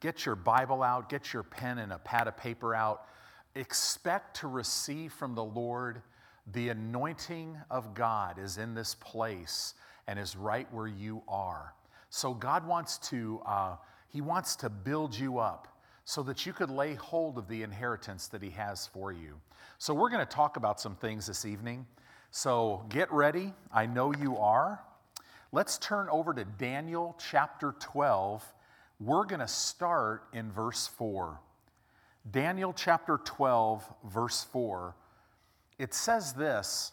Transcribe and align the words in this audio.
get 0.00 0.24
your 0.26 0.36
Bible 0.36 0.82
out, 0.82 1.08
get 1.08 1.32
your 1.32 1.42
pen 1.42 1.78
and 1.78 1.92
a 1.92 1.98
pad 1.98 2.28
of 2.28 2.36
paper 2.36 2.74
out. 2.74 3.06
Expect 3.54 4.36
to 4.38 4.48
receive 4.48 5.12
from 5.12 5.34
the 5.34 5.44
Lord 5.44 6.02
the 6.52 6.70
anointing 6.70 7.56
of 7.70 7.94
God 7.94 8.38
is 8.38 8.58
in 8.58 8.74
this 8.74 8.94
place 8.94 9.74
and 10.06 10.18
is 10.18 10.36
right 10.36 10.66
where 10.72 10.86
you 10.86 11.22
are. 11.28 11.74
So 12.10 12.32
God 12.32 12.66
wants 12.66 12.98
to, 13.10 13.40
uh, 13.44 13.76
He 14.08 14.20
wants 14.20 14.56
to 14.56 14.70
build 14.70 15.14
you 15.18 15.38
up 15.38 15.68
so 16.04 16.22
that 16.22 16.46
you 16.46 16.54
could 16.54 16.70
lay 16.70 16.94
hold 16.94 17.36
of 17.36 17.48
the 17.48 17.62
inheritance 17.62 18.28
that 18.28 18.42
He 18.42 18.50
has 18.50 18.86
for 18.86 19.12
you. 19.12 19.38
So 19.76 19.92
we're 19.92 20.08
going 20.08 20.26
to 20.26 20.32
talk 20.32 20.56
about 20.56 20.80
some 20.80 20.96
things 20.96 21.26
this 21.26 21.44
evening. 21.44 21.86
So 22.30 22.84
get 22.88 23.12
ready. 23.12 23.52
I 23.72 23.86
know 23.86 24.14
you 24.14 24.38
are. 24.38 24.80
Let's 25.52 25.78
turn 25.78 26.08
over 26.10 26.32
to 26.34 26.44
Daniel 26.44 27.16
chapter 27.30 27.74
12. 27.78 28.44
We're 29.00 29.24
going 29.24 29.40
to 29.40 29.48
start 29.48 30.24
in 30.32 30.50
verse 30.50 30.88
4. 30.88 31.40
Daniel 32.28 32.72
chapter 32.72 33.18
12, 33.24 33.84
verse 34.04 34.44
4. 34.44 34.96
It 35.78 35.94
says 35.94 36.32
this 36.32 36.92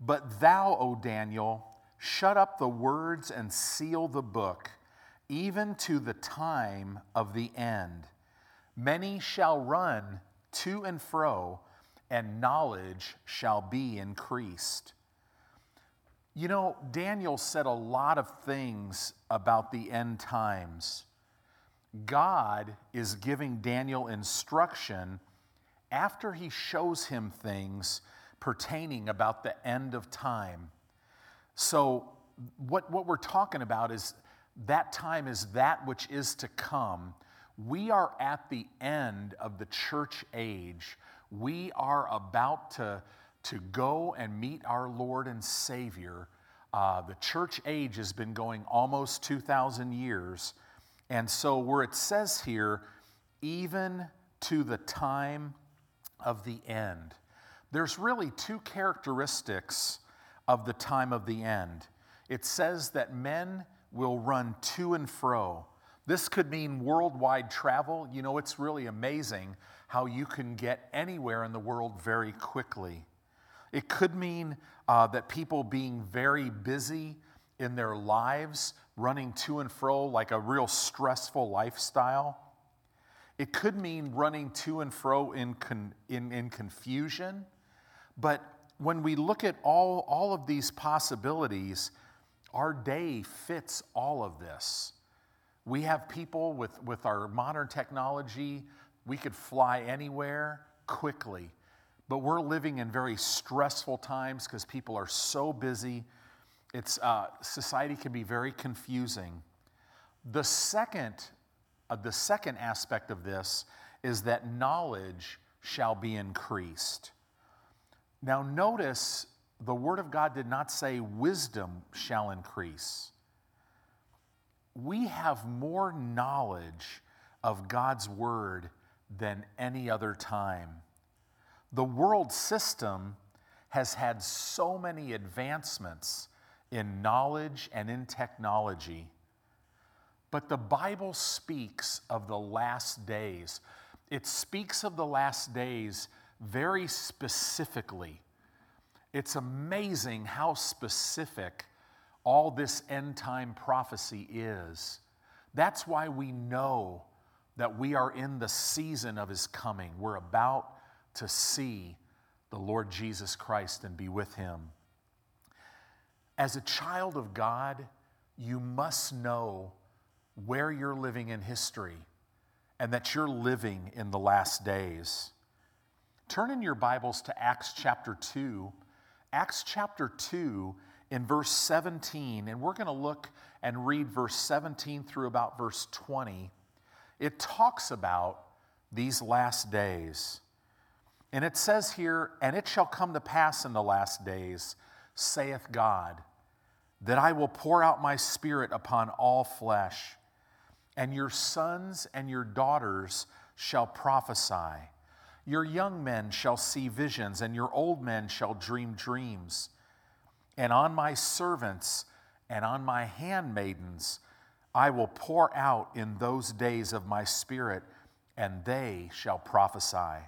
But 0.00 0.40
thou, 0.40 0.76
O 0.80 0.96
Daniel, 0.96 1.64
shut 1.98 2.36
up 2.36 2.58
the 2.58 2.68
words 2.68 3.30
and 3.30 3.52
seal 3.52 4.08
the 4.08 4.22
book, 4.22 4.68
even 5.28 5.76
to 5.76 6.00
the 6.00 6.14
time 6.14 6.98
of 7.14 7.34
the 7.34 7.52
end. 7.56 8.08
Many 8.76 9.20
shall 9.20 9.60
run 9.60 10.20
to 10.52 10.84
and 10.84 11.00
fro, 11.00 11.60
and 12.10 12.40
knowledge 12.40 13.14
shall 13.24 13.60
be 13.60 13.98
increased. 13.98 14.92
You 16.34 16.48
know, 16.48 16.76
Daniel 16.90 17.38
said 17.38 17.66
a 17.66 17.70
lot 17.70 18.18
of 18.18 18.28
things 18.44 19.12
about 19.30 19.70
the 19.70 19.92
end 19.92 20.18
times. 20.18 21.04
God 22.06 22.76
is 22.92 23.14
giving 23.14 23.56
Daniel 23.56 24.08
instruction 24.08 25.20
after 25.90 26.32
he 26.32 26.50
shows 26.50 27.06
him 27.06 27.30
things 27.42 28.00
pertaining 28.40 29.08
about 29.08 29.42
the 29.42 29.66
end 29.66 29.94
of 29.94 30.10
time. 30.10 30.70
So, 31.54 32.08
what, 32.68 32.90
what 32.90 33.06
we're 33.06 33.16
talking 33.16 33.62
about 33.62 33.92
is 33.92 34.14
that 34.66 34.92
time 34.92 35.28
is 35.28 35.46
that 35.52 35.86
which 35.86 36.08
is 36.10 36.34
to 36.36 36.48
come. 36.48 37.14
We 37.64 37.90
are 37.92 38.12
at 38.18 38.50
the 38.50 38.66
end 38.80 39.34
of 39.38 39.58
the 39.58 39.66
church 39.66 40.24
age. 40.34 40.98
We 41.30 41.70
are 41.76 42.08
about 42.12 42.72
to 42.72 43.02
to 43.44 43.58
go 43.58 44.14
and 44.18 44.40
meet 44.40 44.62
our 44.64 44.88
Lord 44.88 45.26
and 45.26 45.42
Savior. 45.44 46.28
Uh, 46.72 47.02
the 47.02 47.14
church 47.20 47.60
age 47.66 47.96
has 47.96 48.12
been 48.12 48.32
going 48.32 48.64
almost 48.66 49.22
2,000 49.22 49.92
years. 49.92 50.54
And 51.10 51.28
so, 51.28 51.58
where 51.58 51.82
it 51.82 51.94
says 51.94 52.40
here, 52.40 52.82
even 53.42 54.06
to 54.40 54.64
the 54.64 54.78
time 54.78 55.54
of 56.24 56.44
the 56.44 56.60
end, 56.66 57.14
there's 57.72 57.98
really 57.98 58.30
two 58.36 58.60
characteristics 58.60 59.98
of 60.48 60.64
the 60.64 60.72
time 60.72 61.12
of 61.12 61.26
the 61.26 61.42
end. 61.42 61.86
It 62.28 62.44
says 62.44 62.90
that 62.90 63.14
men 63.14 63.64
will 63.92 64.18
run 64.18 64.54
to 64.76 64.94
and 64.94 65.08
fro. 65.08 65.66
This 66.06 66.28
could 66.28 66.50
mean 66.50 66.80
worldwide 66.80 67.50
travel. 67.50 68.08
You 68.12 68.22
know, 68.22 68.38
it's 68.38 68.58
really 68.58 68.86
amazing 68.86 69.56
how 69.88 70.06
you 70.06 70.26
can 70.26 70.56
get 70.56 70.88
anywhere 70.92 71.44
in 71.44 71.52
the 71.52 71.58
world 71.58 72.02
very 72.02 72.32
quickly. 72.32 73.04
It 73.72 73.88
could 73.88 74.14
mean 74.14 74.56
uh, 74.88 75.06
that 75.08 75.28
people 75.28 75.64
being 75.64 76.02
very 76.12 76.50
busy 76.50 77.16
in 77.58 77.76
their 77.76 77.96
lives, 77.96 78.74
running 78.96 79.32
to 79.32 79.60
and 79.60 79.70
fro 79.70 80.04
like 80.04 80.30
a 80.30 80.38
real 80.38 80.66
stressful 80.66 81.50
lifestyle. 81.50 82.38
It 83.38 83.52
could 83.52 83.76
mean 83.76 84.12
running 84.12 84.50
to 84.50 84.80
and 84.80 84.92
fro 84.92 85.32
in, 85.32 85.54
con- 85.54 85.94
in, 86.08 86.30
in 86.32 86.50
confusion. 86.50 87.44
But 88.16 88.42
when 88.78 89.02
we 89.02 89.16
look 89.16 89.44
at 89.44 89.56
all, 89.62 90.04
all 90.08 90.32
of 90.32 90.46
these 90.46 90.70
possibilities, 90.70 91.90
our 92.52 92.72
day 92.72 93.22
fits 93.22 93.82
all 93.94 94.22
of 94.22 94.38
this. 94.38 94.92
We 95.64 95.82
have 95.82 96.08
people 96.08 96.52
with, 96.52 96.82
with 96.84 97.06
our 97.06 97.26
modern 97.26 97.68
technology, 97.68 98.62
we 99.06 99.16
could 99.16 99.34
fly 99.34 99.80
anywhere 99.80 100.60
quickly. 100.86 101.50
But 102.08 102.18
we're 102.18 102.40
living 102.40 102.78
in 102.78 102.90
very 102.90 103.16
stressful 103.16 103.98
times 103.98 104.46
because 104.46 104.64
people 104.64 104.96
are 104.96 105.08
so 105.08 105.52
busy. 105.52 106.04
It's, 106.74 106.98
uh, 106.98 107.28
society 107.40 107.94
can 107.94 108.10
be 108.10 108.24
very 108.24 108.50
confusing. 108.50 109.42
The 110.32 110.42
second, 110.42 111.14
uh, 111.88 111.94
the 111.94 112.10
second 112.10 112.58
aspect 112.58 113.12
of 113.12 113.22
this 113.22 113.64
is 114.02 114.22
that 114.22 114.52
knowledge 114.52 115.38
shall 115.60 115.94
be 115.94 116.16
increased. 116.16 117.12
Now, 118.20 118.42
notice 118.42 119.26
the 119.60 119.74
Word 119.74 120.00
of 120.00 120.10
God 120.10 120.34
did 120.34 120.48
not 120.48 120.72
say 120.72 120.98
wisdom 120.98 121.82
shall 121.92 122.30
increase. 122.30 123.12
We 124.74 125.06
have 125.06 125.46
more 125.46 125.92
knowledge 125.92 127.02
of 127.44 127.68
God's 127.68 128.08
Word 128.08 128.68
than 129.16 129.46
any 129.60 129.88
other 129.88 130.12
time. 130.12 130.70
The 131.72 131.84
world 131.84 132.32
system 132.32 133.16
has 133.68 133.94
had 133.94 134.20
so 134.22 134.76
many 134.76 135.12
advancements 135.12 136.28
in 136.74 137.00
knowledge 137.02 137.70
and 137.72 137.88
in 137.88 138.04
technology. 138.04 139.06
But 140.32 140.48
the 140.48 140.56
Bible 140.56 141.14
speaks 141.14 142.00
of 142.10 142.26
the 142.26 142.36
last 142.36 143.06
days. 143.06 143.60
It 144.10 144.26
speaks 144.26 144.82
of 144.82 144.96
the 144.96 145.06
last 145.06 145.54
days 145.54 146.08
very 146.40 146.88
specifically. 146.88 148.20
It's 149.12 149.36
amazing 149.36 150.24
how 150.24 150.54
specific 150.54 151.64
all 152.24 152.50
this 152.50 152.82
end 152.90 153.16
time 153.16 153.54
prophecy 153.54 154.28
is. 154.32 154.98
That's 155.54 155.86
why 155.86 156.08
we 156.08 156.32
know 156.32 157.04
that 157.56 157.78
we 157.78 157.94
are 157.94 158.10
in 158.10 158.40
the 158.40 158.48
season 158.48 159.16
of 159.16 159.28
his 159.28 159.46
coming. 159.46 159.92
We're 160.00 160.16
about 160.16 160.70
to 161.14 161.28
see 161.28 161.96
the 162.50 162.58
Lord 162.58 162.90
Jesus 162.90 163.36
Christ 163.36 163.84
and 163.84 163.96
be 163.96 164.08
with 164.08 164.34
him. 164.34 164.70
As 166.36 166.56
a 166.56 166.60
child 166.62 167.16
of 167.16 167.32
God, 167.32 167.86
you 168.36 168.58
must 168.58 169.12
know 169.12 169.72
where 170.46 170.72
you're 170.72 170.96
living 170.96 171.28
in 171.28 171.40
history 171.40 171.96
and 172.80 172.92
that 172.92 173.14
you're 173.14 173.28
living 173.28 173.92
in 173.94 174.10
the 174.10 174.18
last 174.18 174.64
days. 174.64 175.30
Turn 176.28 176.50
in 176.50 176.60
your 176.60 176.74
Bibles 176.74 177.22
to 177.22 177.42
Acts 177.42 177.72
chapter 177.76 178.18
2. 178.32 178.72
Acts 179.32 179.62
chapter 179.64 180.10
2 180.16 180.74
in 181.12 181.24
verse 181.24 181.50
17, 181.50 182.48
and 182.48 182.60
we're 182.60 182.72
going 182.72 182.86
to 182.86 182.92
look 182.92 183.28
and 183.62 183.86
read 183.86 184.08
verse 184.08 184.34
17 184.34 185.04
through 185.04 185.28
about 185.28 185.56
verse 185.56 185.86
20. 185.92 186.50
It 187.20 187.38
talks 187.38 187.92
about 187.92 188.40
these 188.90 189.22
last 189.22 189.70
days. 189.70 190.40
And 191.32 191.44
it 191.44 191.56
says 191.56 191.92
here, 191.92 192.32
and 192.42 192.56
it 192.56 192.66
shall 192.66 192.86
come 192.86 193.12
to 193.14 193.20
pass 193.20 193.64
in 193.64 193.72
the 193.72 193.82
last 193.82 194.24
days, 194.24 194.74
saith 195.14 195.70
God, 195.70 196.22
that 197.00 197.18
I 197.18 197.32
will 197.32 197.48
pour 197.48 197.82
out 197.82 198.02
my 198.02 198.16
spirit 198.16 198.70
upon 198.72 199.10
all 199.10 199.44
flesh, 199.44 200.16
and 200.96 201.14
your 201.14 201.30
sons 201.30 202.06
and 202.14 202.30
your 202.30 202.44
daughters 202.44 203.26
shall 203.56 203.86
prophesy. 203.86 204.88
Your 205.46 205.64
young 205.64 206.02
men 206.02 206.30
shall 206.30 206.56
see 206.56 206.88
visions, 206.88 207.42
and 207.42 207.54
your 207.54 207.70
old 207.72 208.02
men 208.02 208.28
shall 208.28 208.54
dream 208.54 208.94
dreams. 208.94 209.68
And 210.56 210.72
on 210.72 210.94
my 210.94 211.14
servants 211.14 212.04
and 212.48 212.64
on 212.64 212.84
my 212.84 213.04
handmaidens 213.04 214.20
I 214.74 214.90
will 214.90 215.06
pour 215.06 215.56
out 215.56 215.90
in 215.94 216.16
those 216.18 216.52
days 216.52 216.92
of 216.92 217.06
my 217.06 217.24
spirit, 217.24 217.84
and 218.36 218.64
they 218.64 219.10
shall 219.14 219.38
prophesy. 219.38 220.24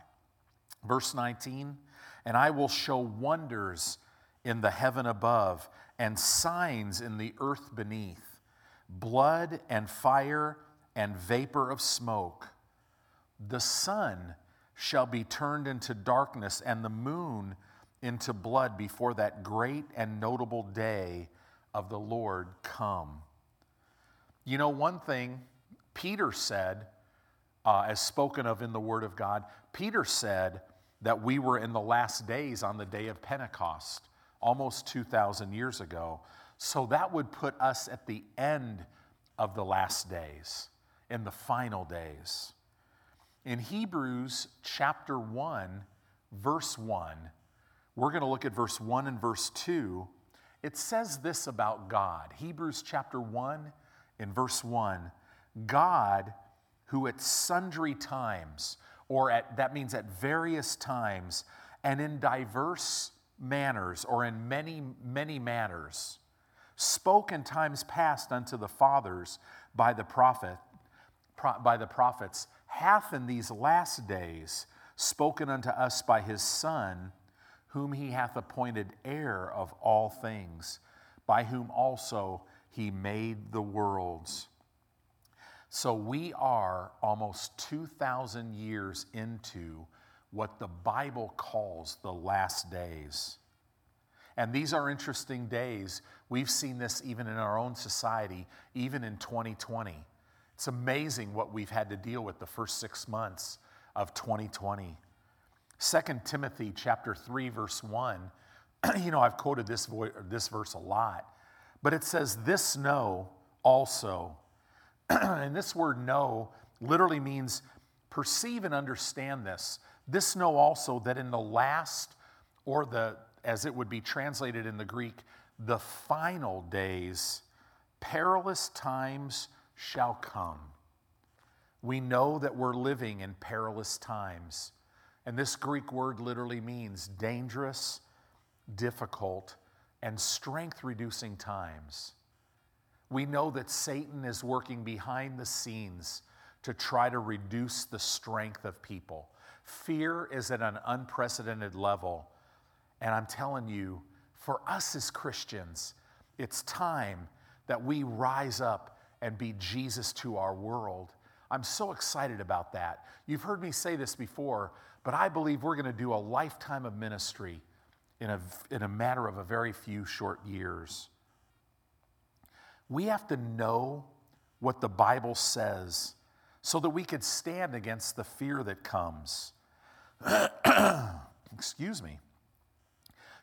Verse 0.87 1.15
19, 1.15 1.77
and 2.25 2.37
I 2.37 2.51
will 2.51 2.69
show 2.69 2.99
wonders 2.99 3.99
in 4.47 4.61
the 4.61 4.71
heaven 4.71 5.07
above 5.07 5.69
and 5.99 6.19
signs 6.19 7.01
in 7.01 7.19
the 7.19 7.35
earth 7.41 7.75
beneath 7.75 8.39
blood 8.89 9.61
and 9.69 9.91
fire 9.91 10.57
and 10.95 11.17
vapor 11.17 11.71
of 11.71 11.81
smoke. 11.81 12.49
The 13.49 13.59
sun 13.59 14.37
shall 14.75 15.07
be 15.07 15.25
turned 15.25 15.67
into 15.67 15.95
darkness 15.95 16.63
and 16.65 16.85
the 16.85 16.89
moon 16.89 17.57
into 18.03 18.33
blood 18.33 18.79
before 18.79 19.15
that 19.15 19.43
great 19.43 19.85
and 19.97 20.21
notable 20.21 20.63
day 20.63 21.29
of 21.75 21.89
the 21.89 21.99
Lord 21.99 22.47
come. 22.63 23.23
You 24.45 24.59
know, 24.59 24.69
one 24.69 25.01
thing 25.01 25.41
Peter 25.93 26.31
said, 26.31 26.87
uh, 27.65 27.87
as 27.89 28.01
spoken 28.01 28.47
of 28.47 28.63
in 28.63 28.73
the 28.73 28.79
Word 28.79 29.03
of 29.03 29.17
God, 29.17 29.43
Peter 29.73 30.05
said, 30.05 30.61
that 31.03 31.23
we 31.23 31.39
were 31.39 31.59
in 31.59 31.73
the 31.73 31.81
last 31.81 32.27
days 32.27 32.63
on 32.63 32.79
the 32.79 32.87
day 32.87 33.09
of 33.09 33.21
Pentecost, 33.21 34.09
almost 34.47 34.87
2,000 34.87 35.53
years 35.53 35.81
ago. 35.81 36.21
So 36.57 36.87
that 36.87 37.13
would 37.13 37.33
put 37.33 37.61
us 37.61 37.89
at 37.89 38.07
the 38.07 38.23
end 38.39 38.87
of 39.39 39.55
the 39.55 39.65
last 39.65 40.09
days. 40.09 40.69
in 41.11 41.25
the 41.25 41.31
final 41.31 41.85
days. 41.85 42.53
In 43.45 43.59
Hebrews 43.59 44.49
chapter 44.63 45.19
1, 45.19 45.85
verse 46.33 46.77
1, 46.77 47.17
we're 47.95 48.11
going 48.11 48.23
to 48.23 48.29
look 48.29 48.45
at 48.45 48.55
verse 48.55 48.81
1 48.81 49.07
and 49.07 49.21
verse 49.21 49.51
2. 49.51 50.07
It 50.63 50.77
says 50.77 51.19
this 51.19 51.47
about 51.47 51.89
God. 51.89 52.33
Hebrews 52.37 52.83
chapter 52.83 53.21
1, 53.21 53.73
in 54.19 54.33
verse 54.33 54.65
1 54.65 55.13
God, 55.67 56.35
who 56.87 57.07
at 57.07 57.21
sundry 57.21 57.95
times, 57.95 58.77
or 59.09 59.31
at, 59.31 59.57
that 59.57 59.73
means 59.73 59.95
at 59.95 60.21
various 60.21 60.77
times, 60.77 61.45
and 61.85 62.01
in 62.01 62.19
diverse 62.19 63.13
manners, 63.41 64.05
or 64.05 64.25
in 64.25 64.49
many, 64.49 64.83
many 65.05 65.39
manners, 65.39 66.19
spoke 66.77 67.33
in 67.33 67.45
times 67.45 67.85
past 67.85 68.33
unto 68.33 68.57
the 68.57 68.69
fathers 68.69 69.39
by 69.75 69.93
the 69.93 70.05
prophet, 70.05 70.59
by 71.63 71.77
the 71.77 71.87
prophets, 71.87 72.47
hath 72.67 73.13
in 73.13 73.27
these 73.27 73.51
last 73.51 74.07
days 74.07 74.67
spoken 74.97 75.49
unto 75.49 75.69
us 75.69 76.03
by 76.03 76.21
his 76.21 76.43
Son, 76.43 77.13
whom 77.69 77.93
he 77.93 78.11
hath 78.11 78.37
appointed 78.37 78.89
heir 79.05 79.51
of 79.51 79.73
all 79.83 80.09
things, 80.09 80.81
by 81.27 81.45
whom 81.45 81.71
also 81.71 82.43
he 82.71 82.91
made 82.91 83.53
the 83.53 83.63
worlds. 83.63 84.49
So 85.69 85.95
we 85.95 86.33
are 86.35 86.93
almost 87.03 87.59
2,000 87.69 88.55
years 88.55 89.07
into 89.13 89.87
what 90.37 90.59
the 90.59 90.69
Bible 90.69 91.33
calls 91.37 91.97
the 92.03 92.13
last 92.13 92.71
days. 92.71 93.39
And 94.37 94.53
these 94.53 94.75
are 94.75 94.91
interesting 94.91 95.47
days. 95.47 96.03
We've 96.29 96.51
seen 96.51 96.79
this 96.79 97.03
even 97.05 97.27
in 97.27 97.35
our 97.35 97.59
own 97.59 97.75
society, 97.75 98.47
even 98.75 99.03
in 99.03 99.17
2020. 99.17 99.95
It's 100.55 100.69
amazing 100.69 101.33
what 101.35 101.53
we've 101.53 101.71
had 101.71 101.91
to 101.91 101.97
deal 101.97 102.23
with 102.23 102.39
the 102.39 102.47
first 102.47 102.79
six 102.79 103.09
months 103.09 103.59
of 103.95 104.13
2020. 104.15 104.97
2 105.79 105.99
Timothy 106.25 106.73
chapter 106.75 107.15
3, 107.15 107.49
verse 107.49 107.83
1. 107.83 108.31
you 109.03 109.11
know, 109.11 109.21
I've 109.21 109.37
quoted 109.37 109.67
this, 109.67 109.87
vo- 109.87 110.11
this 110.29 110.49
verse 110.49 110.75
a 110.75 110.79
lot, 110.79 111.27
but 111.83 111.95
it 111.95 112.05
says, 112.05 112.37
This 112.45 112.77
know 112.77 113.29
also. 113.63 114.37
and 115.11 115.55
this 115.55 115.75
word 115.75 116.05
know 116.05 116.51
literally 116.81 117.21
means 117.21 117.63
perceive 118.11 118.65
and 118.65 118.75
understand 118.75 119.47
this. 119.47 119.79
This 120.09 120.37
know 120.37 120.57
also 120.57 121.01
that 121.01 121.19
in 121.19 121.31
the 121.31 121.39
last, 121.39 122.15
or 122.65 122.87
the, 122.87 123.17
as 123.45 123.65
it 123.65 123.75
would 123.75 123.89
be 123.89 124.01
translated 124.01 124.67
in 124.67 124.77
the 124.77 124.85
Greek, 124.85 125.15
the 125.59 125.79
final 125.79 126.63
days, 126.63 127.43
perilous 128.01 128.69
times 128.71 129.49
shall 129.75 130.15
come. 130.15 130.61
We 131.83 132.01
know 132.01 132.39
that 132.39 132.57
we're 132.57 132.75
living 132.75 133.21
in 133.21 133.35
perilous 133.35 133.99
times. 133.99 134.73
And 135.25 135.37
this 135.37 135.57
Greek 135.57 135.93
word 135.93 136.21
literally 136.21 136.61
means 136.61 137.09
dangerous, 137.09 138.01
difficult, 138.77 139.57
and 140.03 140.19
strength 140.19 140.85
reducing 140.85 141.37
times. 141.37 142.13
We 143.11 143.27
know 143.27 143.51
that 143.51 143.71
Satan 143.71 144.25
is 144.25 144.45
working 144.45 144.85
behind 144.85 145.39
the 145.39 145.47
scenes 145.47 146.23
to 146.63 146.75
try 146.75 147.09
to 147.09 147.19
reduce 147.19 147.85
the 147.85 147.99
strength 147.99 148.65
of 148.65 148.83
people. 148.83 149.29
Fear 149.67 150.29
is 150.33 150.51
at 150.53 150.63
an 150.63 150.79
unprecedented 150.87 151.75
level. 151.75 152.29
And 153.01 153.13
I'm 153.13 153.27
telling 153.27 153.69
you, 153.69 154.01
for 154.35 154.61
us 154.67 154.95
as 154.95 155.11
Christians, 155.11 155.95
it's 156.39 156.63
time 156.63 157.29
that 157.67 157.83
we 157.83 158.05
rise 158.05 158.61
up 158.61 158.99
and 159.21 159.37
be 159.37 159.55
Jesus 159.59 160.13
to 160.15 160.37
our 160.37 160.55
world. 160.55 161.13
I'm 161.51 161.65
so 161.65 161.91
excited 161.91 162.41
about 162.41 162.73
that. 162.75 163.05
You've 163.27 163.43
heard 163.43 163.61
me 163.61 163.73
say 163.73 163.97
this 163.97 164.15
before, 164.15 164.73
but 165.03 165.15
I 165.15 165.29
believe 165.29 165.65
we're 165.65 165.75
going 165.75 165.87
to 165.87 165.93
do 165.93 166.15
a 166.15 166.17
lifetime 166.17 166.87
of 166.87 166.97
ministry 166.97 167.61
in 168.21 168.31
a, 168.31 168.41
in 168.71 168.83
a 168.83 168.89
matter 168.89 169.27
of 169.27 169.37
a 169.37 169.45
very 169.45 169.73
few 169.73 170.05
short 170.05 170.39
years. 170.47 171.09
We 172.89 173.05
have 173.07 173.27
to 173.29 173.37
know 173.37 174.05
what 174.61 174.81
the 174.81 174.89
Bible 174.89 175.35
says 175.35 176.15
so 176.63 176.79
that 176.81 176.91
we 176.91 177.05
could 177.05 177.25
stand 177.25 177.75
against 177.75 178.15
the 178.15 178.25
fear 178.25 178.63
that 178.63 178.85
comes. 178.85 179.53
Excuse 181.55 182.03
me. 182.03 182.19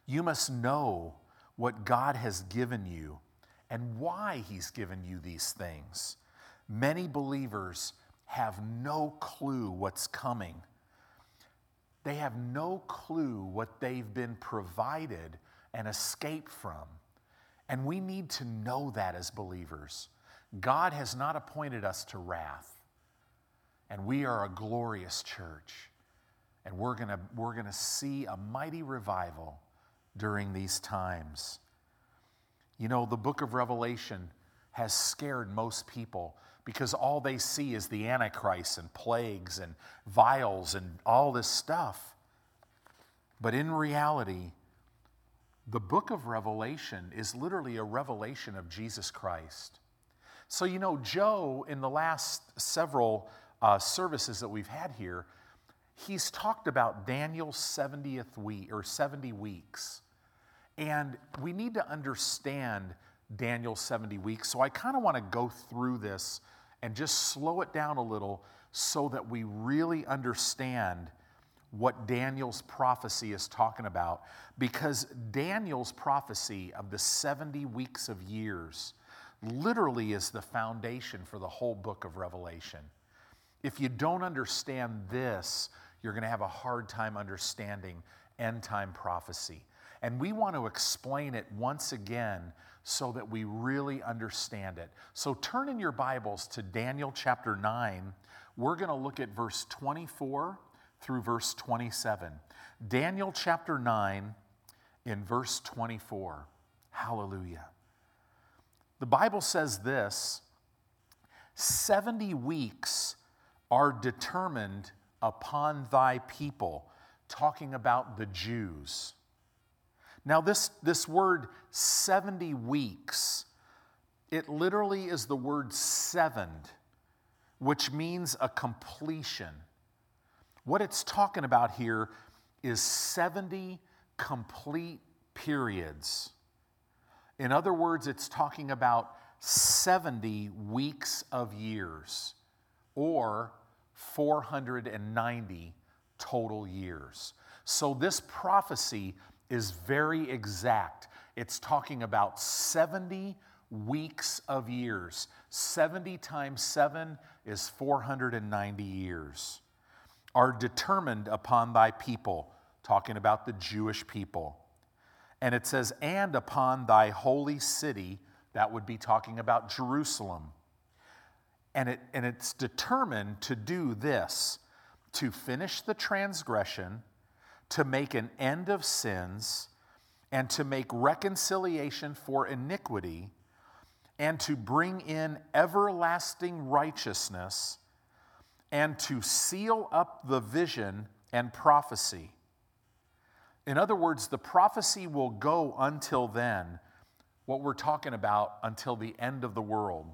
You 0.06 0.24
must 0.24 0.52
know 0.52 1.16
what 1.56 1.86
God 1.86 2.16
has 2.16 2.42
given 2.44 2.86
you 2.86 3.20
and 3.70 3.98
why 3.98 4.44
He's 4.48 4.72
given 4.72 5.04
you 5.04 5.20
these 5.20 5.52
things. 5.52 6.18
Many 6.68 7.08
believers 7.08 7.94
have 8.26 8.62
no 8.82 9.16
clue 9.20 9.70
what's 9.70 10.08
coming. 10.08 10.56
They 12.04 12.16
have 12.16 12.36
no 12.36 12.84
clue 12.88 13.44
what 13.44 13.80
they've 13.80 14.14
been 14.14 14.36
provided 14.40 15.38
and 15.74 15.88
escaped 15.88 16.52
from. 16.52 16.86
And 17.70 17.86
we 17.86 18.00
need 18.00 18.30
to 18.32 18.46
know 18.46 18.92
that 18.96 19.16
as 19.16 19.32
believers. 19.32 20.10
God 20.60 20.94
has 20.94 21.16
not 21.16 21.36
appointed 21.36 21.84
us 21.84 22.04
to 22.06 22.18
wrath. 22.18 22.70
And 23.90 24.06
we 24.06 24.26
are 24.26 24.46
a 24.46 24.50
glorious 24.50 25.24
church. 25.24 25.90
And 26.66 26.78
we're 26.78 26.96
going 26.96 27.10
we're 27.36 27.54
going 27.54 27.66
to 27.66 27.74
see 27.74 28.26
a 28.26 28.38
mighty 28.38 28.84
revival 28.84 29.60
during 30.18 30.54
these 30.54 30.80
times. 30.80 31.60
You 32.78 32.88
know, 32.88 33.06
the 33.06 33.18
book 33.18 33.42
of 33.42 33.54
Revelation 33.54 34.30
has 34.72 34.94
scared 34.94 35.54
most 35.54 35.88
people 35.88 36.36
because 36.66 36.94
all 36.94 37.20
they 37.20 37.38
see 37.38 37.74
is 37.74 37.88
the 37.88 38.08
Antichrist 38.08 38.78
and 38.78 38.92
plagues 38.94 39.60
and 39.60 39.76
vials 40.08 40.76
and 40.76 41.00
all 41.06 41.32
this 41.32 41.48
stuff. 41.48 42.16
But 43.42 43.54
in 43.54 43.70
reality, 43.72 44.52
the 45.68 45.80
book 45.80 46.12
of 46.12 46.28
Revelation 46.28 47.12
is 47.16 47.36
literally 47.36 47.78
a 47.78 47.84
revelation 47.84 48.56
of 48.56 48.70
Jesus 48.70 49.12
Christ. 49.12 49.80
So, 50.48 50.66
you 50.66 50.80
know, 50.80 50.98
Joe, 50.98 51.66
in 51.68 51.82
the 51.82 51.90
last 51.90 52.60
several 52.60 53.30
uh, 53.62 53.80
services 53.80 54.40
that 54.40 54.50
we've 54.50 54.68
had 54.68 54.92
here, 54.98 55.26
he's 55.96 56.32
talked 56.32 56.68
about 56.68 57.06
Daniel's 57.06 57.58
70th 57.58 58.38
week 58.38 58.72
or 58.72 58.84
70 58.84 59.32
weeks. 59.34 60.02
And 60.78 61.18
we 61.42 61.54
need 61.54 61.76
to 61.76 61.92
understand 61.92 62.96
Daniel's 63.36 63.82
70 63.82 64.18
weeks. 64.18 64.50
So 64.50 64.62
I 64.62 64.70
kind 64.70 64.96
of 64.96 65.04
want 65.04 65.18
to 65.18 65.24
go 65.24 65.50
through 65.70 66.00
this 66.00 66.42
and 66.82 66.96
just 66.96 67.30
slow 67.30 67.62
it 67.62 67.74
down 67.74 67.98
a 67.98 68.04
little 68.04 68.44
so 68.72 69.08
that 69.10 69.30
we 69.30 69.44
really 69.44 70.06
understand 70.08 71.10
what 71.72 72.08
Daniel's 72.08 72.62
prophecy 72.64 73.34
is 73.34 73.48
talking 73.48 73.86
about. 73.86 74.24
Because 74.58 75.06
Daniel's 75.32 75.92
prophecy 75.92 76.74
of 76.74 76.92
the 76.92 77.00
70 77.00 77.66
weeks 77.66 78.10
of 78.10 78.22
years 78.24 78.94
literally 79.42 80.14
is 80.14 80.30
the 80.30 80.42
foundation 80.42 81.22
for 81.24 81.40
the 81.40 81.48
whole 81.48 81.76
book 81.76 82.06
of 82.06 82.18
Revelation. 82.18 82.80
If 83.64 83.80
you 83.80 83.90
don't 83.90 84.24
understand 84.24 85.06
this, 85.10 85.70
you're 86.02 86.14
going 86.14 86.24
to 86.24 86.30
have 86.30 86.42
a 86.42 86.48
hard 86.48 86.90
time 86.90 87.16
understanding 87.18 88.04
end 88.38 88.62
time 88.62 88.92
prophecy. 88.94 89.64
And 90.02 90.20
we 90.20 90.34
want 90.34 90.56
to 90.56 90.66
explain 90.66 91.34
it 91.34 91.46
once 91.58 91.94
again 91.94 92.52
so 92.84 93.14
that 93.14 93.30
we 93.30 93.46
really 93.46 94.04
understand 94.04 94.78
it. 94.78 94.90
So 95.14 95.36
turn 95.36 95.70
in 95.70 95.80
your 95.80 95.94
Bibles 95.94 96.48
to 96.50 96.62
Daniel 96.62 97.14
chapter 97.16 97.56
9. 97.56 98.14
We're 98.58 98.76
going 98.76 98.90
to 98.90 98.96
look 98.96 99.22
at 99.22 99.30
verse 99.30 99.66
24 99.70 100.60
through 101.00 101.22
verse 101.22 101.54
27. 101.54 102.34
Daniel 102.86 103.32
chapter 103.32 103.80
9 103.80 104.36
in 105.06 105.24
verse 105.24 105.62
24. 105.62 106.48
Hallelujah. 106.92 107.66
The 109.00 109.06
Bible 109.06 109.42
says 109.42 109.80
this 109.80 110.42
70 111.56 112.34
weeks 112.34 113.16
are 113.74 113.92
determined 113.92 114.92
upon 115.24 115.88
thy 115.92 116.20
people, 116.20 116.86
talking 117.28 117.74
about 117.74 118.20
the 118.20 118.28
Jews. 118.28 119.16
Now, 120.24 120.42
this, 120.42 120.70
this 120.84 121.08
word 121.08 121.48
70 121.72 122.54
weeks, 122.54 123.46
it 124.30 124.48
literally 124.48 125.06
is 125.06 125.26
the 125.26 125.36
word 125.36 125.74
sevened, 125.74 126.70
which 127.58 127.92
means 127.92 128.36
a 128.40 128.48
completion. 128.48 129.56
What 130.66 130.84
it's 130.84 131.04
talking 131.04 131.44
about 131.44 131.72
here 131.72 132.10
is 132.62 132.80
70 132.80 133.80
complete 134.18 135.00
periods. 135.34 136.30
In 137.40 137.52
other 137.52 137.74
words, 137.74 138.06
it's 138.06 138.30
talking 138.30 138.70
about 138.70 139.16
70 139.40 140.52
weeks 140.70 141.24
of 141.32 141.56
years 141.56 142.36
or 142.94 143.52
490 143.94 145.74
total 146.18 146.68
years. 146.68 147.34
So, 147.66 147.94
this 147.94 148.22
prophecy 148.28 149.14
is 149.50 149.72
very 149.72 150.30
exact. 150.30 151.08
It's 151.36 151.60
talking 151.60 152.04
about 152.04 152.40
70 152.40 153.36
weeks 153.70 154.42
of 154.48 154.70
years. 154.70 155.28
70 155.50 156.18
times 156.18 156.62
7 156.62 157.18
is 157.46 157.70
490 157.70 158.84
years, 158.84 159.62
are 160.36 160.52
determined 160.52 161.28
upon 161.28 161.74
thy 161.74 161.92
people, 161.92 162.52
talking 162.84 163.18
about 163.18 163.46
the 163.46 163.54
Jewish 163.54 164.06
people. 164.08 164.58
And 165.42 165.54
it 165.54 165.68
says, 165.68 165.92
and 166.02 166.36
upon 166.36 166.86
thy 166.86 167.10
holy 167.10 167.60
city, 167.60 168.20
that 168.54 168.72
would 168.72 168.86
be 168.86 168.98
talking 168.98 169.40
about 169.40 169.70
Jerusalem. 169.76 170.52
And, 171.76 171.90
it, 171.90 172.00
and 172.14 172.26
it's 172.26 172.54
determined 172.54 173.42
to 173.42 173.56
do 173.56 173.96
this 173.96 174.60
to 175.14 175.32
finish 175.32 175.82
the 175.82 175.94
transgression, 175.94 177.04
to 177.70 177.84
make 177.84 178.14
an 178.14 178.30
end 178.40 178.70
of 178.70 178.84
sins, 178.84 179.70
and 180.32 180.50
to 180.50 180.64
make 180.64 180.88
reconciliation 180.92 182.16
for 182.16 182.48
iniquity, 182.48 183.30
and 184.18 184.40
to 184.40 184.56
bring 184.56 185.02
in 185.02 185.38
everlasting 185.54 186.68
righteousness, 186.68 187.78
and 188.72 188.98
to 188.98 189.22
seal 189.22 189.88
up 189.92 190.28
the 190.28 190.40
vision 190.40 191.08
and 191.32 191.54
prophecy. 191.54 192.32
In 193.66 193.78
other 193.78 193.96
words, 193.96 194.28
the 194.28 194.38
prophecy 194.38 195.08
will 195.08 195.30
go 195.30 195.76
until 195.78 196.28
then, 196.28 196.80
what 197.46 197.62
we're 197.62 197.74
talking 197.74 198.14
about 198.14 198.58
until 198.64 198.96
the 198.96 199.16
end 199.20 199.44
of 199.44 199.54
the 199.54 199.62
world, 199.62 200.08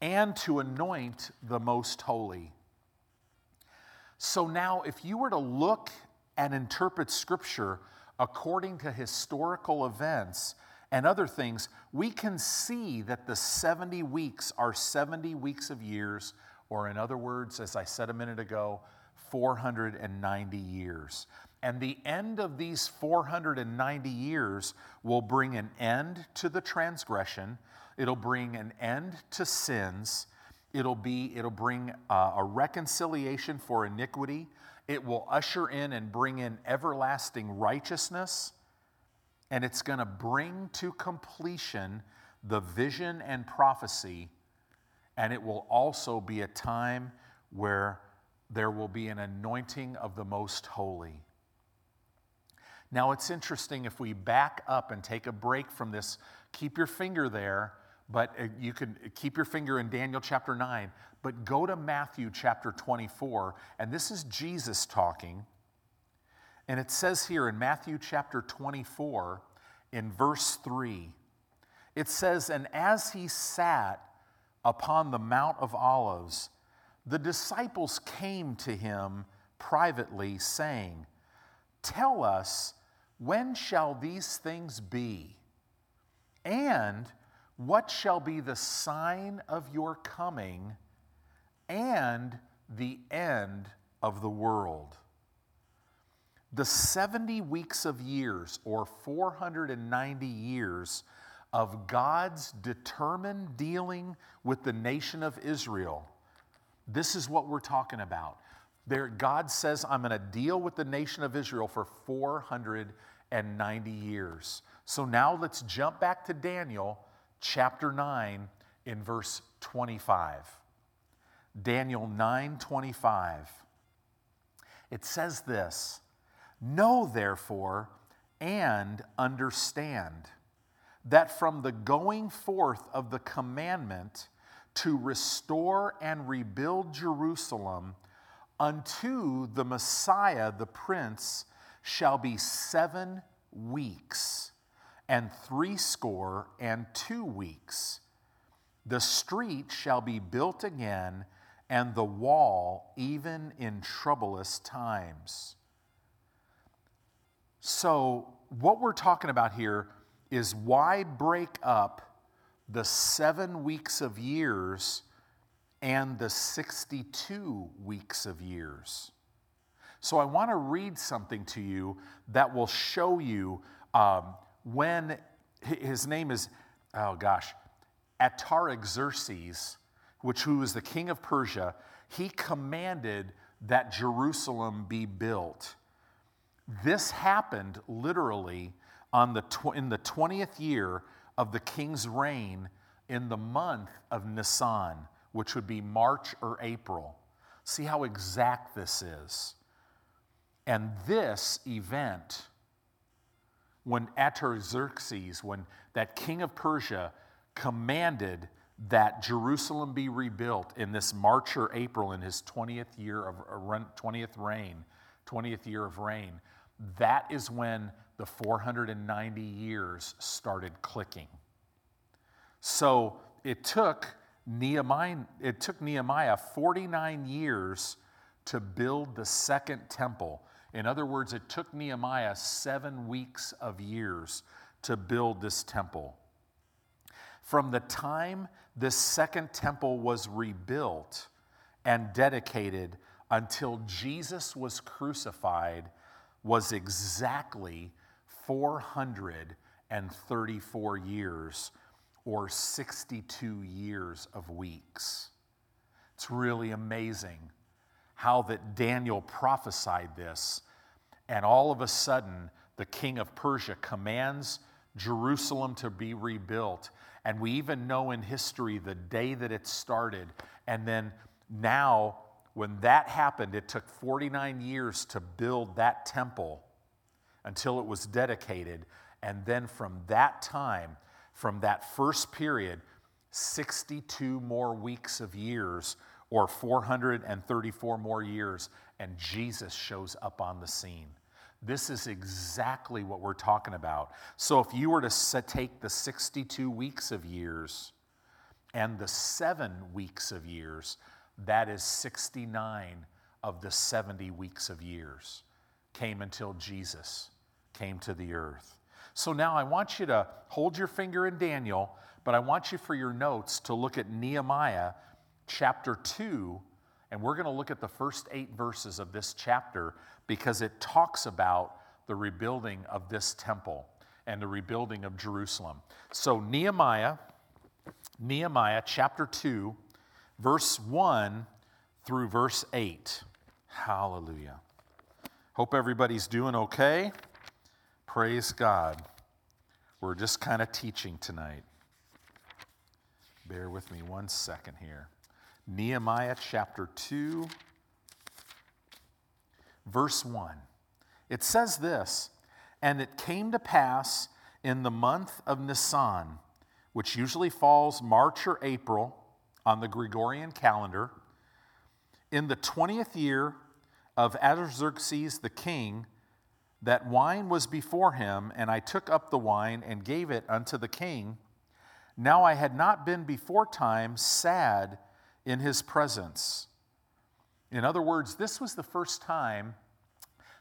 and 0.00 0.34
to 0.36 0.60
anoint 0.60 1.30
the 1.42 1.60
most 1.60 2.02
holy. 2.02 2.52
So 4.18 4.46
now, 4.46 4.82
if 4.82 5.04
you 5.04 5.18
were 5.18 5.30
to 5.30 5.38
look 5.38 5.90
and 6.36 6.54
interpret 6.54 7.10
Scripture 7.10 7.80
according 8.18 8.78
to 8.78 8.92
historical 8.92 9.86
events 9.86 10.54
and 10.92 11.06
other 11.06 11.26
things, 11.26 11.68
we 11.92 12.10
can 12.10 12.38
see 12.38 13.02
that 13.02 13.26
the 13.26 13.36
70 13.36 14.02
weeks 14.02 14.52
are 14.58 14.74
70 14.74 15.34
weeks 15.36 15.70
of 15.70 15.82
years, 15.82 16.34
or 16.68 16.88
in 16.88 16.96
other 16.96 17.16
words, 17.16 17.60
as 17.60 17.76
I 17.76 17.84
said 17.84 18.10
a 18.10 18.12
minute 18.12 18.38
ago, 18.38 18.80
490 19.30 20.56
years. 20.56 21.26
And 21.62 21.78
the 21.78 21.98
end 22.04 22.40
of 22.40 22.58
these 22.58 22.88
490 22.88 24.08
years 24.08 24.74
will 25.02 25.20
bring 25.20 25.56
an 25.56 25.70
end 25.78 26.24
to 26.34 26.48
the 26.48 26.60
transgression, 26.60 27.58
it'll 28.00 28.16
bring 28.16 28.56
an 28.56 28.72
end 28.80 29.16
to 29.32 29.44
sins, 29.44 30.26
It'll 30.72 30.94
be 30.94 31.32
it'll 31.34 31.50
bring 31.50 31.92
uh, 32.08 32.34
a 32.36 32.44
reconciliation 32.44 33.58
for 33.58 33.86
iniquity. 33.86 34.46
It 34.86 35.04
will 35.04 35.26
usher 35.30 35.68
in 35.68 35.92
and 35.92 36.12
bring 36.12 36.38
in 36.38 36.58
everlasting 36.66 37.58
righteousness. 37.58 38.52
And 39.50 39.64
it's 39.64 39.82
going 39.82 39.98
to 39.98 40.04
bring 40.04 40.70
to 40.74 40.92
completion 40.92 42.02
the 42.44 42.60
vision 42.60 43.20
and 43.22 43.46
prophecy. 43.46 44.28
And 45.16 45.32
it 45.32 45.42
will 45.42 45.66
also 45.68 46.20
be 46.20 46.42
a 46.42 46.48
time 46.48 47.10
where 47.50 48.00
there 48.48 48.70
will 48.70 48.88
be 48.88 49.08
an 49.08 49.18
anointing 49.18 49.96
of 49.96 50.14
the 50.14 50.24
most 50.24 50.66
holy. 50.66 51.20
Now, 52.92 53.12
it's 53.12 53.30
interesting 53.30 53.84
if 53.84 54.00
we 54.00 54.12
back 54.12 54.62
up 54.68 54.92
and 54.92 55.02
take 55.02 55.26
a 55.26 55.32
break 55.32 55.70
from 55.70 55.90
this, 55.90 56.18
keep 56.52 56.78
your 56.78 56.88
finger 56.88 57.28
there 57.28 57.72
but 58.10 58.34
uh, 58.38 58.44
you 58.58 58.72
can 58.72 58.96
keep 59.14 59.36
your 59.36 59.44
finger 59.44 59.78
in 59.78 59.88
Daniel 59.88 60.20
chapter 60.20 60.54
9, 60.54 60.90
but 61.22 61.44
go 61.44 61.66
to 61.66 61.76
Matthew 61.76 62.30
chapter 62.32 62.72
24, 62.72 63.54
and 63.78 63.92
this 63.92 64.10
is 64.10 64.24
Jesus 64.24 64.86
talking. 64.86 65.44
And 66.68 66.78
it 66.78 66.90
says 66.90 67.26
here 67.26 67.48
in 67.48 67.58
Matthew 67.58 67.98
chapter 67.98 68.42
24, 68.42 69.42
in 69.92 70.12
verse 70.12 70.56
3, 70.62 71.10
it 71.96 72.08
says, 72.08 72.48
And 72.48 72.68
as 72.72 73.12
he 73.12 73.28
sat 73.28 74.00
upon 74.64 75.10
the 75.10 75.18
Mount 75.18 75.56
of 75.58 75.74
Olives, 75.74 76.50
the 77.06 77.18
disciples 77.18 77.98
came 77.98 78.54
to 78.56 78.74
him 78.76 79.24
privately, 79.58 80.38
saying, 80.38 81.06
Tell 81.82 82.22
us, 82.22 82.74
when 83.18 83.54
shall 83.54 83.94
these 83.94 84.36
things 84.36 84.80
be? 84.80 85.36
And 86.44 87.06
what 87.66 87.90
shall 87.90 88.20
be 88.20 88.40
the 88.40 88.56
sign 88.56 89.42
of 89.46 89.68
your 89.74 89.96
coming 89.96 90.72
and 91.68 92.38
the 92.74 92.98
end 93.10 93.68
of 94.02 94.22
the 94.22 94.30
world? 94.30 94.96
The 96.54 96.64
70 96.64 97.42
weeks 97.42 97.84
of 97.84 98.00
years, 98.00 98.60
or 98.64 98.86
490 98.86 100.26
years, 100.26 101.04
of 101.52 101.86
God's 101.86 102.52
determined 102.62 103.58
dealing 103.58 104.16
with 104.42 104.62
the 104.62 104.72
nation 104.72 105.22
of 105.22 105.38
Israel. 105.44 106.08
This 106.88 107.14
is 107.14 107.28
what 107.28 107.46
we're 107.46 107.60
talking 107.60 108.00
about. 108.00 108.38
There, 108.86 109.08
God 109.08 109.50
says, 109.50 109.84
I'm 109.88 110.00
going 110.00 110.12
to 110.12 110.18
deal 110.18 110.58
with 110.58 110.76
the 110.76 110.84
nation 110.84 111.22
of 111.22 111.36
Israel 111.36 111.68
for 111.68 111.86
490 112.06 113.90
years. 113.90 114.62
So 114.86 115.04
now 115.04 115.38
let's 115.38 115.60
jump 115.62 116.00
back 116.00 116.24
to 116.24 116.32
Daniel 116.32 116.98
chapter 117.40 117.92
9 117.92 118.48
in 118.84 119.02
verse 119.02 119.42
25. 119.60 120.58
Daniel 121.60 122.06
9:25. 122.06 123.48
It 124.90 125.04
says 125.04 125.42
this, 125.42 126.00
"Know 126.60 127.06
therefore 127.06 127.88
and 128.40 129.02
understand 129.18 130.30
that 131.04 131.30
from 131.30 131.62
the 131.62 131.72
going 131.72 132.30
forth 132.30 132.88
of 132.92 133.10
the 133.10 133.18
commandment 133.18 134.28
to 134.74 134.96
restore 134.96 135.96
and 136.00 136.28
rebuild 136.28 136.92
Jerusalem 136.92 137.96
unto 138.58 139.46
the 139.46 139.64
Messiah 139.64 140.52
the 140.52 140.66
prince 140.66 141.46
shall 141.82 142.18
be 142.18 142.36
7 142.36 143.22
weeks." 143.50 144.49
And 145.10 145.28
threescore 145.44 146.46
and 146.60 146.86
two 146.94 147.24
weeks. 147.24 147.98
The 148.86 149.00
street 149.00 149.72
shall 149.72 150.00
be 150.00 150.20
built 150.20 150.62
again, 150.62 151.24
and 151.68 151.96
the 151.96 152.04
wall 152.04 152.92
even 152.96 153.52
in 153.58 153.80
troublous 153.80 154.60
times. 154.60 155.56
So, 157.58 158.28
what 158.60 158.80
we're 158.80 158.92
talking 158.92 159.30
about 159.30 159.52
here 159.52 159.88
is 160.30 160.54
why 160.54 161.02
break 161.02 161.58
up 161.60 162.22
the 162.68 162.84
seven 162.84 163.64
weeks 163.64 164.00
of 164.00 164.16
years 164.16 165.02
and 165.82 166.20
the 166.20 166.30
62 166.30 167.68
weeks 167.84 168.26
of 168.26 168.40
years? 168.40 169.10
So, 170.00 170.18
I 170.18 170.24
want 170.24 170.50
to 170.50 170.56
read 170.56 170.96
something 170.96 171.44
to 171.46 171.60
you 171.60 171.96
that 172.28 172.54
will 172.54 172.68
show 172.68 173.18
you 173.18 173.60
um, 173.92 174.34
when 174.64 175.18
his 175.62 176.06
name 176.06 176.30
is, 176.30 176.48
oh 176.94 177.16
gosh, 177.16 177.54
Artaxerxes, 178.20 179.76
which 180.20 180.42
who 180.42 180.58
was 180.58 180.74
the 180.74 180.82
king 180.82 181.10
of 181.10 181.22
Persia, 181.22 181.74
he 182.08 182.28
commanded 182.28 183.32
that 183.66 183.92
Jerusalem 183.92 184.86
be 184.88 185.06
built. 185.06 185.74
This 186.84 187.10
happened 187.10 187.80
literally 187.88 188.72
on 189.12 189.34
the 189.34 189.42
tw- 189.42 189.74
in 189.74 189.88
the 189.88 189.98
20th 189.98 190.58
year 190.58 191.02
of 191.36 191.52
the 191.52 191.60
king's 191.60 192.08
reign 192.08 192.68
in 193.08 193.28
the 193.28 193.36
month 193.36 193.90
of 194.10 194.26
Nisan, 194.26 194.96
which 195.32 195.54
would 195.54 195.66
be 195.66 195.80
March 195.80 196.34
or 196.42 196.58
April. 196.60 197.16
See 197.64 197.84
how 197.84 198.04
exact 198.04 198.74
this 198.74 199.02
is. 199.02 199.54
And 200.66 200.92
this 201.06 201.60
event 201.66 202.42
when 203.84 204.08
Artaxerxes, 204.18 205.42
when 205.42 205.66
that 205.94 206.16
king 206.16 206.42
of 206.42 206.54
Persia 206.54 207.12
commanded 207.54 208.48
that 208.88 209.22
Jerusalem 209.22 209.92
be 209.92 210.08
rebuilt 210.08 210.72
in 210.76 210.92
this 210.92 211.12
March 211.12 211.56
or 211.56 211.70
April 211.74 212.12
in 212.12 212.20
his 212.20 212.42
20th 212.42 212.98
year 212.98 213.26
of 213.26 213.36
uh, 213.40 213.80
20th 214.00 214.38
reign, 214.38 214.84
20th 215.26 215.66
year 215.66 215.84
of 215.84 215.98
reign, 215.98 216.40
that 216.98 217.26
is 217.30 217.50
when 217.50 217.90
the 218.16 218.26
490 218.26 219.40
years 219.40 220.14
started 220.18 220.72
clicking. 220.82 221.28
So 222.60 223.16
it 223.44 223.64
took 223.64 224.06
Nehemiah, 224.46 225.16
it 225.40 225.60
took 225.60 225.80
Nehemiah 225.80 226.36
49 226.36 227.26
years 227.26 227.96
to 228.46 228.60
build 228.60 229.14
the 229.14 229.24
second 229.24 229.82
temple. 229.88 230.42
In 230.72 230.86
other 230.86 231.04
words, 231.04 231.32
it 231.32 231.48
took 231.48 231.74
Nehemiah 231.74 232.36
seven 232.36 233.08
weeks 233.08 233.52
of 233.60 233.80
years 233.80 234.44
to 234.82 234.96
build 234.96 235.40
this 235.40 235.64
temple. 235.64 236.16
From 237.42 237.70
the 237.70 237.80
time 237.80 238.48
this 238.76 238.94
second 238.94 239.52
temple 239.52 239.98
was 239.98 240.28
rebuilt 240.28 241.26
and 241.84 242.12
dedicated 242.12 242.96
until 243.30 243.80
Jesus 243.86 244.54
was 244.54 244.80
crucified 244.80 245.90
was 246.42 246.72
exactly 246.72 247.92
434 248.46 250.98
years 250.98 251.70
or 252.24 252.48
62 252.48 253.62
years 253.62 254.28
of 254.32 254.48
weeks. 254.50 255.30
It's 256.14 256.30
really 256.30 256.70
amazing 256.70 257.50
how 258.20 258.42
that 258.42 258.76
Daniel 258.76 259.22
prophesied 259.22 260.14
this, 260.14 260.60
and 261.30 261.42
all 261.42 261.72
of 261.72 261.80
a 261.80 261.88
sudden, 261.88 262.50
the 262.76 262.84
king 262.84 263.18
of 263.18 263.34
Persia 263.34 263.74
commands 263.80 264.58
Jerusalem 264.94 265.74
to 265.76 265.88
be 265.88 266.12
rebuilt. 266.12 266.90
And 267.24 267.40
we 267.40 267.52
even 267.52 267.86
know 267.86 268.10
in 268.10 268.20
history 268.20 268.76
the 268.76 268.94
day 268.94 269.32
that 269.32 269.50
it 269.52 269.66
started. 269.66 270.28
And 270.66 270.86
then 270.86 271.12
now, 271.48 272.18
when 272.52 272.78
that 272.82 273.08
happened, 273.08 273.54
it 273.54 273.68
took 273.68 273.88
49 273.88 274.60
years 274.60 275.06
to 275.06 275.20
build 275.20 275.76
that 275.76 276.04
temple 276.04 276.62
until 277.46 277.80
it 277.80 277.86
was 277.86 278.04
dedicated. 278.04 278.84
And 279.22 279.46
then 279.46 279.66
from 279.66 279.98
that 280.08 280.42
time, 280.42 280.98
from 281.32 281.60
that 281.60 281.96
first 281.96 282.32
period, 282.32 282.82
62 283.30 284.40
more 284.40 284.74
weeks 284.74 285.20
of 285.22 285.34
years 285.34 285.96
or 286.30 286.46
434 286.46 287.98
more 287.98 288.22
years, 288.22 288.70
and 288.98 289.16
Jesus 289.18 289.74
shows 289.74 290.16
up 290.22 290.40
on 290.40 290.60
the 290.60 290.66
scene. 290.66 291.08
This 291.62 291.90
is 291.90 292.06
exactly 292.06 293.02
what 293.02 293.20
we're 293.20 293.34
talking 293.34 293.74
about. 293.74 294.12
So, 294.36 294.60
if 294.60 294.72
you 294.72 294.88
were 294.88 295.02
to 295.02 295.42
take 295.42 295.80
the 295.80 295.90
62 295.90 296.70
weeks 296.70 297.12
of 297.12 297.24
years 297.26 297.92
and 298.72 298.98
the 298.98 299.08
seven 299.08 299.72
weeks 299.92 300.32
of 300.32 300.46
years, 300.46 300.96
that 301.46 301.68
is 301.68 301.82
69 301.82 303.04
of 303.42 303.60
the 303.60 303.70
70 303.70 304.30
weeks 304.30 304.70
of 304.70 304.80
years 304.80 305.42
came 305.92 306.22
until 306.22 306.54
Jesus 306.54 307.30
came 307.72 307.98
to 308.00 308.14
the 308.14 308.32
earth. 308.32 308.76
So 309.14 309.32
now 309.32 309.54
I 309.54 309.64
want 309.64 309.98
you 309.98 310.06
to 310.06 310.26
hold 310.48 310.78
your 310.78 310.86
finger 310.86 311.26
in 311.26 311.36
Daniel, 311.38 311.96
but 312.24 312.34
I 312.34 312.38
want 312.38 312.72
you 312.72 312.78
for 312.78 312.94
your 312.94 313.12
notes 313.12 313.60
to 313.60 313.74
look 313.74 313.98
at 313.98 314.10
Nehemiah 314.10 314.92
chapter 315.50 315.96
2, 315.96 316.60
and 317.10 317.20
we're 317.20 317.34
going 317.34 317.46
to 317.46 317.50
look 317.50 317.70
at 317.70 317.80
the 317.80 317.88
first 317.88 318.28
eight 318.32 318.50
verses 318.56 318.98
of 318.98 319.12
this 319.12 319.34
chapter 319.34 319.94
because 320.26 320.62
it 320.62 320.80
talks 320.80 321.26
about 321.26 321.74
the 322.06 322.14
rebuilding 322.14 322.84
of 322.88 323.08
this 323.08 323.34
temple 323.34 323.86
and 324.26 324.40
the 324.40 324.46
rebuilding 324.46 325.04
of 325.04 325.16
Jerusalem. 325.16 325.78
So, 326.12 326.38
Nehemiah, 326.38 327.18
Nehemiah 328.20 328.82
chapter 328.86 329.26
2, 329.26 329.74
verse 330.38 330.78
1 330.78 331.46
through 332.06 332.28
verse 332.28 332.64
8. 332.72 333.24
Hallelujah. 333.66 334.60
Hope 335.54 335.74
everybody's 335.74 336.28
doing 336.28 336.54
okay. 336.54 337.10
Praise 338.06 338.52
God. 338.52 339.02
We're 340.00 340.14
just 340.14 340.40
kind 340.40 340.62
of 340.62 340.70
teaching 340.72 341.18
tonight. 341.18 341.64
Bear 343.46 343.68
with 343.68 343.90
me 343.90 344.00
one 344.02 344.28
second 344.28 344.76
here. 344.80 345.08
Nehemiah 345.72 346.34
chapter 346.40 346.88
2, 346.96 347.48
verse 349.86 350.24
1. 350.24 350.56
It 351.28 351.44
says 351.44 351.76
this 351.76 352.30
And 352.82 353.00
it 353.00 353.16
came 353.16 353.52
to 353.52 353.60
pass 353.60 354.28
in 354.64 354.82
the 354.82 354.90
month 354.90 355.40
of 355.46 355.60
Nisan, 355.60 356.38
which 356.92 357.14
usually 357.14 357.50
falls 357.50 358.02
March 358.02 358.48
or 358.48 358.58
April 358.62 359.16
on 359.64 359.78
the 359.78 359.86
Gregorian 359.86 360.50
calendar, 360.50 361.12
in 362.32 362.48
the 362.48 362.56
20th 362.56 363.14
year 363.14 363.54
of 364.16 364.34
Artaxerxes 364.42 365.38
the 365.38 365.50
king, 365.50 366.06
that 366.82 367.06
wine 367.06 367.48
was 367.48 367.68
before 367.68 368.12
him, 368.12 368.52
and 368.56 368.70
I 368.70 368.80
took 368.80 369.08
up 369.08 369.30
the 369.30 369.38
wine 369.38 369.84
and 369.86 370.04
gave 370.04 370.30
it 370.30 370.44
unto 370.48 370.76
the 370.76 370.88
king. 370.88 371.38
Now 372.16 372.42
I 372.42 372.54
had 372.54 372.76
not 372.76 373.06
been 373.06 373.22
before 373.22 373.66
time 373.66 374.16
sad 374.16 374.98
in 375.44 375.60
his 375.60 375.82
presence. 375.82 376.68
In 377.70 377.84
other 377.84 378.02
words, 378.02 378.34
this 378.34 378.60
was 378.60 378.74
the 378.74 378.82
first 378.82 379.22
time 379.22 379.74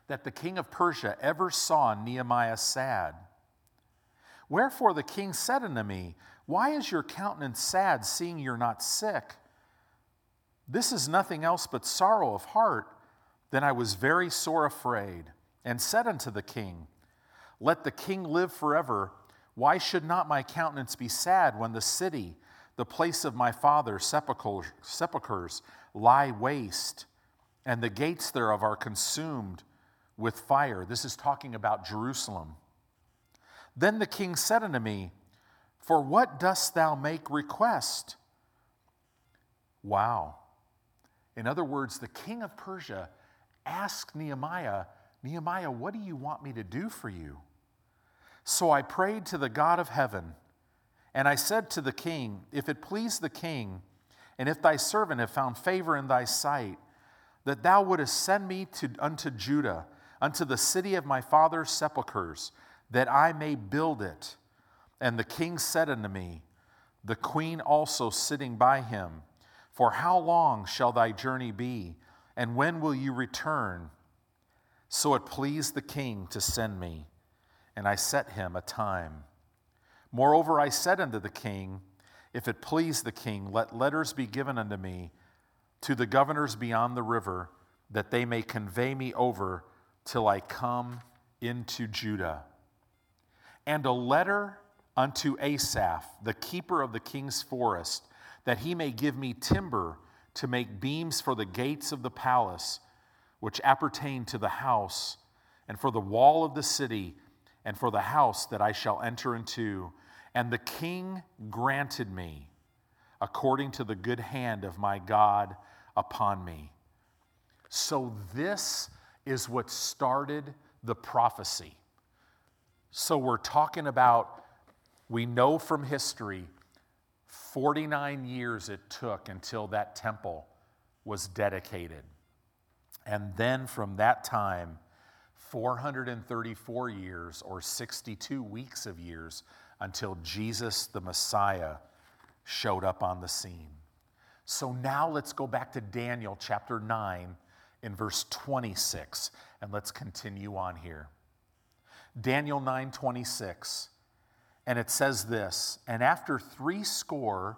that 0.07 0.23
the 0.23 0.31
king 0.31 0.57
of 0.57 0.71
Persia 0.71 1.15
ever 1.21 1.49
saw 1.49 1.93
Nehemiah 1.93 2.57
sad. 2.57 3.15
Wherefore 4.49 4.93
the 4.93 5.03
king 5.03 5.33
said 5.33 5.63
unto 5.63 5.83
me, 5.83 6.15
Why 6.45 6.71
is 6.71 6.91
your 6.91 7.03
countenance 7.03 7.59
sad, 7.59 8.05
seeing 8.05 8.39
you're 8.39 8.57
not 8.57 8.81
sick? 8.81 9.35
This 10.67 10.91
is 10.91 11.07
nothing 11.07 11.43
else 11.43 11.67
but 11.67 11.85
sorrow 11.85 12.33
of 12.33 12.45
heart. 12.45 12.87
Then 13.51 13.63
I 13.63 13.71
was 13.71 13.93
very 13.95 14.29
sore 14.29 14.65
afraid, 14.65 15.25
and 15.65 15.81
said 15.81 16.07
unto 16.07 16.29
the 16.29 16.43
king, 16.43 16.87
Let 17.59 17.83
the 17.83 17.91
king 17.91 18.23
live 18.23 18.53
forever. 18.53 19.11
Why 19.55 19.77
should 19.77 20.05
not 20.05 20.27
my 20.27 20.43
countenance 20.43 20.95
be 20.95 21.07
sad 21.07 21.57
when 21.59 21.73
the 21.73 21.81
city, 21.81 22.35
the 22.79 22.85
place 22.85 23.25
of 23.25 23.35
my 23.35 23.51
father's 23.51 24.05
sepulchres, 24.05 25.61
lie 25.93 26.31
waste, 26.31 27.07
and 27.65 27.83
the 27.83 27.89
gates 27.89 28.31
thereof 28.31 28.63
are 28.63 28.77
consumed 28.77 29.63
with 30.15 30.39
fire? 30.39 30.85
This 30.87 31.03
is 31.03 31.17
talking 31.17 31.53
about 31.53 31.85
Jerusalem. 31.85 32.55
Then 33.75 33.99
the 33.99 34.05
king 34.05 34.37
said 34.37 34.63
unto 34.63 34.79
me, 34.79 35.11
For 35.77 36.01
what 36.01 36.39
dost 36.39 36.73
thou 36.73 36.95
make 36.95 37.29
request? 37.29 38.15
Wow. 39.83 40.35
In 41.35 41.47
other 41.47 41.65
words, 41.65 41.99
the 41.99 42.07
king 42.07 42.41
of 42.41 42.55
Persia 42.55 43.09
asked 43.65 44.15
Nehemiah, 44.15 44.85
Nehemiah, 45.21 45.69
what 45.69 45.93
do 45.93 45.99
you 45.99 46.15
want 46.15 46.43
me 46.43 46.53
to 46.53 46.63
do 46.63 46.87
for 46.87 47.09
you? 47.09 47.39
So 48.45 48.71
I 48.71 48.83
prayed 48.83 49.25
to 49.25 49.37
the 49.37 49.49
God 49.49 49.79
of 49.79 49.89
heaven, 49.89 50.33
and 51.13 51.27
I 51.27 51.35
said 51.35 51.69
to 51.71 51.81
the 51.81 51.91
king, 51.91 52.41
If 52.51 52.69
it 52.69 52.81
please 52.81 53.19
the 53.19 53.29
king, 53.29 53.81
and 54.37 54.47
if 54.47 54.61
thy 54.61 54.75
servant 54.75 55.19
have 55.19 55.31
found 55.31 55.57
favor 55.57 55.97
in 55.97 56.07
thy 56.07 56.25
sight, 56.25 56.77
that 57.45 57.63
thou 57.63 57.81
wouldest 57.81 58.21
send 58.23 58.47
me 58.47 58.65
to, 58.73 58.89
unto 58.99 59.29
Judah, 59.29 59.85
unto 60.21 60.45
the 60.45 60.57
city 60.57 60.95
of 60.95 61.05
my 61.05 61.21
father's 61.21 61.69
sepulchres, 61.69 62.51
that 62.91 63.11
I 63.11 63.33
may 63.33 63.55
build 63.55 64.01
it. 64.01 64.35
And 65.01 65.17
the 65.17 65.23
king 65.23 65.57
said 65.57 65.89
unto 65.89 66.09
me, 66.09 66.41
the 67.03 67.15
queen 67.15 67.61
also 67.61 68.09
sitting 68.09 68.57
by 68.57 68.81
him, 68.81 69.23
For 69.71 69.91
how 69.91 70.17
long 70.19 70.65
shall 70.65 70.91
thy 70.91 71.11
journey 71.11 71.51
be, 71.51 71.95
and 72.35 72.55
when 72.55 72.81
will 72.81 72.95
you 72.95 73.13
return? 73.13 73.89
So 74.89 75.15
it 75.15 75.25
pleased 75.25 75.75
the 75.75 75.81
king 75.81 76.27
to 76.31 76.41
send 76.41 76.79
me 76.79 77.07
and 77.79 77.87
I 77.87 77.95
set 77.95 78.31
him 78.31 78.57
a 78.57 78.61
time. 78.61 79.23
Moreover, 80.11 80.59
I 80.59 80.69
said 80.69 80.99
unto 80.99 81.19
the 81.19 81.29
king, 81.29 81.81
If 82.33 82.47
it 82.47 82.61
please 82.61 83.03
the 83.03 83.11
king, 83.11 83.51
let 83.51 83.75
letters 83.75 84.13
be 84.13 84.25
given 84.25 84.57
unto 84.57 84.77
me 84.77 85.11
to 85.81 85.95
the 85.95 86.05
governors 86.05 86.55
beyond 86.55 86.97
the 86.97 87.03
river, 87.03 87.49
that 87.91 88.11
they 88.11 88.25
may 88.25 88.41
convey 88.41 88.93
me 88.95 89.13
over 89.13 89.63
till 90.05 90.27
I 90.27 90.39
come 90.39 90.99
into 91.41 91.87
Judah. 91.87 92.43
And 93.65 93.85
a 93.85 93.91
letter 93.91 94.59
unto 94.97 95.37
Asaph, 95.39 96.05
the 96.23 96.33
keeper 96.33 96.81
of 96.81 96.91
the 96.91 96.99
king's 96.99 97.41
forest, 97.41 98.07
that 98.45 98.59
he 98.59 98.75
may 98.75 98.91
give 98.91 99.15
me 99.15 99.33
timber 99.33 99.99
to 100.35 100.47
make 100.47 100.79
beams 100.79 101.21
for 101.21 101.35
the 101.35 101.45
gates 101.45 101.91
of 101.91 102.01
the 102.01 102.09
palace, 102.09 102.79
which 103.39 103.61
appertain 103.63 104.25
to 104.25 104.37
the 104.37 104.49
house, 104.49 105.17
and 105.67 105.79
for 105.79 105.91
the 105.91 105.99
wall 105.99 106.43
of 106.43 106.55
the 106.55 106.63
city 106.63 107.15
and 107.65 107.77
for 107.77 107.91
the 107.91 108.01
house 108.01 108.45
that 108.47 108.61
I 108.61 108.71
shall 108.71 109.01
enter 109.01 109.35
into. 109.35 109.91
And 110.33 110.51
the 110.51 110.57
king 110.57 111.23
granted 111.49 112.11
me 112.11 112.47
according 113.21 113.71
to 113.71 113.83
the 113.83 113.95
good 113.95 114.19
hand 114.19 114.63
of 114.63 114.77
my 114.77 114.99
God 114.99 115.55
upon 115.97 116.43
me. 116.45 116.71
So, 117.69 118.15
this 118.33 118.89
is 119.25 119.47
what 119.47 119.69
started 119.69 120.55
the 120.83 120.95
prophecy. 120.95 121.75
So, 122.91 123.17
we're 123.17 123.37
talking 123.37 123.87
about, 123.87 124.43
we 125.09 125.25
know 125.25 125.59
from 125.59 125.83
history, 125.83 126.47
49 127.27 128.25
years 128.25 128.69
it 128.69 128.79
took 128.89 129.29
until 129.29 129.67
that 129.67 129.95
temple 129.95 130.47
was 131.05 131.27
dedicated. 131.27 132.03
And 133.05 133.35
then 133.37 133.67
from 133.67 133.97
that 133.97 134.23
time, 134.23 134.79
434 135.49 136.89
years 136.89 137.41
or 137.43 137.61
62 137.61 138.43
weeks 138.43 138.85
of 138.85 138.99
years 138.99 139.43
until 139.79 140.17
Jesus 140.23 140.87
the 140.87 141.01
Messiah 141.01 141.75
showed 142.43 142.83
up 142.83 143.03
on 143.03 143.21
the 143.21 143.27
scene. 143.27 143.69
So 144.45 144.73
now 144.73 145.09
let's 145.09 145.33
go 145.33 145.47
back 145.47 145.71
to 145.73 145.81
Daniel 145.81 146.37
chapter 146.39 146.79
9 146.79 147.35
in 147.83 147.95
verse 147.95 148.25
26 148.29 149.31
and 149.61 149.71
let's 149.71 149.91
continue 149.91 150.55
on 150.55 150.75
here. 150.75 151.09
Daniel 152.19 152.59
9:26 152.59 153.89
and 154.67 154.77
it 154.77 154.89
says 154.89 155.25
this, 155.25 155.79
and 155.87 156.03
after 156.03 156.37
3 156.37 156.83
score 156.83 157.57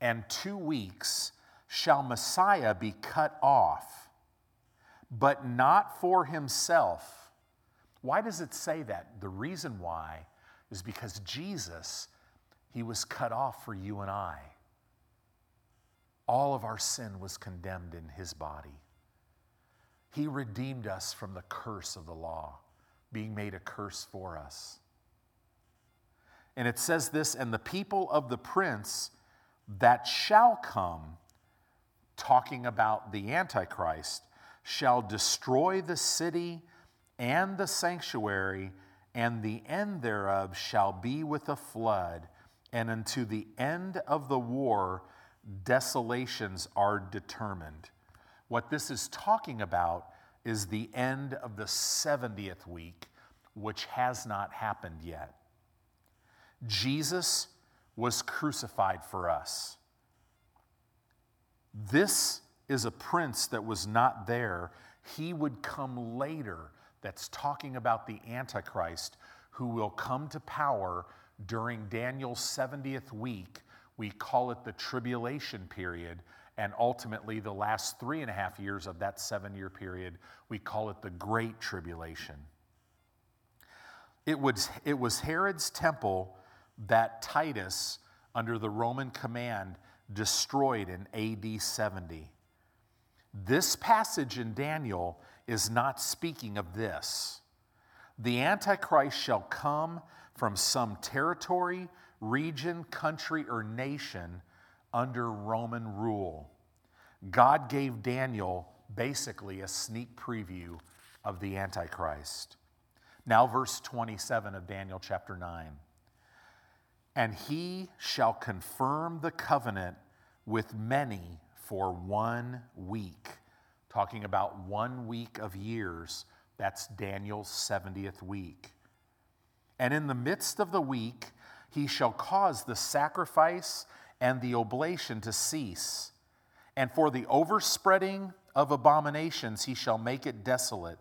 and 0.00 0.28
2 0.28 0.56
weeks 0.56 1.32
shall 1.68 2.02
Messiah 2.02 2.74
be 2.74 2.92
cut 3.00 3.38
off 3.40 4.01
but 5.18 5.46
not 5.46 6.00
for 6.00 6.24
himself. 6.24 7.30
Why 8.00 8.20
does 8.22 8.40
it 8.40 8.54
say 8.54 8.82
that? 8.84 9.20
The 9.20 9.28
reason 9.28 9.78
why 9.78 10.26
is 10.70 10.82
because 10.82 11.20
Jesus, 11.20 12.08
he 12.72 12.82
was 12.82 13.04
cut 13.04 13.30
off 13.30 13.64
for 13.64 13.74
you 13.74 14.00
and 14.00 14.10
I. 14.10 14.38
all 16.28 16.54
of 16.54 16.64
our 16.64 16.78
sin 16.78 17.20
was 17.20 17.36
condemned 17.36 17.94
in 17.94 18.08
his 18.16 18.32
body. 18.32 18.80
He 20.14 20.26
redeemed 20.26 20.86
us 20.86 21.12
from 21.12 21.34
the 21.34 21.42
curse 21.48 21.96
of 21.96 22.06
the 22.06 22.14
law, 22.14 22.58
being 23.12 23.34
made 23.34 23.54
a 23.54 23.58
curse 23.58 24.06
for 24.10 24.38
us. 24.38 24.78
And 26.56 26.68
it 26.68 26.78
says 26.78 27.10
this, 27.10 27.34
and 27.34 27.52
the 27.52 27.58
people 27.58 28.10
of 28.10 28.28
the 28.28 28.38
prince 28.38 29.10
that 29.78 30.06
shall 30.06 30.56
come, 30.56 31.16
talking 32.16 32.66
about 32.66 33.12
the 33.12 33.32
Antichrist, 33.32 34.22
shall 34.62 35.02
destroy 35.02 35.80
the 35.80 35.96
city 35.96 36.62
and 37.18 37.56
the 37.58 37.66
sanctuary, 37.66 38.72
and 39.14 39.42
the 39.42 39.62
end 39.66 40.02
thereof 40.02 40.56
shall 40.56 40.92
be 40.92 41.22
with 41.22 41.48
a 41.48 41.56
flood, 41.56 42.28
and 42.72 42.90
unto 42.90 43.24
the 43.24 43.46
end 43.58 43.98
of 44.06 44.28
the 44.28 44.38
war 44.38 45.02
desolations 45.64 46.68
are 46.76 46.98
determined. 46.98 47.90
What 48.48 48.70
this 48.70 48.90
is 48.90 49.08
talking 49.08 49.62
about 49.62 50.06
is 50.44 50.66
the 50.66 50.90
end 50.94 51.34
of 51.34 51.56
the 51.56 51.64
70th 51.64 52.66
week, 52.66 53.06
which 53.54 53.84
has 53.86 54.26
not 54.26 54.52
happened 54.52 55.00
yet. 55.02 55.34
Jesus 56.66 57.48
was 57.96 58.22
crucified 58.22 59.04
for 59.04 59.28
us. 59.28 59.76
This 61.90 62.40
is 62.72 62.84
a 62.84 62.90
prince 62.90 63.46
that 63.48 63.64
was 63.64 63.86
not 63.86 64.26
there. 64.26 64.72
He 65.16 65.32
would 65.32 65.62
come 65.62 66.18
later, 66.18 66.70
that's 67.02 67.28
talking 67.28 67.76
about 67.76 68.06
the 68.06 68.20
Antichrist, 68.28 69.16
who 69.50 69.66
will 69.66 69.90
come 69.90 70.28
to 70.28 70.40
power 70.40 71.04
during 71.46 71.86
Daniel's 71.88 72.40
70th 72.40 73.12
week. 73.12 73.60
We 73.96 74.10
call 74.10 74.50
it 74.50 74.64
the 74.64 74.72
tribulation 74.72 75.68
period. 75.68 76.22
And 76.58 76.72
ultimately, 76.78 77.40
the 77.40 77.52
last 77.52 77.98
three 77.98 78.20
and 78.20 78.30
a 78.30 78.34
half 78.34 78.58
years 78.58 78.86
of 78.86 78.98
that 79.00 79.20
seven 79.20 79.54
year 79.54 79.70
period, 79.70 80.18
we 80.48 80.58
call 80.58 80.90
it 80.90 80.96
the 81.02 81.10
Great 81.10 81.60
Tribulation. 81.60 82.36
It 84.26 84.38
was, 84.38 84.68
it 84.84 84.98
was 84.98 85.20
Herod's 85.20 85.70
temple 85.70 86.36
that 86.86 87.22
Titus, 87.22 87.98
under 88.34 88.58
the 88.58 88.70
Roman 88.70 89.10
command, 89.10 89.76
destroyed 90.12 90.88
in 90.88 91.06
AD 91.14 91.60
70. 91.60 92.30
This 93.34 93.76
passage 93.76 94.38
in 94.38 94.54
Daniel 94.54 95.18
is 95.46 95.70
not 95.70 96.00
speaking 96.00 96.58
of 96.58 96.74
this. 96.74 97.40
The 98.18 98.40
Antichrist 98.40 99.18
shall 99.18 99.40
come 99.40 100.00
from 100.36 100.54
some 100.54 100.96
territory, 101.00 101.88
region, 102.20 102.84
country, 102.84 103.44
or 103.48 103.62
nation 103.62 104.42
under 104.92 105.30
Roman 105.30 105.96
rule. 105.96 106.50
God 107.30 107.68
gave 107.68 108.02
Daniel 108.02 108.68
basically 108.94 109.60
a 109.60 109.68
sneak 109.68 110.14
preview 110.16 110.78
of 111.24 111.40
the 111.40 111.56
Antichrist. 111.56 112.56
Now, 113.24 113.46
verse 113.46 113.80
27 113.80 114.54
of 114.54 114.66
Daniel 114.66 114.98
chapter 114.98 115.36
9. 115.36 115.66
And 117.14 117.34
he 117.34 117.88
shall 117.98 118.32
confirm 118.32 119.20
the 119.22 119.30
covenant 119.30 119.96
with 120.44 120.74
many 120.74 121.38
for 121.62 121.92
one 121.92 122.60
week. 122.76 123.28
Talking 123.88 124.24
about 124.24 124.58
one 124.66 125.06
week 125.06 125.38
of 125.38 125.54
years, 125.54 126.24
that's 126.58 126.86
Daniel's 126.88 127.48
70th 127.48 128.22
week. 128.22 128.72
And 129.78 129.92
in 129.92 130.06
the 130.06 130.14
midst 130.14 130.60
of 130.60 130.72
the 130.72 130.80
week, 130.80 131.26
he 131.70 131.86
shall 131.86 132.12
cause 132.12 132.64
the 132.64 132.76
sacrifice 132.76 133.86
and 134.20 134.40
the 134.40 134.54
oblation 134.54 135.20
to 135.22 135.32
cease. 135.32 136.12
And 136.76 136.90
for 136.92 137.10
the 137.10 137.26
overspreading 137.26 138.32
of 138.54 138.70
abominations, 138.70 139.64
he 139.64 139.74
shall 139.74 139.98
make 139.98 140.26
it 140.26 140.44
desolate, 140.44 140.98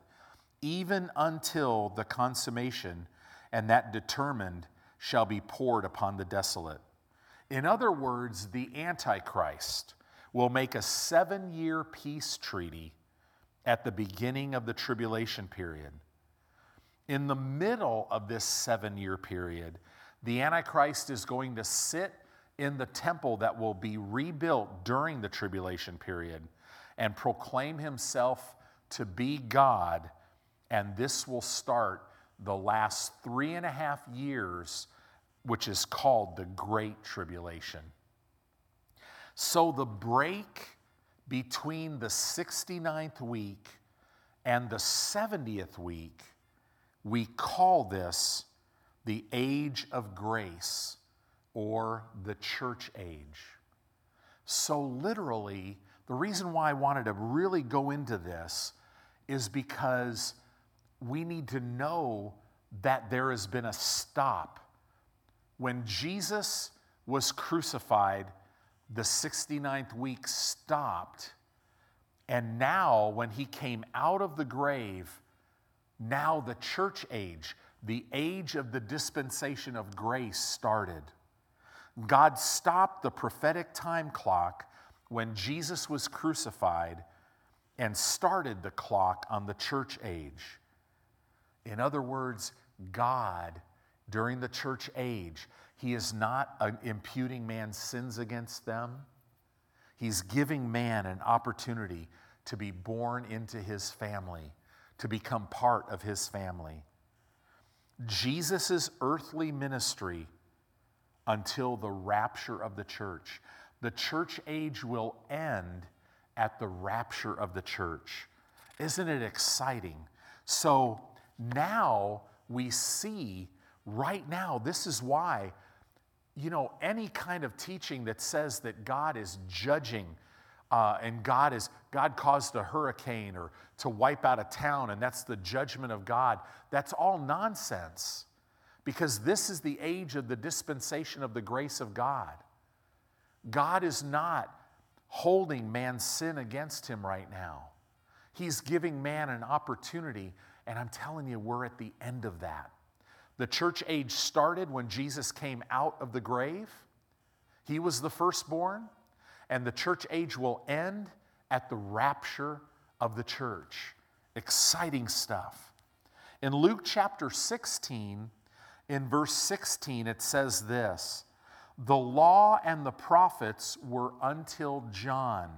even 0.62 1.10
until 1.15 1.89
the 1.95 2.04
consummation, 2.04 3.08
and 3.52 3.69
that 3.69 3.93
determined 3.93 4.67
shall 4.97 5.26
be 5.26 5.41
poured 5.41 5.86
upon 5.86 6.17
the 6.17 6.26
desolate. 6.26 6.82
In 7.50 7.65
other 7.65 7.91
words, 7.91 8.47
the 8.47 8.69
Antichrist 8.76 9.93
will 10.34 10.50
make 10.50 10.76
a 10.76 10.82
seven 10.82 11.52
year 11.54 11.84
peace 11.84 12.38
treaty 12.38 12.94
at 13.65 13.84
the 13.84 13.91
beginning 13.91 14.56
of 14.56 14.65
the 14.65 14.74
tribulation 14.74 15.48
period. 15.48 15.91
In 17.08 17.28
the 17.28 17.36
middle 17.36 18.08
of 18.10 18.28
this 18.28 18.44
seven 18.44 18.98
year 18.98 19.17
period, 19.17 19.80
the 20.24 20.41
Antichrist 20.41 21.10
is 21.10 21.26
going 21.26 21.56
to 21.56 21.63
sit 21.63 22.13
in 22.58 22.78
the 22.78 22.86
temple 22.88 23.38
that 23.38 23.60
will 23.60 23.74
be 23.74 23.98
rebuilt 23.98 24.86
during 24.86 25.22
the 25.22 25.30
tribulation 25.30 25.98
period 25.98 26.44
and 26.98 27.15
proclaim 27.15 27.78
himself 27.78 28.56
to 28.91 29.06
be 29.06 29.38
God. 29.38 30.10
And 30.70 30.96
this 30.96 31.28
will 31.28 31.41
start 31.41 32.04
the 32.39 32.56
last 32.56 33.13
three 33.24 33.56
and 33.56 33.65
a 33.65 33.72
half 33.72 34.02
years, 34.13 34.88
which 35.44 35.67
is 35.67 35.86
called 35.86 36.38
the 36.38 36.46
Great 36.46 37.04
Tribulation. 37.04 37.82
So 39.44 39.72
the 39.72 39.88
break 39.88 40.68
between 41.28 41.98
the 41.98 42.10
69th 42.10 43.22
week 43.22 43.70
and 44.46 44.70
the 44.70 44.76
70th 44.76 45.80
week, 45.80 46.22
we 47.04 47.26
call 47.26 47.86
this 47.86 48.46
the 49.06 49.26
age 49.34 49.88
of 49.92 50.14
grace 50.14 50.98
or 51.56 52.04
the 52.24 52.36
church 52.36 52.92
age. 52.96 53.58
So, 54.46 54.80
literally, 54.80 55.80
the 56.06 56.14
reason 56.14 56.54
why 56.54 56.70
I 56.70 56.74
wanted 56.74 57.06
to 57.06 57.14
really 57.14 57.64
go 57.64 57.90
into 57.90 58.20
this 58.20 58.74
is 59.28 59.50
because 59.50 60.36
we 61.00 61.24
need 61.24 61.48
to 61.48 61.60
know 61.60 62.36
that 62.84 63.10
there 63.10 63.32
has 63.32 63.48
been 63.48 63.66
a 63.66 63.74
stop. 63.74 64.60
When 65.58 65.84
Jesus 65.88 66.70
was 67.08 67.32
crucified, 67.32 68.28
the 68.94 69.02
69th 69.02 69.94
week 69.94 70.28
stopped. 70.28 71.34
And 72.28 72.60
now, 72.60 73.10
when 73.10 73.30
he 73.30 73.46
came 73.46 73.86
out 73.94 74.22
of 74.22 74.36
the 74.38 74.46
grave, 74.46 75.10
now 76.00 76.42
the 76.42 76.56
church 76.56 77.06
age, 77.12 77.56
the 77.84 78.06
age 78.14 78.56
of 78.56 78.72
the 78.72 78.80
dispensation 78.80 79.76
of 79.76 79.96
grace 79.96 80.40
started. 80.40 81.04
God 82.08 82.38
stopped 82.40 83.04
the 83.04 83.12
prophetic 83.12 83.74
time 83.74 84.12
clock 84.12 84.66
when 85.10 85.36
Jesus 85.36 85.90
was 85.90 86.08
crucified 86.08 87.04
and 87.78 87.96
started 87.96 88.64
the 88.64 88.72
clock 88.72 89.26
on 89.30 89.46
the 89.46 89.54
church 89.56 90.00
age. 90.04 90.60
In 91.66 91.80
other 91.80 92.02
words, 92.02 92.54
God, 92.92 93.62
during 94.10 94.40
the 94.40 94.48
church 94.48 94.90
age, 94.96 95.48
He 95.82 95.96
is 95.96 96.13
not 96.13 96.62
imputing 96.84 97.48
man's 97.48 97.76
sins 97.76 98.20
against 98.20 98.67
them. 98.67 98.98
He's 99.98 100.22
giving 100.22 100.72
man 100.72 101.08
an 101.08 101.22
opportunity 101.26 102.08
to 102.46 102.56
be 102.56 102.70
born 102.70 103.26
into 103.26 103.58
His 103.58 103.89
family, 103.89 104.54
to 105.00 105.08
become 105.08 105.48
part 105.48 105.86
of 105.89 106.04
His 106.04 106.28
family. 106.28 106.84
Jesus' 108.06 108.91
earthly 109.02 109.52
ministry 109.52 110.28
until 111.26 111.78
the 111.78 111.89
rapture 111.89 112.62
of 112.62 112.76
the 112.76 112.84
church. 112.84 113.41
The 113.82 113.91
church 113.91 114.39
age 114.46 114.84
will 114.84 115.15
end 115.32 115.88
at 116.38 116.60
the 116.60 116.67
rapture 116.67 117.34
of 117.34 117.56
the 117.56 117.62
church. 117.63 118.28
Isn't 118.78 119.08
it 119.08 119.24
exciting? 119.24 119.98
So 120.46 121.02
now 121.39 122.22
we 122.50 122.70
see, 122.70 123.50
right 123.88 124.28
now, 124.30 124.62
this 124.63 124.86
is 124.86 125.02
why, 125.02 125.54
you 126.36 126.50
know, 126.50 126.72
any 126.82 127.08
kind 127.10 127.44
of 127.44 127.56
teaching 127.58 128.06
that 128.06 128.22
says 128.22 128.60
that 128.62 128.86
God 128.86 129.17
is 129.17 129.38
judging 129.48 130.08
uh, 130.72 130.98
and 131.02 131.22
God 131.24 131.54
is 131.54 131.70
God 131.91 132.15
caused 132.15 132.56
a 132.56 132.63
hurricane 132.63 133.36
or 133.36 133.52
to 133.80 133.89
wipe 133.89 134.24
out 134.26 134.39
a 134.39 134.46
town 134.46 134.89
and 134.91 135.02
that's 135.02 135.24
the 135.24 135.36
judgment 135.38 135.91
of 135.91 136.06
God, 136.06 136.39
that's 136.70 136.94
all 136.94 137.17
nonsense 137.17 138.26
because 138.84 139.20
this 139.20 139.50
is 139.50 139.60
the 139.60 139.78
age 139.80 140.15
of 140.15 140.28
the 140.28 140.36
dispensation 140.36 141.24
of 141.24 141.34
the 141.34 141.41
grace 141.41 141.82
of 141.82 141.94
God. 141.94 142.34
God 143.50 143.84
is 143.84 144.04
not 144.04 144.56
holding 145.08 145.72
man's 145.72 146.06
sin 146.06 146.38
against 146.38 146.88
him 146.88 147.06
right 147.06 147.30
now. 147.30 147.63
He's 148.34 148.62
giving 148.62 149.04
man 149.04 149.30
an 149.30 149.44
opportunity, 149.44 150.34
and 150.65 150.80
I'm 150.80 150.89
telling 150.89 151.28
you, 151.28 151.38
we're 151.38 151.65
at 151.65 151.78
the 151.78 151.91
end 152.02 152.26
of 152.26 152.39
that. 152.39 152.72
The 153.42 153.48
church 153.48 153.84
age 153.88 154.12
started 154.12 154.70
when 154.70 154.88
Jesus 154.88 155.32
came 155.32 155.64
out 155.72 155.96
of 156.00 156.12
the 156.12 156.22
grave. 156.22 156.70
He 157.64 157.80
was 157.80 158.00
the 158.00 158.10
firstborn, 158.12 158.84
and 159.50 159.66
the 159.66 159.72
church 159.72 160.06
age 160.12 160.38
will 160.38 160.64
end 160.68 161.10
at 161.50 161.68
the 161.68 161.76
rapture 161.76 162.62
of 163.00 163.16
the 163.16 163.24
church. 163.24 163.96
Exciting 164.36 165.08
stuff. 165.08 165.74
In 166.44 166.54
Luke 166.54 166.82
chapter 166.84 167.32
16, 167.32 168.30
in 168.90 169.10
verse 169.10 169.34
16, 169.34 170.06
it 170.06 170.22
says 170.22 170.68
this 170.68 171.26
The 171.80 171.98
law 171.98 172.60
and 172.64 172.86
the 172.86 172.92
prophets 172.92 173.76
were 173.84 174.14
until 174.22 174.86
John. 174.92 175.50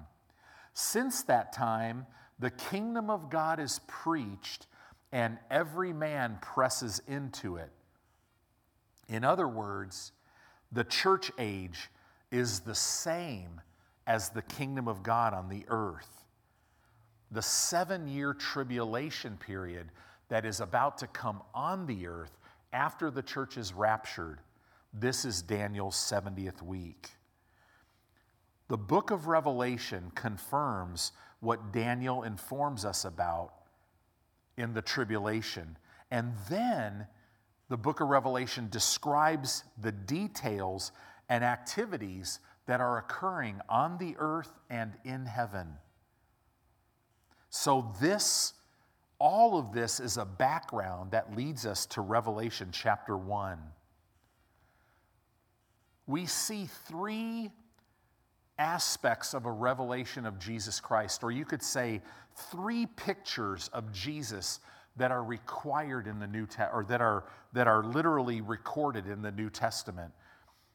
Since 0.74 1.24
that 1.24 1.52
time, 1.52 2.06
the 2.40 2.52
kingdom 2.52 3.10
of 3.10 3.30
God 3.30 3.60
is 3.60 3.82
preached, 3.88 4.68
and 5.14 5.38
every 5.52 5.94
man 5.94 6.40
presses 6.42 7.00
into 7.08 7.58
it. 7.58 7.70
In 9.08 9.24
other 9.24 9.48
words, 9.48 10.12
the 10.72 10.84
church 10.84 11.32
age 11.38 11.92
is 12.32 12.62
the 12.62 12.74
same 12.74 13.62
as 14.08 14.30
the 14.30 14.42
kingdom 14.42 14.88
of 14.88 15.04
God 15.04 15.36
on 15.36 15.50
the 15.50 15.66
earth. 15.68 16.26
The 17.32 17.44
seven 17.44 18.08
year 18.08 18.34
tribulation 18.34 19.38
period 19.38 19.92
that 20.30 20.46
is 20.46 20.60
about 20.60 20.98
to 20.98 21.08
come 21.08 21.44
on 21.54 21.86
the 21.86 22.08
earth 22.08 22.36
after 22.74 23.12
the 23.12 23.22
church 23.22 23.56
is 23.56 23.72
raptured, 23.72 24.40
this 24.96 25.26
is 25.26 25.44
Daniel's 25.44 25.96
70th 25.96 26.64
week. 26.64 27.12
The 28.68 28.78
book 28.78 29.12
of 29.12 29.28
Revelation 29.28 30.12
confirms 30.16 31.12
what 31.40 31.72
Daniel 31.72 32.24
informs 32.24 32.84
us 32.84 33.06
about 33.06 33.54
in 34.58 34.74
the 34.74 34.82
tribulation. 34.82 35.78
And 36.12 36.34
then 36.50 37.08
the 37.70 37.78
book 37.78 38.02
of 38.02 38.10
Revelation 38.10 38.68
describes 38.70 39.64
the 39.82 39.92
details 39.92 40.92
and 41.30 41.44
activities 41.44 42.40
that 42.66 42.80
are 42.80 42.98
occurring 42.98 43.60
on 43.68 43.98
the 43.98 44.16
earth 44.18 44.52
and 44.70 44.94
in 45.04 45.26
heaven. 45.26 45.68
So, 47.50 47.94
this, 48.02 48.54
all 49.20 49.58
of 49.58 49.74
this 49.74 50.00
is 50.00 50.18
a 50.18 50.26
background 50.26 51.12
that 51.12 51.36
leads 51.36 51.66
us 51.66 51.86
to 51.88 52.02
Revelation 52.02 52.70
chapter 52.72 53.16
1. 53.16 53.60
We 56.08 56.26
see 56.26 56.68
three 56.88 57.52
aspects 58.58 59.34
of 59.34 59.46
a 59.46 59.52
revelation 59.52 60.26
of 60.26 60.40
Jesus 60.40 60.80
Christ, 60.80 61.24
or 61.24 61.32
you 61.32 61.46
could 61.46 61.64
say 61.64 62.02
three 62.52 62.86
pictures 62.86 63.70
of 63.74 63.92
Jesus 63.92 64.60
that 64.96 65.12
are 65.12 65.24
required 65.24 66.08
in 66.08 66.20
the 66.20 66.28
New 66.28 66.46
Testament, 66.46 66.72
or 66.74 66.84
that 66.86 67.02
are, 67.02 67.26
that 67.54 67.68
are 67.68 67.84
literally 67.84 68.42
recorded 68.42 69.08
in 69.08 69.22
the 69.22 69.32
New 69.32 69.50
Testament. 69.50 70.12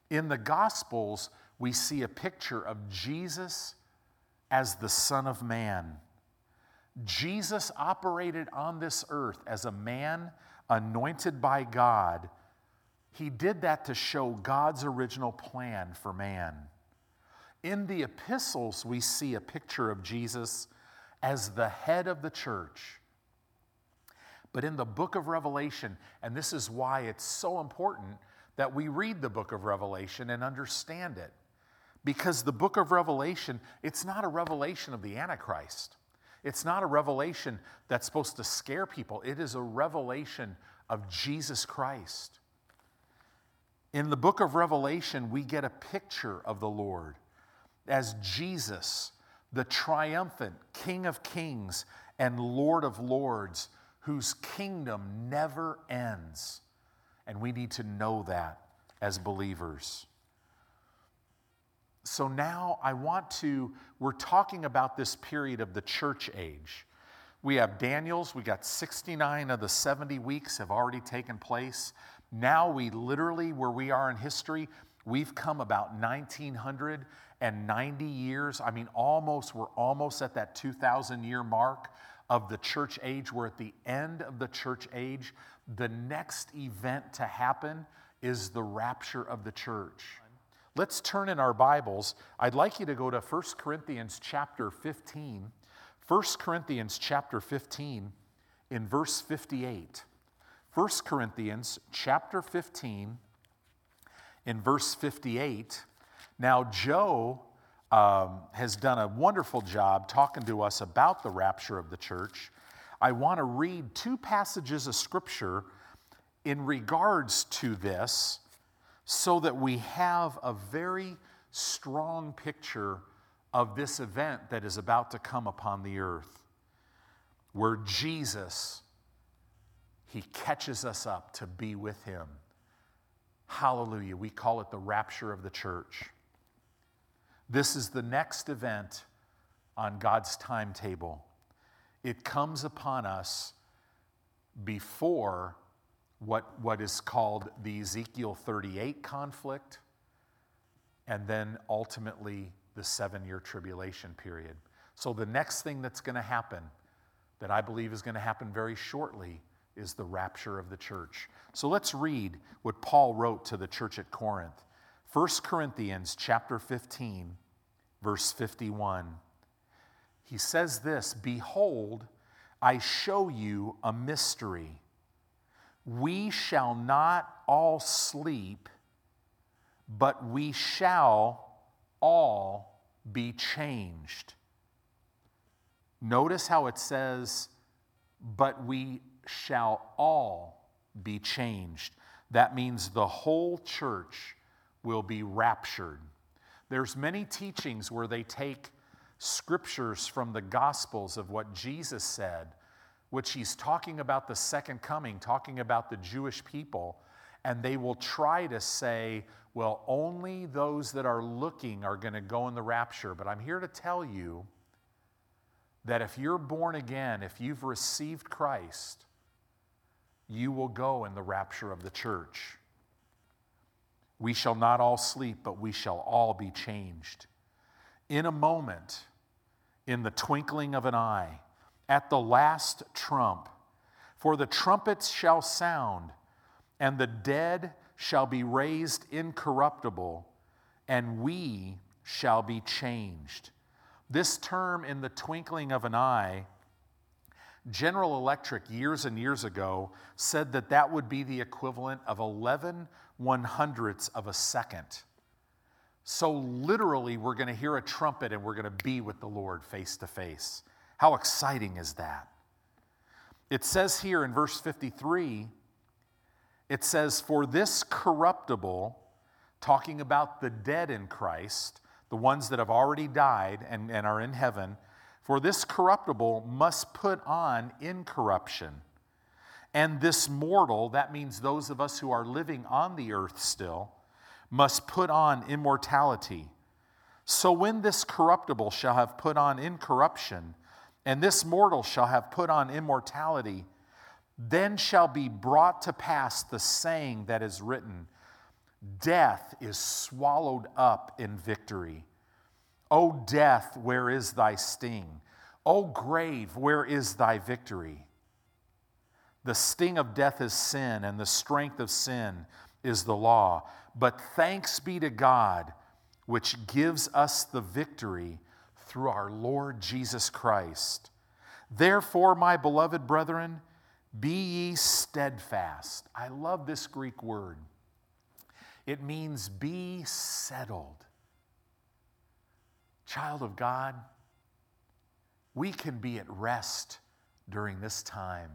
In 0.09 0.27
the 0.27 0.37
Gospels, 0.37 1.29
we 1.57 1.71
see 1.71 2.01
a 2.01 2.07
picture 2.07 2.61
of 2.61 2.89
Jesus 2.89 3.75
as 4.51 4.75
the 4.75 4.89
Son 4.89 5.27
of 5.27 5.41
Man. 5.41 5.97
Jesus 7.05 7.71
operated 7.77 8.47
on 8.51 8.79
this 8.79 9.05
earth 9.09 9.39
as 9.47 9.65
a 9.65 9.71
man 9.71 10.31
anointed 10.69 11.41
by 11.41 11.63
God. 11.63 12.29
He 13.13 13.29
did 13.29 13.61
that 13.61 13.85
to 13.85 13.93
show 13.93 14.31
God's 14.31 14.83
original 14.83 15.31
plan 15.31 15.93
for 16.01 16.13
man. 16.13 16.55
In 17.63 17.87
the 17.87 18.03
epistles, 18.03 18.85
we 18.85 18.99
see 18.99 19.35
a 19.35 19.41
picture 19.41 19.91
of 19.91 20.01
Jesus 20.01 20.67
as 21.21 21.49
the 21.49 21.69
head 21.69 22.07
of 22.07 22.21
the 22.21 22.29
church. 22.29 22.99
But 24.53 24.63
in 24.63 24.77
the 24.77 24.85
book 24.85 25.15
of 25.15 25.27
Revelation, 25.27 25.97
and 26.23 26.35
this 26.35 26.53
is 26.53 26.69
why 26.69 27.01
it's 27.01 27.23
so 27.23 27.59
important 27.59 28.17
that 28.55 28.73
we 28.73 28.87
read 28.87 29.21
the 29.21 29.29
book 29.29 29.51
of 29.51 29.65
Revelation 29.65 30.29
and 30.29 30.43
understand 30.43 31.17
it. 31.17 31.31
Because 32.05 32.43
the 32.43 32.53
book 32.53 32.77
of 32.77 32.91
Revelation, 32.91 33.59
it's 33.83 34.05
not 34.05 34.23
a 34.23 34.27
revelation 34.27 34.93
of 34.93 35.01
the 35.01 35.17
Antichrist. 35.17 35.97
It's 36.43 36.63
not 36.63 36.83
a 36.83 36.85
revelation 36.85 37.59
that's 37.89 38.05
supposed 38.05 38.37
to 38.37 38.43
scare 38.43 38.85
people. 38.85 39.21
It 39.25 39.39
is 39.39 39.55
a 39.55 39.61
revelation 39.61 40.55
of 40.89 41.09
Jesus 41.09 41.65
Christ. 41.65 42.39
In 43.91 44.09
the 44.09 44.17
book 44.17 44.39
of 44.39 44.55
Revelation, 44.55 45.29
we 45.29 45.43
get 45.43 45.65
a 45.65 45.69
picture 45.69 46.41
of 46.45 46.59
the 46.59 46.69
Lord 46.69 47.15
as 47.89 48.15
Jesus, 48.21 49.11
the 49.51 49.63
triumphant 49.63 50.55
King 50.73 51.05
of 51.05 51.23
kings 51.23 51.85
and 52.17 52.39
Lord 52.39 52.83
of 52.83 52.99
lords, 52.99 53.69
whose 54.01 54.33
kingdom 54.33 55.29
never 55.29 55.79
ends. 55.89 56.61
And 57.27 57.41
we 57.41 57.51
need 57.51 57.71
to 57.71 57.83
know 57.83 58.23
that 58.27 58.59
as 59.01 59.17
believers. 59.17 60.05
So 62.03 62.27
now 62.27 62.79
I 62.83 62.93
want 62.93 63.29
to, 63.41 63.71
we're 63.99 64.13
talking 64.13 64.65
about 64.65 64.97
this 64.97 65.15
period 65.15 65.61
of 65.61 65.73
the 65.73 65.81
church 65.81 66.29
age. 66.35 66.85
We 67.43 67.55
have 67.55 67.77
Daniel's, 67.77 68.33
we 68.33 68.41
got 68.41 68.65
69 68.65 69.51
of 69.51 69.59
the 69.59 69.69
70 69.69 70.19
weeks 70.19 70.57
have 70.57 70.71
already 70.71 71.01
taken 71.01 71.37
place. 71.37 71.93
Now 72.31 72.69
we 72.69 72.89
literally, 72.89 73.53
where 73.53 73.71
we 73.71 73.91
are 73.91 74.09
in 74.09 74.17
history, 74.17 74.67
we've 75.05 75.33
come 75.35 75.61
about 75.61 75.97
1990 77.39 78.05
years. 78.05 78.61
I 78.61 78.71
mean, 78.71 78.89
almost, 78.93 79.55
we're 79.55 79.69
almost 79.75 80.21
at 80.21 80.33
that 80.33 80.55
2,000 80.55 81.23
year 81.23 81.43
mark 81.43 81.89
of 82.29 82.49
the 82.49 82.57
church 82.57 82.99
age. 83.01 83.31
We're 83.31 83.47
at 83.47 83.57
the 83.57 83.73
end 83.85 84.21
of 84.21 84.39
the 84.39 84.47
church 84.47 84.87
age. 84.93 85.33
The 85.77 85.87
next 85.87 86.49
event 86.55 87.13
to 87.13 87.25
happen 87.25 87.85
is 88.21 88.49
the 88.49 88.63
rapture 88.63 89.23
of 89.23 89.43
the 89.43 89.51
church. 89.51 90.03
Let's 90.75 91.01
turn 91.01 91.29
in 91.29 91.39
our 91.39 91.53
Bibles. 91.53 92.15
I'd 92.39 92.53
like 92.53 92.79
you 92.79 92.85
to 92.85 92.95
go 92.95 93.09
to 93.09 93.19
1 93.19 93.41
Corinthians 93.57 94.19
chapter 94.21 94.69
15. 94.69 95.51
1 96.07 96.23
Corinthians 96.39 96.97
chapter 96.97 97.39
15 97.39 98.11
in 98.69 98.87
verse 98.87 99.21
58. 99.21 100.03
1 100.73 100.89
Corinthians 101.05 101.79
chapter 101.91 102.41
15 102.41 103.17
in 104.45 104.61
verse 104.61 104.95
58. 104.95 105.83
Now, 106.39 106.63
Joe 106.63 107.41
um, 107.91 108.39
has 108.53 108.77
done 108.77 108.97
a 108.97 109.07
wonderful 109.07 109.61
job 109.61 110.07
talking 110.07 110.43
to 110.43 110.61
us 110.61 110.79
about 110.79 111.21
the 111.21 111.29
rapture 111.29 111.77
of 111.77 111.89
the 111.89 111.97
church. 111.97 112.49
I 113.01 113.11
want 113.11 113.39
to 113.39 113.43
read 113.43 113.93
two 113.93 114.17
passages 114.17 114.87
of 114.87 114.95
scripture 114.95 115.65
in 116.45 116.65
regards 116.65 117.43
to 117.45 117.75
this 117.75 118.39
so 119.03 119.39
that 119.41 119.55
we 119.55 119.77
have 119.77 120.39
a 120.41 120.53
very 120.53 121.17
strong 121.51 122.33
picture 122.33 122.99
of 123.53 123.75
this 123.75 123.99
event 123.99 124.49
that 124.51 124.63
is 124.63 124.77
about 124.77 125.11
to 125.11 125.19
come 125.19 125.47
upon 125.47 125.83
the 125.83 125.99
earth, 125.99 126.39
where 127.53 127.77
Jesus, 127.77 128.81
He 130.05 130.21
catches 130.33 130.85
us 130.85 131.07
up 131.07 131.33
to 131.33 131.47
be 131.47 131.75
with 131.75 132.01
Him. 132.03 132.27
Hallelujah. 133.47 134.15
We 134.15 134.29
call 134.29 134.61
it 134.61 134.69
the 134.69 134.77
rapture 134.77 135.33
of 135.33 135.41
the 135.41 135.49
church. 135.49 136.03
This 137.49 137.75
is 137.75 137.89
the 137.89 138.03
next 138.03 138.47
event 138.47 139.05
on 139.75 139.97
God's 139.97 140.37
timetable. 140.37 141.25
It 142.03 142.23
comes 142.23 142.63
upon 142.63 143.05
us 143.05 143.53
before 144.63 145.55
what, 146.19 146.59
what 146.61 146.79
is 146.81 147.01
called 147.01 147.49
the 147.63 147.79
Ezekiel 147.79 148.35
38 148.35 149.01
conflict, 149.01 149.79
and 151.07 151.25
then 151.27 151.57
ultimately 151.69 152.51
the 152.75 152.83
seven 152.83 153.25
year 153.25 153.39
tribulation 153.39 154.13
period. 154.21 154.55
So, 154.95 155.13
the 155.13 155.25
next 155.25 155.61
thing 155.61 155.81
that's 155.81 156.01
going 156.01 156.15
to 156.15 156.21
happen, 156.21 156.61
that 157.39 157.49
I 157.49 157.61
believe 157.61 157.93
is 157.93 158.01
going 158.01 158.15
to 158.15 158.21
happen 158.21 158.51
very 158.53 158.75
shortly, 158.75 159.41
is 159.77 159.93
the 159.93 160.03
rapture 160.03 160.59
of 160.59 160.69
the 160.69 160.77
church. 160.77 161.29
So, 161.53 161.69
let's 161.69 161.93
read 161.93 162.37
what 162.61 162.81
Paul 162.81 163.15
wrote 163.15 163.45
to 163.45 163.57
the 163.57 163.67
church 163.67 163.97
at 163.97 164.11
Corinth. 164.11 164.65
1 165.13 165.27
Corinthians 165.43 166.15
chapter 166.15 166.59
15, 166.59 167.35
verse 168.01 168.31
51. 168.31 169.15
He 170.23 170.37
says 170.37 170.79
this 170.79 171.13
Behold, 171.13 172.05
I 172.61 172.77
show 172.77 173.29
you 173.29 173.77
a 173.83 173.91
mystery 173.91 174.79
we 175.89 176.29
shall 176.29 176.75
not 176.75 177.27
all 177.47 177.79
sleep, 177.79 178.69
but 179.87 180.23
we 180.23 180.51
shall 180.51 181.57
all 181.99 182.83
be 183.11 183.31
changed. 183.31 184.35
Notice 185.99 186.47
how 186.47 186.67
it 186.67 186.77
says, 186.77 187.49
but 188.37 188.63
we 188.65 189.01
shall 189.25 189.93
all 189.97 190.69
be 191.01 191.17
changed. 191.17 191.95
That 192.29 192.53
means 192.53 192.89
the 192.89 193.07
whole 193.07 193.57
church 193.57 194.35
will 194.89 195.03
be 195.03 195.21
raptured. 195.21 195.99
There's 196.69 196.97
many 196.97 197.23
teachings 197.23 197.91
where 197.91 198.07
they 198.07 198.23
take 198.23 198.69
scriptures 199.19 200.07
from 200.07 200.33
the 200.33 200.41
gospels 200.41 201.15
of 201.15 201.29
what 201.29 201.53
Jesus 201.53 202.03
said 202.03 202.47
which 203.09 203.31
he's 203.31 203.55
talking 203.55 203.99
about 203.99 204.27
the 204.27 204.35
second 204.35 204.81
coming, 204.81 205.19
talking 205.19 205.59
about 205.59 205.89
the 205.89 205.97
Jewish 205.97 206.43
people, 206.43 206.97
and 207.43 207.63
they 207.63 207.77
will 207.77 207.95
try 207.95 208.45
to 208.47 208.59
say, 208.59 209.25
well, 209.53 209.83
only 209.87 210.45
those 210.45 210.91
that 210.91 211.05
are 211.05 211.23
looking 211.23 211.83
are 211.83 211.97
going 211.97 212.13
to 212.13 212.21
go 212.21 212.47
in 212.47 212.53
the 212.53 212.61
rapture. 212.61 213.15
But 213.15 213.27
I'm 213.27 213.39
here 213.39 213.59
to 213.59 213.67
tell 213.67 214.05
you 214.05 214.45
that 215.85 216.01
if 216.01 216.17
you're 216.17 216.37
born 216.37 216.75
again, 216.75 217.23
if 217.23 217.41
you've 217.41 217.63
received 217.63 218.29
Christ, 218.29 219.05
you 220.27 220.51
will 220.51 220.67
go 220.67 221.05
in 221.05 221.15
the 221.15 221.23
rapture 221.23 221.71
of 221.71 221.81
the 221.81 221.89
church. 221.89 222.58
We 224.19 224.33
shall 224.33 224.55
not 224.55 224.81
all 224.81 224.97
sleep, 224.97 225.37
but 225.43 225.59
we 225.59 225.71
shall 225.71 225.99
all 225.99 226.33
be 226.33 226.51
changed. 226.51 227.25
In 228.09 228.25
a 228.25 228.31
moment, 228.31 229.05
in 229.87 230.03
the 230.03 230.11
twinkling 230.11 230.75
of 230.75 230.85
an 230.85 230.93
eye, 230.93 231.39
at 231.87 232.09
the 232.09 232.19
last 232.19 232.83
trump, 232.93 233.49
for 234.17 234.35
the 234.35 234.45
trumpets 234.45 235.09
shall 235.09 235.41
sound, 235.41 236.11
and 236.79 236.97
the 236.97 237.07
dead 237.07 237.73
shall 237.95 238.25
be 238.25 238.43
raised 238.43 239.05
incorruptible, 239.11 240.27
and 240.87 241.21
we 241.21 241.77
shall 242.03 242.41
be 242.41 242.61
changed. 242.61 243.51
This 244.09 244.37
term, 244.37 244.83
in 244.83 245.01
the 245.01 245.09
twinkling 245.09 245.71
of 245.71 245.85
an 245.85 245.95
eye, 245.95 246.45
General 247.69 248.17
Electric, 248.17 248.63
years 248.69 249.05
and 249.05 249.17
years 249.17 249.43
ago, 249.43 249.91
said 250.15 250.51
that 250.53 250.69
that 250.69 250.91
would 250.91 251.07
be 251.07 251.23
the 251.23 251.39
equivalent 251.39 252.01
of 252.07 252.19
11 252.19 252.87
one 253.19 253.43
hundredths 253.43 254.07
of 254.09 254.27
a 254.27 254.33
second. 254.33 255.03
So, 256.03 256.31
literally, 256.31 257.17
we're 257.17 257.35
going 257.35 257.49
to 257.49 257.53
hear 257.53 257.77
a 257.77 257.81
trumpet 257.83 258.33
and 258.33 258.43
we're 258.43 258.55
going 258.55 258.65
to 258.65 258.83
be 258.83 258.99
with 258.99 259.19
the 259.19 259.27
Lord 259.27 259.63
face 259.63 259.95
to 259.97 260.07
face. 260.07 260.63
How 260.97 261.13
exciting 261.13 261.77
is 261.77 261.93
that? 261.93 262.29
It 263.49 263.63
says 263.63 263.99
here 263.99 264.23
in 264.23 264.33
verse 264.33 264.59
53, 264.59 265.47
it 266.69 266.83
says, 266.83 267.21
For 267.21 267.45
this 267.45 267.83
corruptible, 267.83 268.97
talking 269.61 270.01
about 270.01 270.41
the 270.41 270.49
dead 270.49 270.89
in 270.89 271.07
Christ, 271.07 271.81
the 272.09 272.15
ones 272.15 272.49
that 272.49 272.59
have 272.59 272.69
already 272.69 273.07
died 273.07 273.65
and, 273.69 273.91
and 273.91 274.07
are 274.07 274.21
in 274.21 274.33
heaven, 274.33 274.77
for 275.21 275.39
this 275.39 275.63
corruptible 275.63 276.47
must 276.49 276.93
put 276.93 277.21
on 277.25 277.71
incorruption. 277.81 278.81
And 279.73 280.01
this 280.01 280.27
mortal, 280.27 280.89
that 280.89 281.13
means 281.13 281.41
those 281.41 281.69
of 281.69 281.79
us 281.79 281.99
who 281.99 282.11
are 282.11 282.25
living 282.25 282.65
on 282.67 282.95
the 282.95 283.13
earth 283.13 283.39
still, 283.39 283.91
must 284.49 284.87
put 284.87 285.09
on 285.09 285.47
immortality. 285.47 286.47
So 287.25 287.51
when 287.51 287.81
this 287.81 288.03
corruptible 288.03 288.71
shall 288.71 288.95
have 288.95 289.17
put 289.17 289.37
on 289.37 289.59
incorruption, 289.59 290.55
and 291.05 291.21
this 291.21 291.45
mortal 291.45 291.83
shall 291.83 292.07
have 292.07 292.31
put 292.31 292.49
on 292.49 292.69
immortality, 292.71 293.65
then 294.37 294.77
shall 294.77 295.07
be 295.07 295.29
brought 295.29 295.83
to 295.83 295.93
pass 295.93 296.43
the 296.43 296.59
saying 296.59 297.25
that 297.25 297.43
is 297.43 297.61
written 297.61 298.07
Death 299.01 299.55
is 299.59 299.77
swallowed 299.77 300.67
up 300.77 301.19
in 301.19 301.37
victory. 301.37 302.05
O 302.89 303.23
death, 303.27 303.77
where 303.77 304.09
is 304.09 304.31
thy 304.31 304.55
sting? 304.55 305.21
O 305.65 305.83
grave, 305.83 306.55
where 306.55 306.85
is 306.85 307.15
thy 307.15 307.37
victory? 307.37 308.05
The 309.43 309.55
sting 309.55 309.97
of 309.97 310.13
death 310.13 310.41
is 310.41 310.53
sin, 310.53 311.03
and 311.03 311.19
the 311.19 311.25
strength 311.25 311.79
of 311.79 311.89
sin 311.89 312.45
is 312.83 313.03
the 313.03 313.15
law. 313.15 313.63
But 313.95 314.19
thanks 314.35 314.79
be 314.79 314.99
to 314.99 315.09
God, 315.09 315.73
which 316.25 316.67
gives 316.67 317.09
us 317.13 317.45
the 317.45 317.61
victory 317.61 318.39
through 318.87 319.09
our 319.09 319.31
Lord 319.31 319.81
Jesus 319.81 320.29
Christ. 320.29 321.11
Therefore, 321.71 322.35
my 322.35 322.57
beloved 322.57 323.07
brethren, 323.07 323.61
be 324.19 324.29
ye 324.29 324.75
steadfast. 324.75 326.07
I 326.15 326.29
love 326.29 326.65
this 326.65 326.87
Greek 326.87 327.21
word. 327.21 327.57
It 328.85 329.03
means 329.03 329.49
be 329.49 330.03
settled. 330.03 331.05
Child 333.05 333.43
of 333.43 333.55
God, 333.55 333.95
we 335.53 335.71
can 335.71 335.99
be 335.99 336.17
at 336.19 336.29
rest 336.29 336.99
during 337.49 337.79
this 337.81 338.03
time 338.03 338.49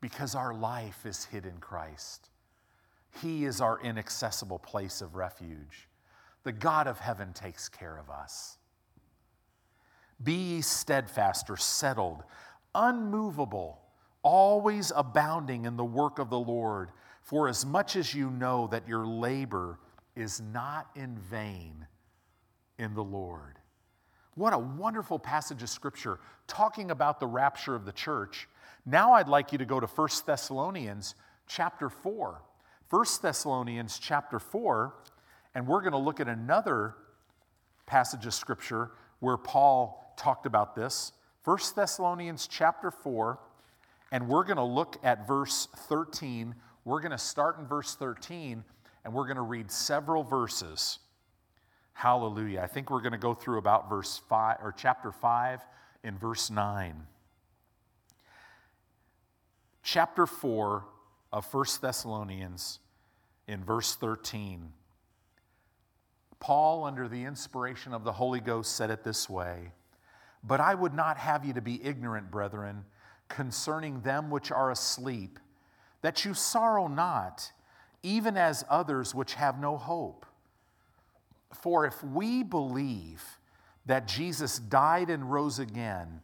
because 0.00 0.34
our 0.34 0.54
life 0.54 1.04
is 1.04 1.24
hid 1.24 1.46
in 1.46 1.58
Christ. 1.58 2.30
He 3.22 3.44
is 3.44 3.60
our 3.60 3.80
inaccessible 3.80 4.58
place 4.58 5.00
of 5.00 5.14
refuge. 5.16 5.88
The 6.44 6.52
God 6.52 6.86
of 6.86 6.98
heaven 6.98 7.32
takes 7.32 7.68
care 7.68 7.98
of 7.98 8.08
us. 8.08 8.56
Be 10.22 10.34
ye 10.34 10.60
steadfast 10.60 11.50
or 11.50 11.56
settled, 11.56 12.22
unmovable, 12.74 13.80
always 14.22 14.92
abounding 14.94 15.64
in 15.64 15.76
the 15.76 15.84
work 15.84 16.18
of 16.18 16.30
the 16.30 16.38
Lord, 16.38 16.90
for 17.22 17.48
as 17.48 17.64
much 17.64 17.96
as 17.96 18.14
you 18.14 18.30
know 18.30 18.68
that 18.68 18.88
your 18.88 19.06
labor 19.06 19.78
is 20.16 20.40
not 20.40 20.88
in 20.94 21.16
vain 21.18 21.86
in 22.78 22.94
the 22.94 23.04
Lord. 23.04 23.58
What 24.34 24.52
a 24.52 24.58
wonderful 24.58 25.18
passage 25.18 25.62
of 25.62 25.68
scripture 25.68 26.20
talking 26.46 26.90
about 26.90 27.20
the 27.20 27.26
rapture 27.26 27.74
of 27.74 27.84
the 27.84 27.92
church. 27.92 28.48
Now 28.86 29.12
I'd 29.12 29.28
like 29.28 29.52
you 29.52 29.58
to 29.58 29.64
go 29.64 29.80
to 29.80 29.86
1 29.86 30.08
Thessalonians 30.26 31.14
chapter 31.46 31.88
4. 31.88 32.42
1 32.90 33.04
Thessalonians 33.22 33.98
chapter 33.98 34.40
4, 34.40 34.94
and 35.54 35.66
we're 35.66 35.80
going 35.80 35.92
to 35.92 35.98
look 35.98 36.18
at 36.18 36.26
another 36.26 36.96
passage 37.86 38.26
of 38.26 38.34
scripture 38.34 38.90
where 39.20 39.36
Paul 39.36 40.12
talked 40.16 40.44
about 40.44 40.74
this. 40.74 41.12
1 41.44 41.58
Thessalonians 41.76 42.48
chapter 42.48 42.90
4, 42.90 43.38
and 44.10 44.28
we're 44.28 44.44
going 44.44 44.56
to 44.56 44.64
look 44.64 44.98
at 45.04 45.26
verse 45.26 45.68
13. 45.88 46.54
We're 46.84 47.00
going 47.00 47.12
to 47.12 47.18
start 47.18 47.58
in 47.58 47.66
verse 47.66 47.94
13, 47.94 48.64
and 49.04 49.14
we're 49.14 49.26
going 49.26 49.36
to 49.36 49.42
read 49.42 49.70
several 49.70 50.24
verses. 50.24 50.98
Hallelujah. 51.92 52.60
I 52.60 52.66
think 52.66 52.90
we're 52.90 53.02
going 53.02 53.12
to 53.12 53.18
go 53.18 53.34
through 53.34 53.58
about 53.58 53.88
verse 53.88 54.20
5 54.28 54.56
or 54.62 54.74
chapter 54.76 55.12
5 55.12 55.60
in 56.02 56.18
verse 56.18 56.50
9. 56.50 57.06
Chapter 59.82 60.26
4 60.26 60.84
of 61.32 61.54
1 61.54 61.64
Thessalonians 61.80 62.80
in 63.48 63.64
verse 63.64 63.94
13. 63.94 64.72
Paul, 66.38 66.84
under 66.84 67.08
the 67.08 67.24
inspiration 67.24 67.92
of 67.92 68.04
the 68.04 68.12
Holy 68.12 68.40
Ghost, 68.40 68.76
said 68.76 68.90
it 68.90 69.04
this 69.04 69.28
way 69.28 69.72
But 70.44 70.60
I 70.60 70.74
would 70.74 70.94
not 70.94 71.16
have 71.18 71.44
you 71.44 71.52
to 71.54 71.60
be 71.60 71.84
ignorant, 71.84 72.30
brethren, 72.30 72.84
concerning 73.28 74.00
them 74.00 74.30
which 74.30 74.50
are 74.50 74.70
asleep, 74.70 75.38
that 76.02 76.24
you 76.24 76.34
sorrow 76.34 76.86
not, 76.86 77.52
even 78.02 78.36
as 78.36 78.64
others 78.68 79.14
which 79.14 79.34
have 79.34 79.60
no 79.60 79.76
hope. 79.76 80.26
For 81.52 81.86
if 81.86 82.02
we 82.04 82.42
believe 82.42 83.22
that 83.86 84.06
Jesus 84.06 84.58
died 84.58 85.10
and 85.10 85.30
rose 85.30 85.58
again, 85.58 86.20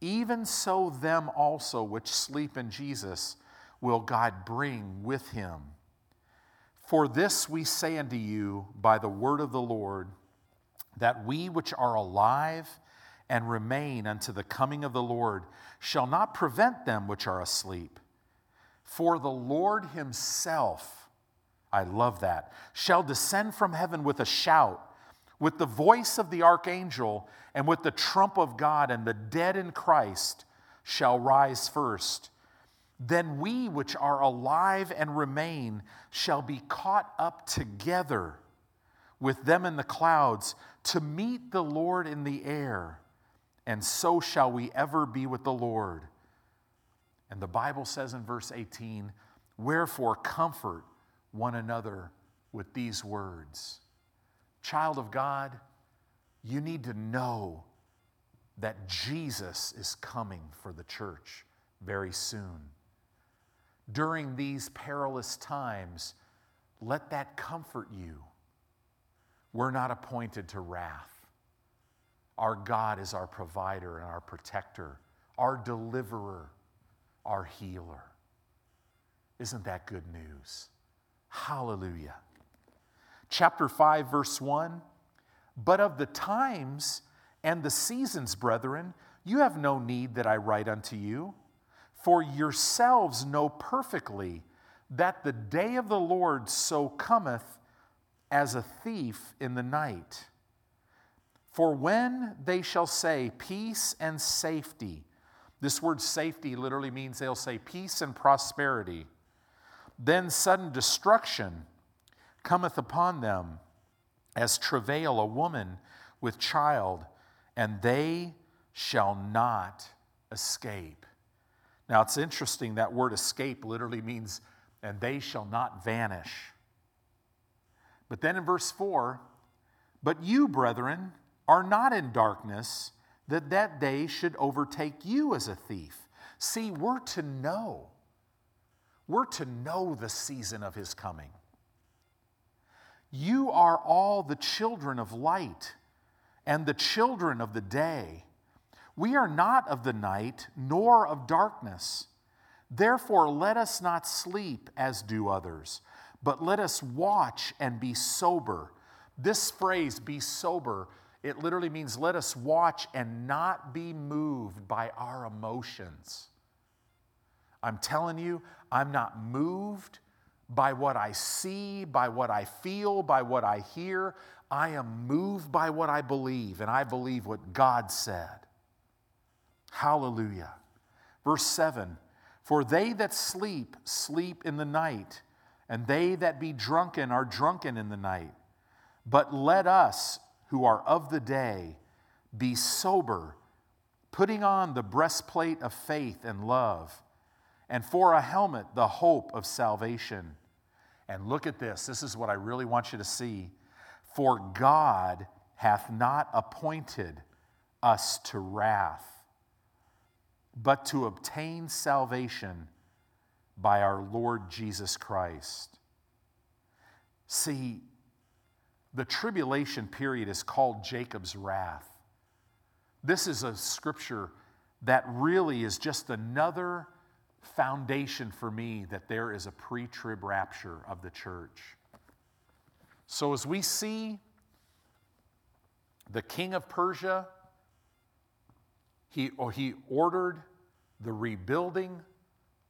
even 0.00 0.44
so 0.44 0.90
them 0.90 1.30
also 1.36 1.82
which 1.82 2.08
sleep 2.08 2.56
in 2.56 2.70
Jesus 2.70 3.36
will 3.80 4.00
God 4.00 4.44
bring 4.44 5.02
with 5.02 5.28
him. 5.30 5.60
For 6.86 7.06
this 7.06 7.48
we 7.48 7.64
say 7.64 7.98
unto 7.98 8.16
you 8.16 8.66
by 8.80 8.98
the 8.98 9.08
word 9.08 9.40
of 9.40 9.52
the 9.52 9.60
Lord, 9.60 10.08
that 10.96 11.24
we 11.24 11.48
which 11.48 11.74
are 11.76 11.94
alive 11.94 12.68
and 13.28 13.50
remain 13.50 14.06
unto 14.06 14.32
the 14.32 14.42
coming 14.42 14.84
of 14.84 14.92
the 14.92 15.02
Lord 15.02 15.44
shall 15.78 16.06
not 16.06 16.34
prevent 16.34 16.86
them 16.86 17.06
which 17.06 17.26
are 17.26 17.42
asleep. 17.42 18.00
For 18.84 19.18
the 19.18 19.30
Lord 19.30 19.84
himself, 19.86 21.08
I 21.72 21.82
love 21.82 22.20
that, 22.20 22.52
shall 22.72 23.02
descend 23.02 23.54
from 23.54 23.74
heaven 23.74 24.02
with 24.02 24.18
a 24.18 24.24
shout, 24.24 24.87
with 25.38 25.58
the 25.58 25.66
voice 25.66 26.18
of 26.18 26.30
the 26.30 26.42
archangel, 26.42 27.28
and 27.54 27.66
with 27.66 27.82
the 27.82 27.90
trump 27.90 28.38
of 28.38 28.56
God, 28.56 28.90
and 28.90 29.04
the 29.04 29.14
dead 29.14 29.56
in 29.56 29.70
Christ 29.70 30.44
shall 30.82 31.18
rise 31.18 31.68
first. 31.68 32.30
Then 32.98 33.38
we 33.38 33.68
which 33.68 33.94
are 33.96 34.20
alive 34.20 34.92
and 34.96 35.16
remain 35.16 35.82
shall 36.10 36.42
be 36.42 36.60
caught 36.68 37.12
up 37.18 37.46
together 37.46 38.34
with 39.20 39.44
them 39.44 39.64
in 39.64 39.76
the 39.76 39.84
clouds 39.84 40.54
to 40.84 41.00
meet 41.00 41.52
the 41.52 41.62
Lord 41.62 42.06
in 42.06 42.24
the 42.24 42.44
air, 42.44 43.00
and 43.66 43.84
so 43.84 44.20
shall 44.20 44.50
we 44.50 44.70
ever 44.74 45.06
be 45.06 45.26
with 45.26 45.44
the 45.44 45.52
Lord. 45.52 46.02
And 47.30 47.40
the 47.40 47.46
Bible 47.46 47.84
says 47.84 48.14
in 48.14 48.24
verse 48.24 48.50
18, 48.54 49.12
Wherefore 49.58 50.16
comfort 50.16 50.84
one 51.32 51.54
another 51.54 52.10
with 52.52 52.72
these 52.74 53.04
words. 53.04 53.80
Child 54.62 54.98
of 54.98 55.10
God, 55.10 55.52
you 56.44 56.60
need 56.60 56.84
to 56.84 56.94
know 56.94 57.64
that 58.58 58.88
Jesus 58.88 59.72
is 59.78 59.94
coming 59.96 60.42
for 60.62 60.72
the 60.72 60.84
church 60.84 61.44
very 61.80 62.12
soon 62.12 62.60
during 63.92 64.36
these 64.36 64.68
perilous 64.70 65.36
times, 65.36 66.14
let 66.80 67.10
that 67.10 67.36
comfort 67.36 67.88
you. 67.90 68.22
We're 69.52 69.70
not 69.70 69.90
appointed 69.90 70.48
to 70.48 70.60
wrath. 70.60 71.10
Our 72.36 72.54
God 72.54 73.00
is 73.00 73.14
our 73.14 73.26
provider 73.26 73.98
and 73.98 74.06
our 74.06 74.20
protector, 74.20 75.00
our 75.38 75.56
deliverer, 75.64 76.50
our 77.24 77.44
healer. 77.44 78.04
Isn't 79.38 79.64
that 79.64 79.86
good 79.86 80.04
news? 80.12 80.68
Hallelujah. 81.28 82.14
Chapter 83.28 83.68
5, 83.68 84.10
verse 84.10 84.40
1 84.40 84.80
But 85.56 85.80
of 85.80 85.98
the 85.98 86.06
times 86.06 87.02
and 87.42 87.62
the 87.62 87.70
seasons, 87.70 88.34
brethren, 88.34 88.94
you 89.24 89.38
have 89.38 89.58
no 89.58 89.78
need 89.78 90.14
that 90.14 90.26
I 90.26 90.36
write 90.36 90.68
unto 90.68 90.96
you. 90.96 91.34
For 92.02 92.22
yourselves 92.22 93.24
know 93.24 93.48
perfectly 93.48 94.42
that 94.90 95.24
the 95.24 95.32
day 95.32 95.76
of 95.76 95.88
the 95.88 95.98
Lord 95.98 96.48
so 96.48 96.88
cometh 96.88 97.58
as 98.30 98.54
a 98.54 98.62
thief 98.62 99.34
in 99.40 99.54
the 99.54 99.62
night. 99.62 100.26
For 101.52 101.74
when 101.74 102.36
they 102.44 102.62
shall 102.62 102.86
say 102.86 103.32
peace 103.36 103.96
and 104.00 104.20
safety, 104.20 105.04
this 105.60 105.82
word 105.82 106.00
safety 106.00 106.54
literally 106.54 106.90
means 106.90 107.18
they'll 107.18 107.34
say 107.34 107.58
peace 107.58 108.00
and 108.00 108.14
prosperity, 108.14 109.06
then 109.98 110.30
sudden 110.30 110.72
destruction 110.72 111.66
cometh 112.48 112.78
upon 112.78 113.20
them 113.20 113.58
as 114.34 114.56
travail 114.56 115.20
a 115.20 115.26
woman 115.26 115.76
with 116.22 116.38
child, 116.38 117.04
and 117.58 117.82
they 117.82 118.34
shall 118.72 119.14
not 119.14 119.86
escape. 120.32 121.04
Now 121.90 122.00
it's 122.00 122.16
interesting 122.16 122.76
that 122.76 122.94
word 122.94 123.12
escape 123.12 123.66
literally 123.66 124.00
means, 124.00 124.40
and 124.82 124.98
they 124.98 125.20
shall 125.20 125.44
not 125.44 125.84
vanish. 125.84 126.32
But 128.08 128.22
then 128.22 128.36
in 128.36 128.46
verse 128.46 128.70
4, 128.70 129.20
but 130.02 130.24
you, 130.24 130.48
brethren, 130.48 131.12
are 131.46 131.62
not 131.62 131.92
in 131.92 132.12
darkness, 132.12 132.92
that 133.28 133.50
that 133.50 133.78
day 133.78 134.06
should 134.06 134.34
overtake 134.38 135.04
you 135.04 135.34
as 135.34 135.48
a 135.48 135.54
thief. 135.54 136.08
See, 136.38 136.70
we're 136.70 137.00
to 137.00 137.20
know. 137.20 137.88
We're 139.06 139.26
to 139.26 139.44
know 139.44 139.94
the 139.94 140.08
season 140.08 140.62
of 140.62 140.74
his 140.74 140.94
coming. 140.94 141.28
You 143.10 143.50
are 143.50 143.78
all 143.78 144.22
the 144.22 144.36
children 144.36 144.98
of 144.98 145.12
light 145.12 145.74
and 146.46 146.66
the 146.66 146.74
children 146.74 147.40
of 147.40 147.54
the 147.54 147.60
day. 147.60 148.24
We 148.96 149.16
are 149.16 149.28
not 149.28 149.68
of 149.68 149.84
the 149.84 149.92
night, 149.92 150.48
nor 150.56 151.06
of 151.06 151.26
darkness. 151.26 152.06
Therefore, 152.70 153.28
let 153.28 153.56
us 153.56 153.80
not 153.80 154.06
sleep 154.06 154.68
as 154.76 155.02
do 155.02 155.28
others, 155.28 155.80
but 156.22 156.42
let 156.42 156.60
us 156.60 156.82
watch 156.82 157.54
and 157.60 157.80
be 157.80 157.94
sober. 157.94 158.72
This 159.16 159.50
phrase, 159.50 160.00
be 160.00 160.20
sober, 160.20 160.88
it 161.22 161.38
literally 161.38 161.70
means 161.70 161.96
let 161.96 162.14
us 162.14 162.36
watch 162.36 162.86
and 162.94 163.26
not 163.26 163.72
be 163.72 163.92
moved 163.92 164.68
by 164.68 164.90
our 164.96 165.24
emotions. 165.24 166.28
I'm 167.62 167.78
telling 167.78 168.18
you, 168.18 168.42
I'm 168.70 168.92
not 168.92 169.22
moved 169.22 169.98
by 170.48 170.72
what 170.72 170.96
I 170.96 171.12
see, 171.12 171.84
by 171.84 172.08
what 172.08 172.30
I 172.30 172.44
feel, 172.44 173.02
by 173.02 173.22
what 173.22 173.44
I 173.44 173.62
hear. 173.74 174.14
I 174.50 174.70
am 174.70 175.06
moved 175.06 175.52
by 175.52 175.70
what 175.70 175.90
I 175.90 176.00
believe, 176.00 176.60
and 176.60 176.70
I 176.70 176.84
believe 176.84 177.26
what 177.26 177.52
God 177.52 177.90
said. 177.90 178.46
Hallelujah. 179.70 180.54
Verse 181.24 181.44
7 181.44 181.98
For 182.42 182.64
they 182.64 182.92
that 182.94 183.12
sleep, 183.12 183.76
sleep 183.84 184.42
in 184.46 184.56
the 184.56 184.64
night, 184.64 185.22
and 185.68 185.86
they 185.86 186.14
that 186.14 186.40
be 186.40 186.52
drunken 186.52 187.12
are 187.12 187.24
drunken 187.24 187.76
in 187.76 187.90
the 187.90 187.96
night. 187.96 188.32
But 189.04 189.34
let 189.34 189.66
us, 189.66 190.18
who 190.48 190.64
are 190.64 190.82
of 190.82 191.10
the 191.10 191.20
day, 191.20 191.76
be 192.36 192.54
sober, 192.54 193.36
putting 194.10 194.42
on 194.42 194.74
the 194.74 194.82
breastplate 194.82 195.62
of 195.62 195.72
faith 195.72 196.24
and 196.24 196.46
love, 196.46 197.02
and 197.68 197.84
for 197.84 198.14
a 198.14 198.20
helmet, 198.20 198.66
the 198.74 198.88
hope 198.88 199.30
of 199.34 199.44
salvation. 199.44 200.36
And 201.08 201.26
look 201.26 201.46
at 201.46 201.58
this. 201.58 201.86
This 201.86 202.02
is 202.02 202.16
what 202.16 202.30
I 202.30 202.34
really 202.34 202.64
want 202.64 202.92
you 202.92 202.98
to 202.98 203.04
see. 203.04 203.50
For 204.14 204.38
God 204.54 205.26
hath 205.54 205.90
not 205.90 206.28
appointed 206.32 207.22
us 207.82 208.18
to 208.18 208.38
wrath, 208.38 209.04
but 210.56 210.84
to 210.86 211.06
obtain 211.06 211.68
salvation 211.68 212.68
by 213.56 213.82
our 213.82 214.02
Lord 214.12 214.50
Jesus 214.50 214.96
Christ. 214.96 215.78
See, 217.26 217.80
the 218.94 219.04
tribulation 219.04 219.86
period 219.86 220.28
is 220.28 220.42
called 220.42 220.84
Jacob's 220.84 221.36
wrath. 221.36 221.86
This 223.04 223.26
is 223.26 223.42
a 223.42 223.54
scripture 223.54 224.30
that 224.82 225.04
really 225.08 225.64
is 225.64 225.78
just 225.78 226.10
another 226.10 226.86
foundation 227.42 228.30
for 228.30 228.50
me 228.50 228.86
that 228.90 229.08
there 229.08 229.32
is 229.32 229.46
a 229.46 229.52
pre 229.52 229.86
trib 229.86 230.22
rapture 230.24 230.78
of 230.88 231.02
the 231.02 231.10
church. 231.10 231.76
So, 233.06 233.32
as 233.32 233.46
we 233.46 233.62
see 233.62 234.18
the 236.10 236.22
king 236.22 236.54
of 236.54 236.68
Persia, 236.68 237.26
he, 239.08 239.30
or 239.36 239.50
he 239.50 239.74
ordered 239.88 240.42
the 241.00 241.12
rebuilding 241.12 242.00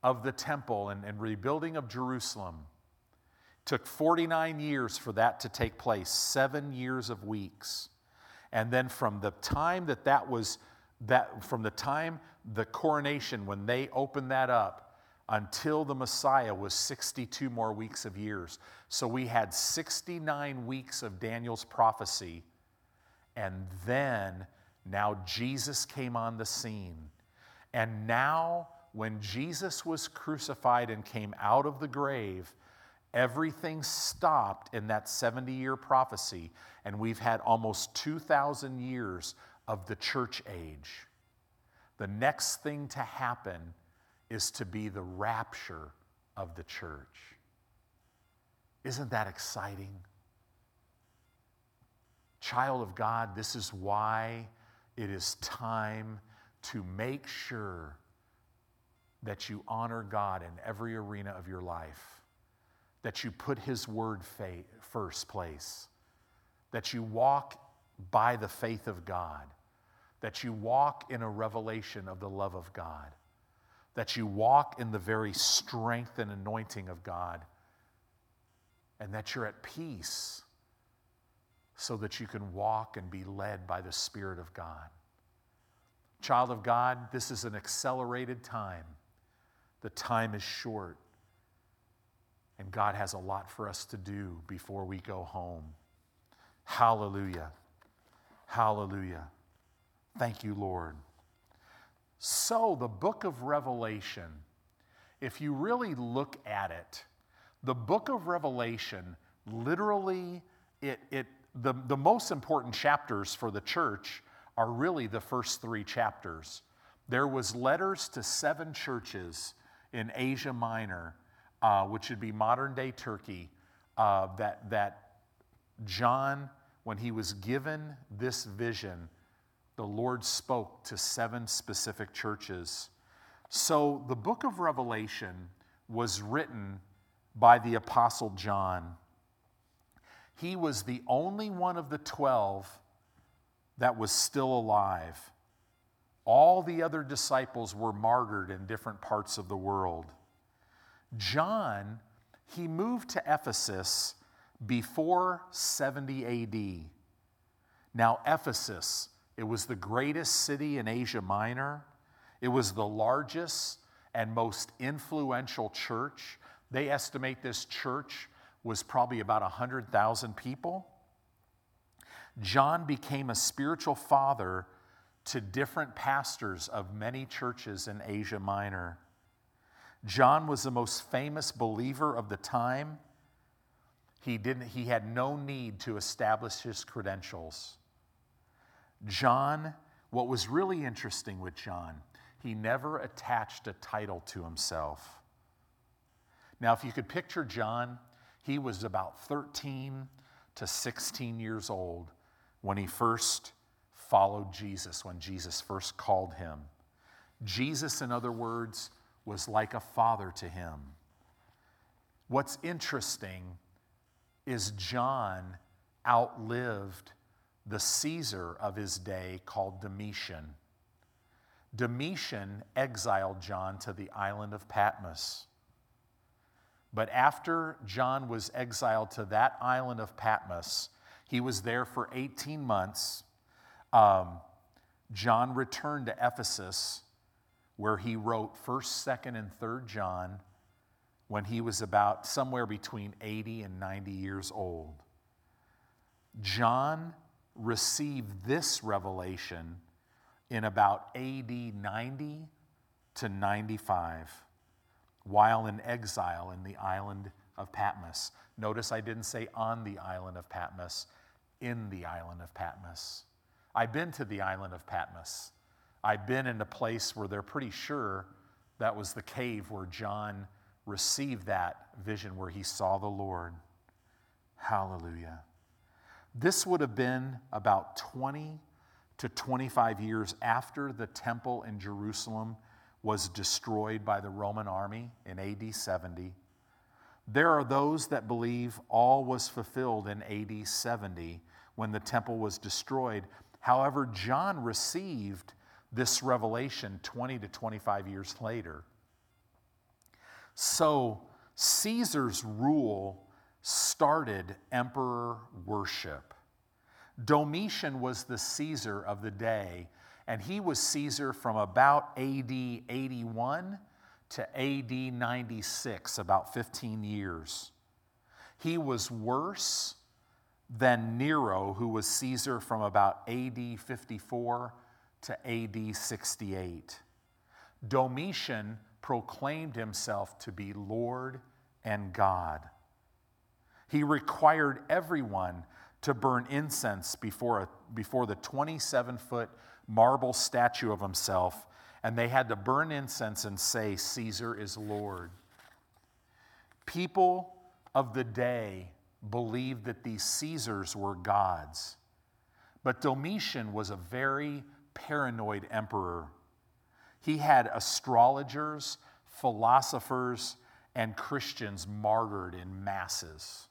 of 0.02 0.22
the 0.22 0.32
temple 0.32 0.90
and, 0.90 1.04
and 1.04 1.20
rebuilding 1.20 1.76
of 1.76 1.88
Jerusalem. 1.88 2.56
Took 3.64 3.86
49 3.86 4.60
years 4.60 4.96
for 4.96 5.12
that 5.12 5.40
to 5.40 5.48
take 5.48 5.76
place, 5.76 6.08
seven 6.08 6.72
years 6.72 7.10
of 7.10 7.24
weeks. 7.24 7.90
And 8.52 8.70
then 8.70 8.88
from 8.88 9.20
the 9.20 9.32
time 9.42 9.86
that 9.86 10.04
that 10.04 10.30
was, 10.30 10.58
that 11.02 11.44
from 11.44 11.62
the 11.62 11.70
time 11.70 12.20
the 12.54 12.64
coronation, 12.64 13.46
when 13.46 13.66
they 13.66 13.88
opened 13.92 14.30
that 14.30 14.50
up, 14.50 14.84
until 15.30 15.84
the 15.84 15.94
Messiah 15.94 16.54
was 16.54 16.72
62 16.72 17.50
more 17.50 17.72
weeks 17.72 18.06
of 18.06 18.16
years. 18.16 18.58
So 18.88 19.06
we 19.06 19.26
had 19.26 19.52
69 19.52 20.66
weeks 20.66 21.02
of 21.02 21.20
Daniel's 21.20 21.64
prophecy. 21.64 22.42
And 23.36 23.66
then 23.86 24.46
now 24.86 25.22
Jesus 25.26 25.84
came 25.84 26.16
on 26.16 26.38
the 26.38 26.46
scene. 26.46 27.10
And 27.74 28.06
now, 28.06 28.68
when 28.92 29.20
Jesus 29.20 29.84
was 29.84 30.08
crucified 30.08 30.88
and 30.88 31.04
came 31.04 31.34
out 31.38 31.66
of 31.66 31.78
the 31.78 31.88
grave, 31.88 32.54
Everything 33.14 33.82
stopped 33.82 34.74
in 34.74 34.86
that 34.88 35.08
70 35.08 35.52
year 35.52 35.76
prophecy, 35.76 36.50
and 36.84 36.98
we've 36.98 37.18
had 37.18 37.40
almost 37.40 37.94
2,000 37.94 38.78
years 38.80 39.34
of 39.68 39.86
the 39.86 39.94
church 39.94 40.42
age. 40.48 40.90
The 41.98 42.08
next 42.08 42.62
thing 42.64 42.88
to 42.88 42.98
happen 42.98 43.74
is 44.30 44.50
to 44.52 44.64
be 44.64 44.88
the 44.88 45.02
rapture 45.02 45.90
of 46.36 46.56
the 46.56 46.64
church. 46.64 47.36
Isn't 48.82 49.10
that 49.10 49.28
exciting? 49.28 49.94
Child 52.40 52.82
of 52.82 52.94
God, 52.96 53.36
this 53.36 53.54
is 53.54 53.72
why 53.72 54.48
it 54.96 55.10
is 55.10 55.36
time 55.36 56.18
to 56.62 56.84
make 56.96 57.28
sure 57.28 57.96
that 59.22 59.48
you 59.48 59.62
honor 59.68 60.02
God 60.02 60.42
in 60.42 60.50
every 60.64 60.96
arena 60.96 61.30
of 61.30 61.46
your 61.46 61.60
life 61.60 62.18
that 63.02 63.24
you 63.24 63.30
put 63.30 63.58
His 63.58 63.86
word 63.86 64.22
first 64.92 65.28
place, 65.28 65.88
that 66.72 66.92
you 66.92 67.02
walk 67.02 67.58
by 68.10 68.36
the 68.36 68.48
faith 68.48 68.86
of 68.86 69.04
God, 69.04 69.44
that 70.20 70.42
you 70.42 70.52
walk 70.52 71.10
in 71.10 71.22
a 71.22 71.28
revelation 71.28 72.08
of 72.08 72.20
the 72.20 72.28
love 72.28 72.54
of 72.54 72.72
God, 72.72 73.12
that 73.94 74.16
you 74.16 74.26
walk 74.26 74.80
in 74.80 74.90
the 74.90 74.98
very 74.98 75.32
strength 75.32 76.18
and 76.18 76.30
anointing 76.30 76.88
of 76.88 77.02
God, 77.02 77.44
and 79.00 79.14
that 79.14 79.34
you're 79.34 79.46
at 79.46 79.62
peace 79.62 80.42
so 81.76 81.96
that 81.96 82.18
you 82.18 82.26
can 82.26 82.52
walk 82.52 82.96
and 82.96 83.08
be 83.10 83.22
led 83.24 83.66
by 83.66 83.80
the 83.80 83.92
Spirit 83.92 84.40
of 84.40 84.52
God. 84.52 84.88
Child 86.20 86.50
of 86.50 86.64
God, 86.64 86.98
this 87.12 87.30
is 87.30 87.44
an 87.44 87.54
accelerated 87.54 88.42
time. 88.42 88.84
The 89.82 89.90
time 89.90 90.34
is 90.34 90.42
short. 90.42 90.96
And 92.58 92.72
God 92.72 92.96
has 92.96 93.12
a 93.12 93.18
lot 93.18 93.48
for 93.48 93.68
us 93.68 93.84
to 93.86 93.96
do 93.96 94.40
before 94.48 94.84
we 94.84 94.98
go 94.98 95.22
home. 95.22 95.62
Hallelujah. 96.64 97.52
Hallelujah. 98.46 99.28
Thank 100.18 100.42
you, 100.42 100.54
Lord. 100.54 100.96
So, 102.18 102.76
the 102.78 102.88
book 102.88 103.24
of 103.24 103.42
Revelation, 103.42 104.30
if 105.20 105.40
you 105.40 105.52
really 105.52 105.94
look 105.94 106.36
at 106.46 106.70
it, 106.70 107.04
the 107.62 107.74
book 107.74 108.08
of 108.08 108.26
Revelation 108.26 109.16
literally, 109.52 110.42
it, 110.82 110.98
it, 111.10 111.26
the, 111.54 111.74
the 111.86 111.96
most 111.96 112.30
important 112.30 112.74
chapters 112.74 113.34
for 113.34 113.50
the 113.50 113.60
church 113.60 114.22
are 114.56 114.70
really 114.70 115.06
the 115.06 115.20
first 115.20 115.62
three 115.62 115.84
chapters. 115.84 116.62
There 117.08 117.28
was 117.28 117.54
letters 117.54 118.08
to 118.10 118.22
seven 118.22 118.72
churches 118.72 119.54
in 119.92 120.10
Asia 120.16 120.52
Minor 120.52 121.14
uh, 121.62 121.84
which 121.84 122.08
would 122.08 122.20
be 122.20 122.32
modern 122.32 122.74
day 122.74 122.92
Turkey, 122.92 123.48
uh, 123.96 124.28
that, 124.36 124.68
that 124.70 125.10
John, 125.84 126.48
when 126.84 126.98
he 126.98 127.10
was 127.10 127.32
given 127.34 127.96
this 128.18 128.44
vision, 128.44 129.08
the 129.78 129.86
Lord 129.86 130.24
spoke 130.24 130.82
to 130.86 130.98
seven 130.98 131.46
specific 131.46 132.12
churches. 132.12 132.90
So 133.48 134.04
the 134.08 134.16
book 134.16 134.42
of 134.42 134.58
Revelation 134.58 135.50
was 135.88 136.20
written 136.20 136.80
by 137.36 137.60
the 137.60 137.76
Apostle 137.76 138.30
John. 138.30 138.96
He 140.34 140.56
was 140.56 140.82
the 140.82 141.00
only 141.06 141.48
one 141.48 141.76
of 141.76 141.90
the 141.90 141.98
12 141.98 142.68
that 143.78 143.96
was 143.96 144.10
still 144.10 144.52
alive. 144.52 145.16
All 146.24 146.60
the 146.64 146.82
other 146.82 147.04
disciples 147.04 147.72
were 147.72 147.92
martyred 147.92 148.50
in 148.50 148.66
different 148.66 149.00
parts 149.00 149.38
of 149.38 149.48
the 149.48 149.56
world. 149.56 150.06
John 151.16 152.00
he 152.56 152.66
moved 152.66 153.10
to 153.10 153.22
Ephesus 153.24 154.16
before 154.66 155.42
70 155.52 156.24
AD. 156.24 156.90
Now, 157.94 158.18
Ephesus, 158.26 159.10
it 159.38 159.46
was 159.46 159.66
the 159.66 159.76
greatest 159.76 160.34
city 160.34 160.78
in 160.78 160.88
Asia 160.88 161.22
Minor. 161.22 161.84
It 162.40 162.48
was 162.48 162.72
the 162.72 162.86
largest 162.86 163.78
and 164.12 164.34
most 164.34 164.72
influential 164.80 165.70
church. 165.70 166.40
They 166.72 166.90
estimate 166.90 167.40
this 167.40 167.64
church 167.64 168.28
was 168.64 168.82
probably 168.82 169.20
about 169.20 169.42
100,000 169.42 170.36
people. 170.36 170.88
John 172.42 172.84
became 172.84 173.30
a 173.30 173.34
spiritual 173.36 173.94
father 173.94 174.66
to 175.26 175.40
different 175.40 175.94
pastors 175.94 176.66
of 176.66 176.92
many 176.92 177.24
churches 177.24 177.86
in 177.86 178.02
Asia 178.04 178.40
Minor. 178.40 178.98
John 180.04 180.48
was 180.48 180.64
the 180.64 180.72
most 180.72 181.08
famous 181.12 181.52
believer 181.52 182.16
of 182.16 182.28
the 182.28 182.38
time. 182.38 182.98
He, 184.20 184.36
didn't, 184.36 184.66
he 184.66 184.86
had 184.86 185.14
no 185.14 185.36
need 185.36 185.78
to 185.80 185.96
establish 185.96 186.58
his 186.58 186.82
credentials. 186.82 187.77
John, 189.06 189.74
what 190.10 190.28
was 190.28 190.48
really 190.48 190.84
interesting 190.84 191.40
with 191.40 191.54
John, 191.54 191.94
he 192.42 192.54
never 192.54 192.98
attached 192.98 193.66
a 193.66 193.72
title 193.74 194.22
to 194.26 194.42
himself. 194.42 195.20
Now, 196.60 196.72
if 196.72 196.84
you 196.84 196.92
could 196.92 197.08
picture 197.08 197.44
John, 197.44 197.98
he 198.42 198.58
was 198.58 198.84
about 198.84 199.20
13 199.26 200.08
to 200.56 200.66
16 200.66 201.38
years 201.38 201.70
old 201.70 202.10
when 202.62 202.76
he 202.76 202.86
first 202.86 203.52
followed 203.94 204.52
Jesus, 204.52 205.04
when 205.04 205.20
Jesus 205.20 205.60
first 205.60 205.96
called 205.96 206.34
him. 206.34 206.60
Jesus, 207.44 208.00
in 208.00 208.10
other 208.10 208.32
words, 208.32 208.90
was 209.24 209.48
like 209.48 209.74
a 209.74 209.80
father 209.80 210.32
to 210.36 210.48
him. 210.48 210.80
What's 212.28 212.58
interesting 212.62 213.42
is 214.46 214.72
John 214.72 215.56
outlived 216.06 217.12
the 217.68 217.78
Caesar 217.78 218.56
of 218.60 218.76
his 218.76 218.98
day 218.98 219.40
called 219.44 219.80
Domitian. 219.80 220.54
Domitian 221.74 222.62
exiled 222.74 223.40
John 223.42 223.78
to 223.80 223.92
the 223.92 224.10
island 224.10 224.54
of 224.54 224.68
Patmos. 224.68 225.46
But 226.94 227.10
after 227.10 227.76
John 227.84 228.28
was 228.28 228.50
exiled 228.54 229.10
to 229.12 229.26
that 229.26 229.58
island 229.60 230.00
of 230.00 230.16
Patmos, 230.16 230.88
he 231.28 231.40
was 231.40 231.60
there 231.60 231.84
for 231.84 232.08
18 232.14 232.62
months. 232.62 233.22
Um, 233.92 234.40
John 235.12 235.54
returned 235.54 236.06
to 236.06 236.16
Ephesus, 236.20 237.02
where 237.76 237.98
he 237.98 238.16
wrote 238.16 238.54
1st, 238.66 239.20
2nd, 239.22 239.38
and 239.38 239.50
3rd 239.60 239.86
John 239.86 240.40
when 241.28 241.44
he 241.44 241.60
was 241.60 241.82
about 241.82 242.26
somewhere 242.26 242.64
between 242.64 243.14
80 243.20 243.62
and 243.62 243.78
90 243.78 244.10
years 244.10 244.50
old. 244.54 245.02
John 246.40 247.12
received 247.58 248.46
this 248.46 248.82
revelation 248.82 249.76
in 250.50 250.64
about 250.64 251.08
AD 251.14 251.50
90 251.50 252.48
to 253.16 253.28
95 253.28 254.30
while 255.24 255.66
in 255.66 255.80
exile 255.82 256.52
in 256.52 256.62
the 256.62 256.76
island 256.76 257.30
of 257.56 257.70
Patmos. 257.72 258.30
Notice 258.56 258.92
I 258.92 259.00
didn't 259.00 259.24
say 259.24 259.48
on 259.54 259.84
the 259.84 259.98
island 259.98 260.38
of 260.38 260.48
Patmos, 260.48 261.06
in 261.60 261.90
the 261.90 262.04
island 262.04 262.40
of 262.40 262.54
Patmos. 262.54 263.24
I've 263.74 263.92
been 263.92 264.12
to 264.12 264.24
the 264.24 264.40
island 264.40 264.72
of 264.72 264.86
Patmos. 264.86 265.52
I've 266.02 266.26
been 266.26 266.46
in 266.46 266.60
a 266.60 266.64
place 266.64 267.14
where 267.14 267.28
they're 267.28 267.42
pretty 267.42 267.70
sure 267.70 268.26
that 268.78 268.96
was 268.96 269.12
the 269.12 269.22
cave 269.22 269.70
where 269.70 269.86
John 269.86 270.46
received 270.86 271.46
that 271.46 271.88
vision 272.04 272.36
where 272.36 272.48
he 272.48 272.62
saw 272.62 272.98
the 272.98 273.08
Lord. 273.08 273.54
Hallelujah. 274.56 275.40
This 276.40 276.64
would 276.64 276.80
have 276.80 276.94
been 276.94 277.36
about 277.52 277.96
20 277.96 278.60
to 279.18 279.28
25 279.28 280.00
years 280.00 280.36
after 280.40 280.92
the 280.92 281.08
temple 281.08 281.64
in 281.64 281.80
Jerusalem 281.80 282.56
was 283.02 283.28
destroyed 283.28 284.04
by 284.04 284.20
the 284.20 284.28
Roman 284.28 284.68
army 284.68 285.10
in 285.26 285.40
AD 285.40 285.74
70. 285.74 286.32
There 287.26 287.50
are 287.50 287.64
those 287.64 288.06
that 288.08 288.28
believe 288.28 288.78
all 288.88 289.24
was 289.24 289.48
fulfilled 289.48 290.06
in 290.06 290.22
AD 290.22 290.68
70 290.68 291.40
when 291.74 291.90
the 291.90 291.98
temple 291.98 292.38
was 292.38 292.56
destroyed. 292.56 293.24
However, 293.58 294.06
John 294.06 294.62
received 294.62 295.54
this 295.92 296.22
revelation 296.22 297.00
20 297.02 297.40
to 297.40 297.48
25 297.48 298.06
years 298.06 298.36
later. 298.40 298.84
So, 300.54 301.20
Caesar's 301.56 302.44
rule 302.44 303.27
started 303.68 304.56
emperor 304.72 305.36
worship. 305.66 306.32
Domitian 307.22 308.00
was 308.00 308.24
the 308.24 308.38
Caesar 308.38 309.02
of 309.02 309.20
the 309.20 309.30
day, 309.30 309.88
and 310.26 310.40
he 310.40 310.58
was 310.58 310.78
Caesar 310.78 311.34
from 311.34 311.56
about 311.56 312.16
AD 312.16 312.50
81 312.50 313.78
to 314.30 314.58
AD 314.58 314.90
96, 314.90 316.18
about 316.18 316.54
15 316.54 317.04
years. 317.04 317.72
He 318.56 318.78
was 318.78 319.10
worse 319.10 319.96
than 320.70 321.18
Nero, 321.18 321.74
who 321.74 321.88
was 321.88 322.06
Caesar 322.06 322.60
from 322.60 322.80
about 322.80 323.20
AD 323.28 323.78
54 323.80 324.72
to 325.22 325.46
AD 325.46 325.94
68. 325.94 326.98
Domitian 327.86 328.78
proclaimed 329.02 329.76
himself 329.76 330.38
to 330.38 330.52
be 330.52 330.72
Lord 330.72 331.40
and 331.84 332.14
God. 332.14 332.62
He 333.88 334.02
required 334.02 334.80
everyone 334.88 335.64
to 336.02 336.14
burn 336.14 336.46
incense 336.50 337.16
before, 337.16 337.60
a, 337.60 337.68
before 337.94 338.26
the 338.26 338.36
27 338.36 339.18
foot 339.18 339.50
marble 339.86 340.32
statue 340.32 340.92
of 340.92 341.00
himself, 341.00 341.66
and 342.02 342.16
they 342.16 342.28
had 342.28 342.48
to 342.50 342.56
burn 342.56 342.92
incense 342.92 343.44
and 343.44 343.58
say, 343.58 343.96
Caesar 343.96 344.54
is 344.54 344.76
Lord. 344.76 345.30
People 346.86 347.54
of 347.94 348.14
the 348.14 348.24
day 348.24 348.90
believed 349.30 349.84
that 349.86 350.04
these 350.04 350.22
Caesars 350.22 350.94
were 350.94 351.14
gods. 351.14 351.96
But 352.84 353.00
Domitian 353.00 353.72
was 353.72 353.90
a 353.90 353.96
very 353.96 354.62
paranoid 354.94 355.66
emperor. 355.70 356.28
He 357.20 357.38
had 357.38 357.68
astrologers, 357.74 358.98
philosophers, 359.26 360.56
and 360.94 361.16
Christians 361.16 361.86
martyred 361.86 362.54
in 362.54 362.84
masses. 362.84 363.67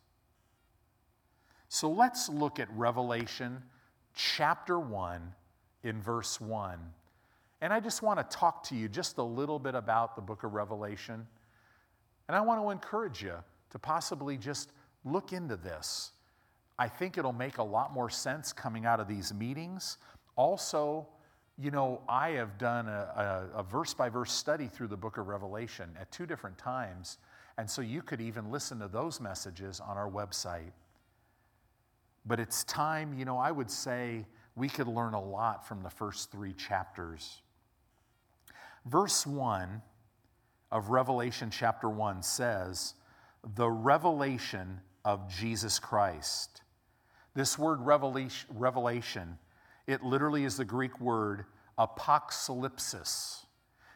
So 1.70 1.90
let's 1.90 2.30
look 2.30 2.60
at 2.60 2.70
Revelation 2.72 3.62
chapter 4.16 4.80
1 4.80 5.34
in 5.84 6.02
verse 6.02 6.40
1. 6.40 6.80
And 7.62 7.74
I 7.74 7.80
just 7.80 8.02
want 8.02 8.20
to 8.20 8.38
talk 8.38 8.64
to 8.66 8.76
you 8.76 8.88
just 8.88 9.18
a 9.18 9.24
little 9.24 9.60
bit 9.60 9.76
about 9.76 10.16
the 10.16 10.22
book 10.22 10.44
of 10.44 10.54
Revelation. 10.54 11.28
And 12.28 12.38
I 12.38 12.42
want 12.42 12.62
to 12.62 12.70
encourage 12.70 13.22
you 13.24 13.36
to 13.72 13.80
possibly 13.80 14.38
just 14.38 14.72
Look 15.08 15.32
into 15.32 15.56
this. 15.56 16.12
I 16.78 16.88
think 16.88 17.18
it'll 17.18 17.34
make 17.34 17.58
a 17.58 17.64
lot 17.64 17.94
more 17.94 18.10
sense 18.10 18.54
coming 18.54 18.86
out 18.86 19.00
of 19.00 19.08
these 19.08 19.34
meetings. 19.34 19.98
Also, 20.36 21.08
you 21.58 21.72
know, 21.72 22.02
I 22.08 22.32
have 22.32 22.58
done 22.58 22.88
a, 22.88 23.66
verse 23.70 23.94
by 23.94 24.10
verse 24.10 24.32
study 24.32 24.68
through 24.68 24.88
the 24.88 24.98
book 24.98 25.18
of 25.18 25.28
Revelation 25.28 25.90
at 26.00 26.12
two 26.12 26.26
different 26.26 26.58
times. 26.58 27.18
And 27.58 27.68
so 27.70 27.82
you 27.82 28.02
could 28.04 28.22
even 28.22 28.52
listen 28.52 28.80
to 28.80 28.88
those 28.88 29.20
messages 29.20 29.80
on 29.80 29.98
our 29.98 30.10
website. 30.10 30.72
But 32.28 32.40
it's 32.42 32.64
time, 32.66 33.18
you 33.18 33.24
know, 33.24 33.38
I 33.38 33.52
would 33.52 33.72
say 33.72 34.26
we 34.56 34.68
could 34.68 34.88
learn 34.88 35.14
a 35.14 35.24
lot 35.24 35.66
from 35.66 35.82
the 35.82 35.90
first 35.90 36.32
three 36.32 36.54
chapters. 36.54 37.42
Verse 38.86 39.26
1 39.26 39.82
of 40.72 40.90
Revelation 40.90 41.50
chapter 41.50 41.90
1 41.90 42.22
says, 42.24 42.96
The 43.56 43.70
revelation 43.70 44.82
of 45.06 45.30
Jesus 45.34 45.80
Christ. 45.80 46.62
This 47.34 47.58
word 47.58 47.80
revelation, 47.82 49.38
it 49.86 50.04
literally 50.04 50.44
is 50.44 50.58
the 50.58 50.66
Greek 50.66 51.00
word 51.00 51.46
apocalypsis. 51.80 53.46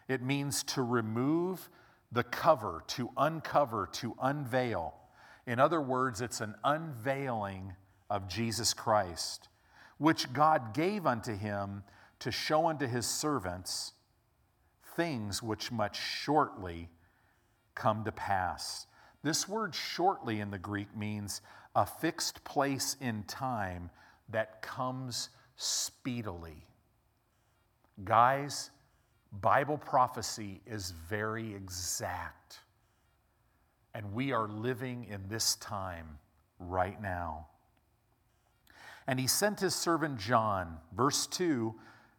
It 0.08 0.22
means 0.22 0.64
to 0.64 0.84
remove 0.84 1.70
the 2.12 2.24
cover, 2.24 2.84
to 2.88 3.10
uncover, 3.18 3.90
to 3.94 4.16
unveil. 4.22 4.94
In 5.48 5.60
other 5.60 5.82
words, 5.82 6.22
it's 6.22 6.40
an 6.40 6.56
unveiling 6.64 7.74
of 8.12 8.28
Jesus 8.28 8.74
Christ, 8.74 9.47
which 9.97 10.34
God 10.34 10.74
gave 10.74 11.07
unto 11.07 11.36
him 11.36 11.84
to 12.20 12.32
show 12.32 12.68
unto 12.68 12.86
his 12.86 13.07
servants 13.07 13.93
things 14.95 15.41
which 15.41 15.72
much 15.72 15.97
shortly 15.97 16.89
come 17.74 18.03
to 18.03 18.12
pass. 18.12 18.86
This 19.24 19.47
word 19.47 19.74
shortly 19.74 20.41
in 20.41 20.51
the 20.51 20.59
Greek 20.59 20.95
means 20.95 21.41
a 21.74 21.86
fixed 21.86 22.43
place 22.43 22.97
in 22.99 23.24
time 23.24 23.89
that 24.30 24.62
comes 24.62 25.30
speedily. 25.55 26.66
Guys, 28.03 28.72
Bible 29.32 29.78
prophecy 29.78 30.59
is 30.66 30.91
very 30.91 31.55
exact. 31.55 32.59
And 33.93 34.14
we 34.14 34.34
are 34.34 34.47
living 34.49 35.05
in 35.05 35.30
this 35.30 35.55
time 35.55 36.18
right 36.59 37.01
now. 37.01 37.47
And 39.08 39.20
he 39.20 39.28
sent 39.28 39.60
his 39.60 39.76
servant 39.76 40.20
John, 40.20 40.78
verse 40.95 41.28
2, 41.28 41.74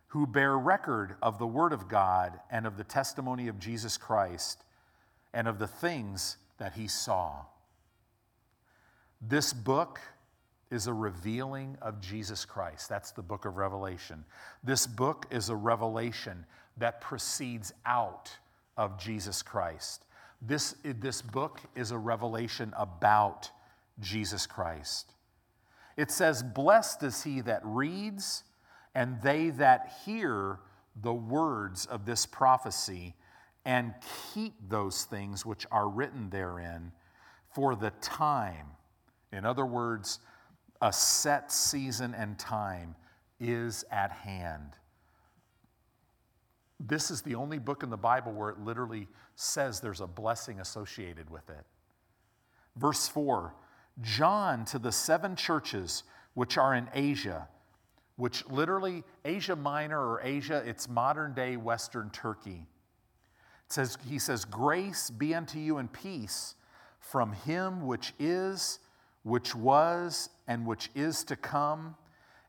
who 0.09 0.27
bear 0.27 0.59
record 0.59 1.15
of 1.23 1.39
the 1.39 1.47
word 1.47 1.73
of 1.73 1.89
God 1.89 2.39
and 2.51 2.67
of 2.67 2.77
the 2.77 2.85
testimony 2.85 3.49
of 3.49 3.59
Jesus 3.59 3.97
Christ 3.97 4.63
and 5.33 5.49
of 5.49 5.59
the 5.59 5.67
things 5.67 6.37
that 6.59 6.75
he 6.75 6.87
saw. 6.87 7.45
This 9.21 9.53
book 9.53 10.01
is 10.71 10.87
a 10.87 10.93
revealing 10.93 11.77
of 11.81 12.01
Jesus 12.01 12.45
Christ. 12.45 12.89
That's 12.89 13.13
the 13.13 13.23
book 13.23 13.45
of 13.45 13.57
Revelation. 13.57 14.25
This 14.65 14.87
book 14.87 15.27
is 15.31 15.49
a 15.49 15.57
revelation 15.57 16.45
that 16.79 17.01
proceeds 17.01 17.73
out 17.87 18.37
of 18.77 18.99
Jesus 18.99 19.43
Christ. 19.43 20.05
This, 20.41 20.75
this 20.83 21.23
book 21.23 21.61
is 21.77 21.91
a 21.91 21.99
revelation 21.99 22.73
about 22.77 23.51
Jesus 24.01 24.47
Christ. 24.47 25.13
It 25.97 26.11
says, 26.11 26.43
Blessed 26.43 27.03
is 27.03 27.23
he 27.23 27.41
that 27.43 27.61
reads, 27.65 28.45
and 28.95 29.21
they 29.23 29.51
that 29.51 29.93
hear 30.05 30.59
the 31.01 31.13
words 31.13 31.87
of 31.87 32.05
this 32.05 32.27
prophecy, 32.27 33.15
and 33.65 33.95
keep 34.33 34.55
those 34.69 35.05
things 35.05 35.47
which 35.47 35.67
are 35.71 35.89
written 35.89 36.31
therein, 36.31 36.93
for 37.55 37.77
the 37.77 37.91
time, 38.01 38.67
in 39.33 39.45
other 39.45 39.67
words, 39.67 40.19
a 40.81 40.93
set 40.93 41.53
season 41.53 42.15
and 42.15 42.39
time 42.39 42.97
is 43.39 43.85
at 43.91 44.11
hand. 44.11 44.73
This 46.81 47.11
is 47.11 47.23
the 47.23 47.37
only 47.37 47.59
book 47.59 47.83
in 47.83 47.91
the 47.91 47.97
Bible 47.97 48.33
where 48.33 48.51
it 48.51 48.59
literally 48.59 49.07
says 49.37 49.81
there's 49.81 50.01
a 50.01 50.07
blessing 50.07 50.61
associated 50.61 51.31
with 51.31 51.49
it. 51.49 51.65
Verse 52.77 53.07
4 53.09 53.55
John 54.01 54.65
to 54.67 54.79
the 54.79 54.93
seven 54.93 55.37
churches 55.37 56.05
which 56.35 56.57
are 56.57 56.75
in 56.75 56.89
Asia, 56.95 57.49
which 58.17 58.47
literally, 58.49 59.05
Asia 59.25 59.57
Minor 59.57 60.01
or 60.01 60.21
Asia, 60.23 60.63
it's 60.65 60.89
modern 60.89 61.35
day 61.35 61.57
Western 61.57 62.11
Turkey. 62.11 62.67
It 63.67 63.73
says, 63.73 63.99
he 64.09 64.19
says, 64.19 64.45
Grace 64.45 65.11
be 65.11 65.35
unto 65.35 65.59
you 65.59 65.79
and 65.79 65.93
peace 65.93 66.55
from 66.99 67.33
him 67.33 67.87
which 67.87 68.15
is, 68.19 68.79
which 69.25 69.55
was, 69.55 70.31
and 70.47 70.67
which 70.67 70.91
is 70.95 71.25
to 71.25 71.37
come, 71.37 71.97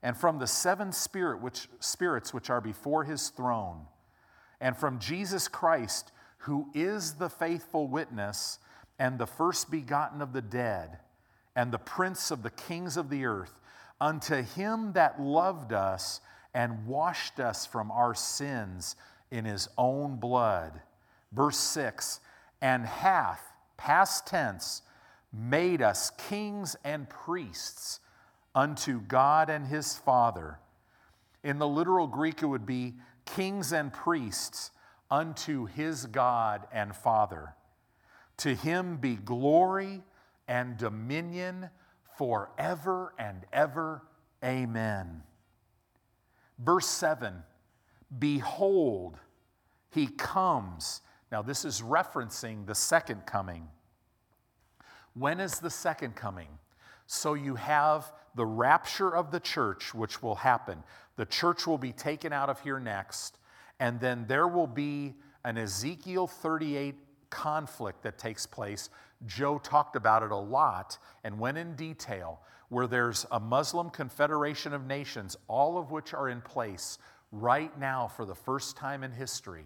and 0.02 0.16
from 0.16 0.38
the 0.38 0.48
seven 0.48 0.92
spirit 0.92 1.42
which, 1.42 1.68
spirits 1.80 2.34
which 2.34 2.50
are 2.50 2.62
before 2.62 3.04
his 3.04 3.30
throne, 3.30 3.88
and 4.62 4.78
from 4.78 5.00
Jesus 5.00 5.48
Christ, 5.48 6.12
who 6.40 6.68
is 6.74 7.14
the 7.14 7.30
faithful 7.30 7.88
witness 7.88 8.60
and 9.00 9.18
the 9.18 9.26
first 9.26 9.72
begotten 9.72 10.22
of 10.22 10.34
the 10.34 10.42
dead 10.42 11.00
and 11.56 11.72
the 11.72 11.80
prince 11.80 12.32
of 12.32 12.44
the 12.44 12.50
kings 12.50 12.98
of 12.98 13.10
the 13.10 13.26
earth, 13.26 13.60
unto 14.02 14.42
him 14.42 14.94
that 14.94 15.22
loved 15.22 15.72
us 15.72 16.20
and 16.54 16.86
washed 16.86 17.40
us 17.40 17.66
from 17.66 17.92
our 17.92 18.14
sins 18.14 18.96
in 19.32 19.46
his 19.46 19.68
own 19.78 20.16
blood. 20.16 20.82
Verse 21.32 21.58
6 21.58 22.20
and 22.62 22.86
hath, 22.86 23.42
past 23.76 24.26
tense, 24.26 24.84
made 25.34 25.82
us 25.82 26.12
kings 26.30 26.78
and 26.86 27.10
priests 27.10 28.00
unto 28.56 29.02
God 29.02 29.50
and 29.50 29.68
his 29.68 29.98
Father. 29.98 30.60
In 31.44 31.60
the 31.60 31.68
literal 31.68 32.08
Greek, 32.08 32.42
it 32.42 32.46
would 32.46 32.66
be 32.66 32.94
kings 33.26 33.74
and 33.74 33.92
priests 33.92 34.72
unto 35.12 35.66
his 35.66 36.06
God 36.06 36.66
and 36.72 36.96
Father. 36.96 37.54
To 38.38 38.56
him 38.56 38.96
be 38.98 39.16
glory 39.16 40.02
and 40.48 40.78
dominion 40.78 41.70
forever 42.18 43.14
and 43.18 43.46
ever. 43.52 44.04
Amen. 44.44 45.24
Verse 46.60 46.88
7 46.88 47.44
Behold, 48.20 49.18
he 49.90 50.08
comes. 50.08 51.02
Now, 51.32 51.42
this 51.42 51.66
is 51.66 51.82
referencing 51.82 52.66
the 52.68 52.76
second 52.76 53.26
coming. 53.26 53.68
When 55.16 55.40
is 55.40 55.60
the 55.60 55.70
second 55.70 56.16
coming? 56.16 56.50
So 57.08 57.34
you 57.34 57.56
have 57.56 58.12
the 58.36 58.46
rapture 58.46 59.16
of 59.16 59.32
the 59.32 59.40
church, 59.40 59.94
which 59.94 60.22
will 60.22 60.36
happen. 60.36 60.84
The 61.16 61.26
church 61.26 61.68
will 61.68 61.78
be 61.78 61.92
taken 61.92 62.34
out 62.34 62.50
of 62.50 62.60
here 62.62 62.80
next, 62.80 63.38
and 63.80 64.00
then 64.00 64.26
there 64.28 64.48
will 64.48 64.68
be 64.68 65.16
an 65.44 65.58
Ezekiel 65.58 66.28
38 66.28 66.96
conflict 67.30 68.04
that 68.04 68.18
takes 68.18 68.46
place 68.46 68.90
Joe 69.26 69.58
talked 69.58 69.96
about 69.96 70.24
it 70.24 70.32
a 70.32 70.38
lot 70.38 70.98
and 71.24 71.40
went 71.40 71.58
in 71.58 71.76
detail, 71.76 72.40
where 72.70 72.88
there's 72.88 73.26
a 73.32 73.40
Muslim 73.40 73.90
confederation 73.90 74.74
of 74.74 74.86
nations, 74.86 75.38
all 75.48 75.78
of 75.78 75.92
which 75.92 76.14
are 76.14 76.30
in 76.30 76.42
place 76.42 76.98
right 77.32 77.78
now 77.80 78.08
for 78.08 78.26
the 78.26 78.36
first 78.36 78.76
time 78.78 79.04
in 79.04 79.12
history. 79.12 79.66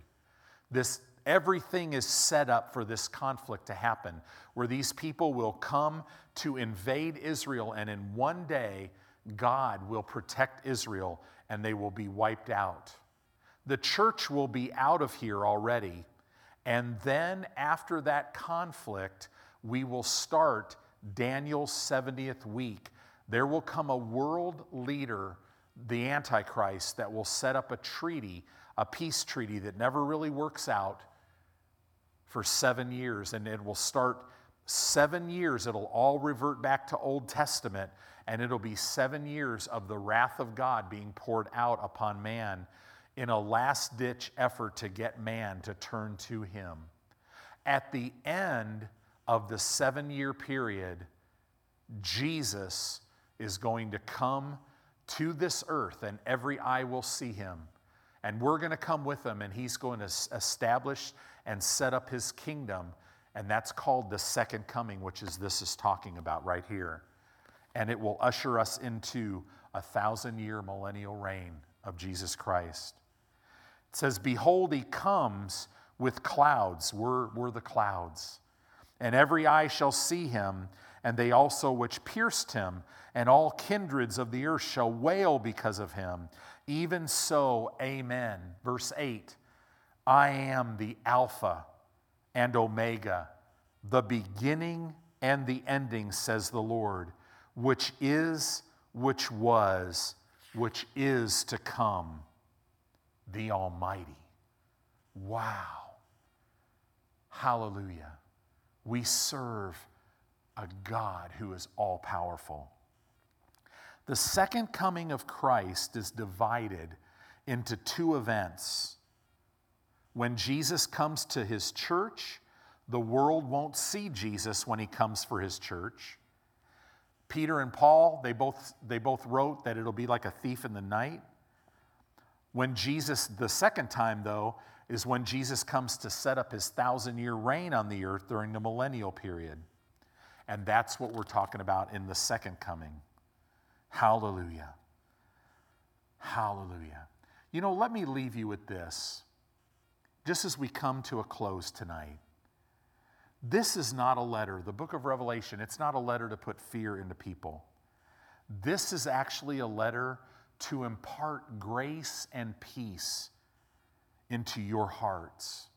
This 0.72 1.02
everything 1.26 1.94
is 1.94 2.06
set 2.06 2.50
up 2.50 2.74
for 2.74 2.86
this 2.86 3.08
conflict 3.08 3.68
to 3.68 3.74
happen, 3.74 4.22
where 4.54 4.68
these 4.68 4.94
people 4.94 5.34
will 5.34 5.54
come 5.54 6.04
to 6.36 6.58
invade 6.58 7.18
Israel, 7.18 7.74
and 7.74 7.90
in 7.90 8.00
one 8.16 8.46
day, 8.46 8.90
God 9.36 9.88
will 9.90 10.04
protect 10.04 10.66
Israel 10.66 11.22
and 11.50 11.64
they 11.64 11.74
will 11.74 11.92
be 11.92 12.08
wiped 12.08 12.50
out. 12.50 12.94
The 13.66 13.78
church 13.78 14.30
will 14.30 14.48
be 14.48 14.72
out 14.74 15.02
of 15.02 15.14
here 15.14 15.46
already. 15.46 16.06
And 16.66 16.98
then, 17.04 17.46
after 17.56 18.02
that 18.02 18.34
conflict, 18.34 19.30
we 19.68 19.84
will 19.84 20.04
start 20.04 20.76
Daniel's 21.14 21.72
70th 21.72 22.46
week. 22.46 22.90
There 23.30 23.46
will 23.46 23.62
come 23.62 23.90
a 23.90 23.98
world 23.98 24.64
leader, 24.72 25.38
the 25.88 26.08
Antichrist, 26.10 26.98
that 26.98 27.12
will 27.12 27.26
set 27.26 27.56
up 27.56 27.72
a 27.72 27.78
treaty, 27.78 28.44
a 28.78 28.86
peace 28.86 29.24
treaty 29.24 29.60
that 29.60 29.78
never 29.78 30.04
really 30.06 30.30
works 30.30 30.70
out 30.70 31.02
for 32.26 32.44
seven 32.44 32.92
years. 32.92 33.34
And 33.34 33.48
it 33.48 33.64
will 33.64 33.76
start 33.76 34.24
seven 34.66 35.30
years, 35.30 35.68
it'll 35.68 35.86
all 35.94 36.20
revert 36.20 36.62
back 36.62 36.88
to 36.88 36.98
Old 36.98 37.28
Testament, 37.28 37.90
and 38.28 38.42
it'll 38.42 38.60
be 38.60 38.76
seven 38.76 39.26
years 39.26 39.68
of 39.68 39.88
the 39.88 39.98
wrath 39.98 40.40
of 40.40 40.56
God 40.56 40.90
being 40.90 41.14
poured 41.16 41.48
out 41.54 41.80
upon 41.82 42.22
man 42.22 42.68
in 43.16 43.30
a 43.30 43.40
last 43.40 43.98
ditch 43.98 44.32
effort 44.38 44.76
to 44.78 44.90
get 44.90 45.20
man 45.20 45.62
to 45.62 45.74
turn 45.76 46.18
to 46.18 46.44
him. 46.44 46.78
At 47.66 47.92
the 47.92 48.12
end, 48.26 48.88
of 49.28 49.48
the 49.50 49.58
seven 49.58 50.10
year 50.10 50.34
period, 50.34 51.06
Jesus 52.02 53.02
is 53.40 53.58
going 53.58 53.92
to 53.92 54.00
come 54.00 54.58
to 55.08 55.34
this 55.34 55.64
earth 55.68 56.04
and 56.04 56.20
every 56.26 56.60
eye 56.60 56.84
will 56.84 57.02
see 57.02 57.32
him. 57.32 57.60
And 58.24 58.42
we're 58.42 58.58
going 58.58 58.72
to 58.72 58.78
come 58.78 59.06
with 59.06 59.26
him 59.26 59.42
and 59.42 59.54
he's 59.54 59.78
going 59.78 60.00
to 60.00 60.06
establish 60.06 61.14
and 61.46 61.62
set 61.62 61.94
up 61.94 62.10
his 62.10 62.32
kingdom. 62.34 62.88
And 63.36 63.50
that's 63.50 63.72
called 63.72 64.10
the 64.10 64.20
second 64.20 64.68
coming, 64.68 65.02
which 65.02 65.22
is 65.22 65.38
this 65.38 65.62
is 65.62 65.76
talking 65.76 66.18
about 66.18 66.44
right 66.46 66.66
here. 66.68 67.04
And 67.76 67.90
it 67.90 68.00
will 68.00 68.18
usher 68.20 68.60
us 68.60 68.80
into 68.80 69.44
a 69.74 69.82
thousand 69.82 70.40
year 70.40 70.62
millennial 70.62 71.16
reign 71.16 71.54
of 71.84 71.96
Jesus 71.96 72.36
Christ. 72.36 72.96
It 73.92 73.96
says, 73.96 74.18
Behold, 74.18 74.74
he 74.74 74.84
comes 74.90 75.68
with 76.00 76.24
clouds. 76.24 76.94
We're, 76.94 77.30
we're 77.36 77.52
the 77.52 77.62
clouds 77.62 78.40
and 79.00 79.16
every 79.16 79.46
eye 79.46 79.68
shall 79.68 79.92
see 79.92 80.28
him, 80.28 80.70
and 81.04 81.18
they 81.18 81.32
also 81.32 81.72
which 81.72 82.04
pierced 82.04 82.52
him, 82.52 82.84
and 83.14 83.30
all 83.30 83.52
kindreds 83.52 84.18
of 84.18 84.32
the 84.32 84.46
earth 84.46 84.62
shall 84.64 84.92
wail 84.92 85.40
because 85.40 85.80
of 85.80 85.94
him. 85.94 86.30
Even 86.68 87.08
so, 87.08 87.72
amen. 87.82 88.40
Verse 88.64 88.92
8 88.98 89.36
I 90.06 90.30
am 90.30 90.78
the 90.78 90.96
Alpha 91.06 91.66
and 92.36 92.56
Omega, 92.56 93.30
the 93.90 94.02
beginning 94.02 94.94
and 95.22 95.46
the 95.48 95.64
ending, 95.68 96.12
says 96.12 96.50
the 96.50 96.62
Lord, 96.62 97.12
which 97.56 97.92
is, 98.00 98.64
which 98.94 99.32
was, 99.32 100.16
which 100.54 100.86
is 100.96 101.44
to 101.46 101.58
come, 101.58 102.22
the 103.32 103.52
Almighty. 103.52 104.16
Wow. 105.16 105.96
Hallelujah. 107.30 108.14
We 108.88 109.04
serve 109.04 109.76
a 110.56 110.68
God 110.86 111.32
who 111.38 111.52
is 111.54 111.68
all 111.76 112.00
powerful. 112.00 112.72
The 114.06 114.16
second 114.16 114.72
coming 114.72 115.12
of 115.12 115.28
Christ 115.28 115.98
is 115.98 116.10
divided 116.10 116.90
into 117.46 117.76
two 117.76 118.16
events. 118.16 118.96
When 120.14 120.38
Jesus 120.38 120.88
comes 120.88 121.26
to 121.26 121.44
his 121.44 121.74
church, 121.74 122.40
the 122.88 123.00
world 123.00 123.50
won't 123.50 123.76
see 123.76 124.08
Jesus 124.08 124.66
when 124.66 124.80
he 124.80 124.88
comes 124.88 125.26
for 125.26 125.42
his 125.42 125.60
church. 125.60 126.18
Peter 127.28 127.60
and 127.60 127.74
Paul, 127.74 128.22
they 128.24 128.32
both, 128.32 128.74
they 128.88 129.00
both 129.00 129.26
wrote 129.26 129.66
that 129.66 129.78
it'll 129.78 129.92
be 129.92 130.08
like 130.08 130.24
a 130.24 130.32
thief 130.32 130.64
in 130.64 130.74
the 130.74 130.82
night. 130.82 131.22
When 132.54 132.74
Jesus, 132.74 133.28
the 133.28 133.50
second 133.50 133.90
time 133.90 134.22
though, 134.24 134.56
is 134.90 135.06
when 135.06 135.26
Jesus 135.26 135.64
comes 135.64 135.98
to 135.98 136.10
set 136.10 136.38
up 136.38 136.52
his 136.52 136.70
thousand 136.70 137.18
year 137.18 137.34
reign 137.34 137.74
on 137.74 137.90
the 137.90 138.06
earth 138.06 138.28
during 138.28 138.54
the 138.54 138.60
millennial 138.60 139.12
period. 139.12 139.58
And 140.48 140.66
that's 140.66 141.00
what 141.00 141.12
we're 141.12 141.24
talking 141.24 141.60
about 141.60 141.94
in 141.94 142.08
the 142.08 142.16
second 142.16 142.60
coming. 142.60 143.02
Hallelujah. 143.90 144.74
Hallelujah. 146.20 147.08
You 147.52 147.62
know, 147.62 147.74
let 147.74 147.92
me 147.92 148.06
leave 148.06 148.36
you 148.36 148.48
with 148.48 148.66
this, 148.68 149.24
just 150.26 150.46
as 150.46 150.58
we 150.58 150.68
come 150.68 151.02
to 151.04 151.20
a 151.20 151.24
close 151.24 151.72
tonight. 151.72 152.20
This 153.44 153.78
is 153.78 153.94
not 153.94 154.18
a 154.18 154.22
letter, 154.22 154.62
the 154.66 154.74
book 154.74 154.94
of 154.94 155.06
Revelation, 155.06 155.60
it's 155.62 155.80
not 155.80 155.96
a 155.96 156.00
letter 156.00 156.28
to 156.28 156.38
put 156.38 156.60
fear 156.60 156.98
into 156.98 157.14
people. 157.14 157.64
This 158.64 158.94
is 158.94 159.06
actually 159.06 159.60
a 159.60 159.68
letter 159.68 160.20
to 160.60 160.86
impart 160.86 161.60
grace 161.60 162.28
and 162.34 162.60
peace 162.60 163.30
into 164.30 164.62
your 164.62 164.88
hearts. 164.88 165.68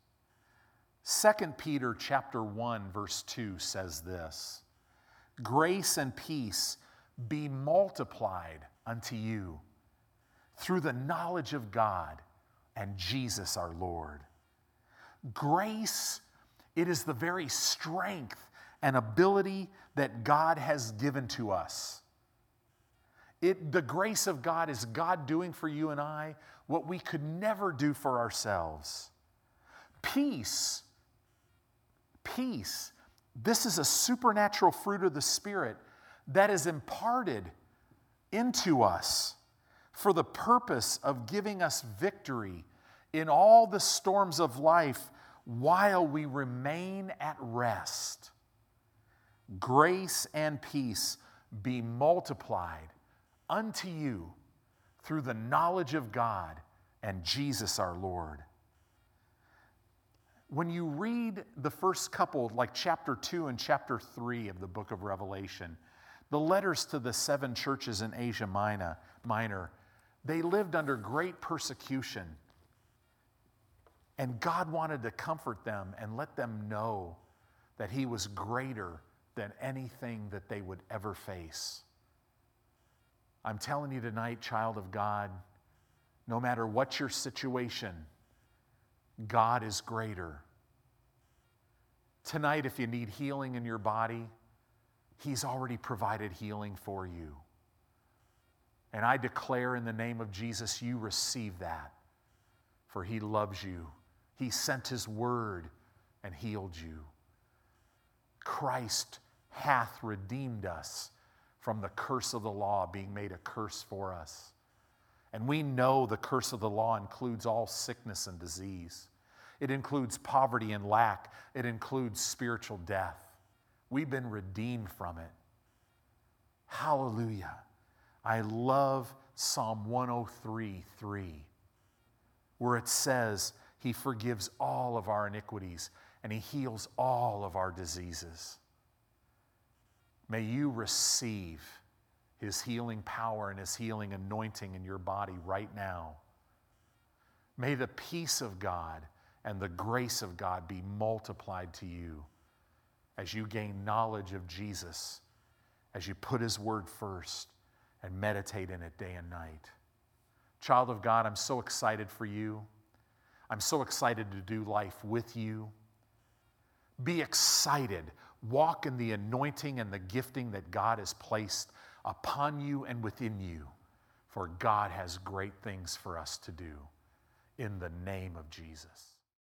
2 1.22 1.46
Peter 1.58 1.94
chapter 1.98 2.42
1 2.42 2.92
verse 2.92 3.22
2 3.22 3.58
says 3.58 4.02
this. 4.02 4.62
Grace 5.42 5.96
and 5.96 6.14
peace 6.14 6.76
be 7.28 7.48
multiplied 7.48 8.60
unto 8.86 9.16
you 9.16 9.60
through 10.56 10.80
the 10.80 10.92
knowledge 10.92 11.54
of 11.54 11.70
God 11.70 12.20
and 12.76 12.96
Jesus 12.96 13.56
our 13.56 13.72
Lord. 13.72 14.20
Grace, 15.34 16.20
it 16.76 16.88
is 16.88 17.04
the 17.04 17.12
very 17.12 17.48
strength 17.48 18.38
and 18.82 18.96
ability 18.96 19.68
that 19.94 20.24
God 20.24 20.58
has 20.58 20.92
given 20.92 21.28
to 21.28 21.50
us. 21.50 21.99
It, 23.42 23.72
the 23.72 23.82
grace 23.82 24.26
of 24.26 24.42
God 24.42 24.68
is 24.68 24.84
God 24.84 25.26
doing 25.26 25.52
for 25.52 25.68
you 25.68 25.90
and 25.90 26.00
I 26.00 26.36
what 26.66 26.86
we 26.86 26.98
could 26.98 27.22
never 27.22 27.72
do 27.72 27.94
for 27.94 28.18
ourselves. 28.18 29.10
Peace, 30.02 30.82
peace, 32.22 32.92
this 33.34 33.64
is 33.64 33.78
a 33.78 33.84
supernatural 33.84 34.72
fruit 34.72 35.02
of 35.04 35.14
the 35.14 35.22
Spirit 35.22 35.76
that 36.28 36.50
is 36.50 36.66
imparted 36.66 37.44
into 38.32 38.82
us 38.82 39.34
for 39.92 40.12
the 40.12 40.24
purpose 40.24 40.98
of 41.02 41.26
giving 41.26 41.62
us 41.62 41.82
victory 41.98 42.64
in 43.12 43.28
all 43.28 43.66
the 43.66 43.80
storms 43.80 44.38
of 44.38 44.58
life 44.58 45.10
while 45.44 46.06
we 46.06 46.26
remain 46.26 47.12
at 47.20 47.36
rest. 47.40 48.30
Grace 49.58 50.26
and 50.32 50.62
peace 50.62 51.16
be 51.62 51.82
multiplied 51.82 52.92
unto 53.50 53.88
you 53.88 54.32
through 55.02 55.22
the 55.22 55.34
knowledge 55.34 55.94
of 55.94 56.12
God 56.12 56.56
and 57.02 57.22
Jesus 57.24 57.78
our 57.78 57.98
Lord. 57.98 58.38
When 60.48 60.70
you 60.70 60.86
read 60.86 61.44
the 61.58 61.70
first 61.70 62.10
couple, 62.10 62.50
like 62.54 62.72
chapter 62.72 63.16
2 63.16 63.48
and 63.48 63.58
chapter 63.58 63.98
3 63.98 64.48
of 64.48 64.60
the 64.60 64.66
book 64.66 64.90
of 64.90 65.02
Revelation, 65.02 65.76
the 66.30 66.40
letters 66.40 66.86
to 66.86 66.98
the 66.98 67.12
seven 67.12 67.54
churches 67.54 68.02
in 68.02 68.14
Asia 68.14 68.46
Minor, 68.46 68.96
Minor 69.24 69.70
they 70.24 70.42
lived 70.42 70.74
under 70.74 70.96
great 70.96 71.40
persecution. 71.40 72.26
And 74.18 74.38
God 74.38 74.70
wanted 74.70 75.02
to 75.02 75.10
comfort 75.10 75.64
them 75.64 75.94
and 75.98 76.16
let 76.16 76.36
them 76.36 76.68
know 76.68 77.16
that 77.78 77.90
He 77.90 78.04
was 78.04 78.26
greater 78.26 79.00
than 79.34 79.52
anything 79.60 80.28
that 80.30 80.48
they 80.48 80.60
would 80.60 80.80
ever 80.90 81.14
face. 81.14 81.82
I'm 83.44 83.58
telling 83.58 83.92
you 83.92 84.00
tonight, 84.00 84.40
child 84.40 84.76
of 84.76 84.90
God, 84.90 85.30
no 86.26 86.40
matter 86.40 86.66
what 86.66 87.00
your 87.00 87.08
situation, 87.08 87.94
God 89.26 89.62
is 89.62 89.80
greater. 89.80 90.40
Tonight, 92.24 92.66
if 92.66 92.78
you 92.78 92.86
need 92.86 93.08
healing 93.08 93.54
in 93.54 93.64
your 93.64 93.78
body, 93.78 94.26
He's 95.18 95.44
already 95.44 95.76
provided 95.76 96.32
healing 96.32 96.76
for 96.76 97.06
you. 97.06 97.36
And 98.92 99.04
I 99.04 99.16
declare 99.16 99.76
in 99.76 99.84
the 99.84 99.92
name 99.92 100.20
of 100.20 100.32
Jesus, 100.32 100.82
you 100.82 100.98
receive 100.98 101.58
that, 101.60 101.92
for 102.88 103.04
he 103.04 103.20
loves 103.20 103.62
you. 103.62 103.86
He 104.34 104.50
sent 104.50 104.88
his 104.88 105.06
word 105.06 105.68
and 106.24 106.34
healed 106.34 106.76
you. 106.76 107.04
Christ 108.42 109.20
hath 109.50 109.92
redeemed 110.02 110.66
us 110.66 111.10
from 111.60 111.80
the 111.80 111.90
curse 111.90 112.34
of 112.34 112.42
the 112.42 112.50
law 112.50 112.88
being 112.90 113.12
made 113.14 113.32
a 113.32 113.38
curse 113.38 113.84
for 113.88 114.12
us. 114.12 114.52
And 115.32 115.46
we 115.46 115.62
know 115.62 116.06
the 116.06 116.16
curse 116.16 116.52
of 116.52 116.60
the 116.60 116.70
law 116.70 116.96
includes 116.96 117.46
all 117.46 117.66
sickness 117.66 118.26
and 118.26 118.38
disease. 118.38 119.08
It 119.60 119.70
includes 119.70 120.18
poverty 120.18 120.72
and 120.72 120.86
lack. 120.86 121.32
It 121.54 121.66
includes 121.66 122.20
spiritual 122.20 122.78
death. 122.78 123.16
We've 123.90 124.10
been 124.10 124.28
redeemed 124.28 124.90
from 124.90 125.18
it. 125.18 125.30
Hallelujah. 126.66 127.56
I 128.24 128.40
love 128.40 129.14
Psalm 129.34 129.84
103 129.84 130.84
3, 130.98 131.44
where 132.58 132.76
it 132.76 132.88
says, 132.88 133.52
He 133.78 133.92
forgives 133.92 134.50
all 134.58 134.96
of 134.96 135.08
our 135.08 135.26
iniquities 135.26 135.90
and 136.22 136.32
He 136.32 136.38
heals 136.38 136.88
all 136.96 137.44
of 137.44 137.56
our 137.56 137.70
diseases. 137.70 138.58
May 140.30 140.42
you 140.42 140.70
receive 140.70 141.60
His 142.38 142.62
healing 142.62 143.02
power 143.02 143.50
and 143.50 143.58
His 143.58 143.74
healing 143.74 144.12
anointing 144.12 144.74
in 144.74 144.84
your 144.84 144.98
body 144.98 145.34
right 145.44 145.68
now. 145.74 146.16
May 147.58 147.74
the 147.74 147.88
peace 147.88 148.40
of 148.40 148.60
God 148.60 149.02
and 149.44 149.58
the 149.58 149.68
grace 149.68 150.22
of 150.22 150.36
God 150.36 150.68
be 150.68 150.82
multiplied 150.96 151.74
to 151.74 151.86
you 151.86 152.24
as 153.18 153.34
you 153.34 153.46
gain 153.46 153.84
knowledge 153.84 154.32
of 154.32 154.46
Jesus, 154.46 155.20
as 155.94 156.06
you 156.06 156.14
put 156.14 156.40
His 156.40 156.58
word 156.58 156.88
first 156.88 157.48
and 158.02 158.18
meditate 158.18 158.70
in 158.70 158.82
it 158.82 158.96
day 158.98 159.14
and 159.14 159.28
night. 159.28 159.68
Child 160.60 160.90
of 160.90 161.02
God, 161.02 161.26
I'm 161.26 161.36
so 161.36 161.58
excited 161.58 162.08
for 162.08 162.24
you. 162.24 162.62
I'm 163.50 163.60
so 163.60 163.82
excited 163.82 164.30
to 164.30 164.38
do 164.38 164.62
life 164.62 165.04
with 165.04 165.36
you. 165.36 165.68
Be 167.02 167.20
excited. 167.20 168.04
Walk 168.48 168.86
in 168.86 168.96
the 168.96 169.12
anointing 169.12 169.80
and 169.80 169.92
the 169.92 169.98
gifting 169.98 170.50
that 170.52 170.70
God 170.70 170.98
has 170.98 171.14
placed 171.14 171.72
upon 172.04 172.60
you 172.60 172.84
and 172.84 173.02
within 173.02 173.38
you, 173.38 173.68
for 174.28 174.48
God 174.58 174.90
has 174.90 175.18
great 175.18 175.54
things 175.62 175.96
for 175.96 176.18
us 176.18 176.38
to 176.38 176.52
do 176.52 176.72
in 177.58 177.78
the 177.78 177.90
name 178.04 178.36
of 178.36 178.48
Jesus. 178.48 179.09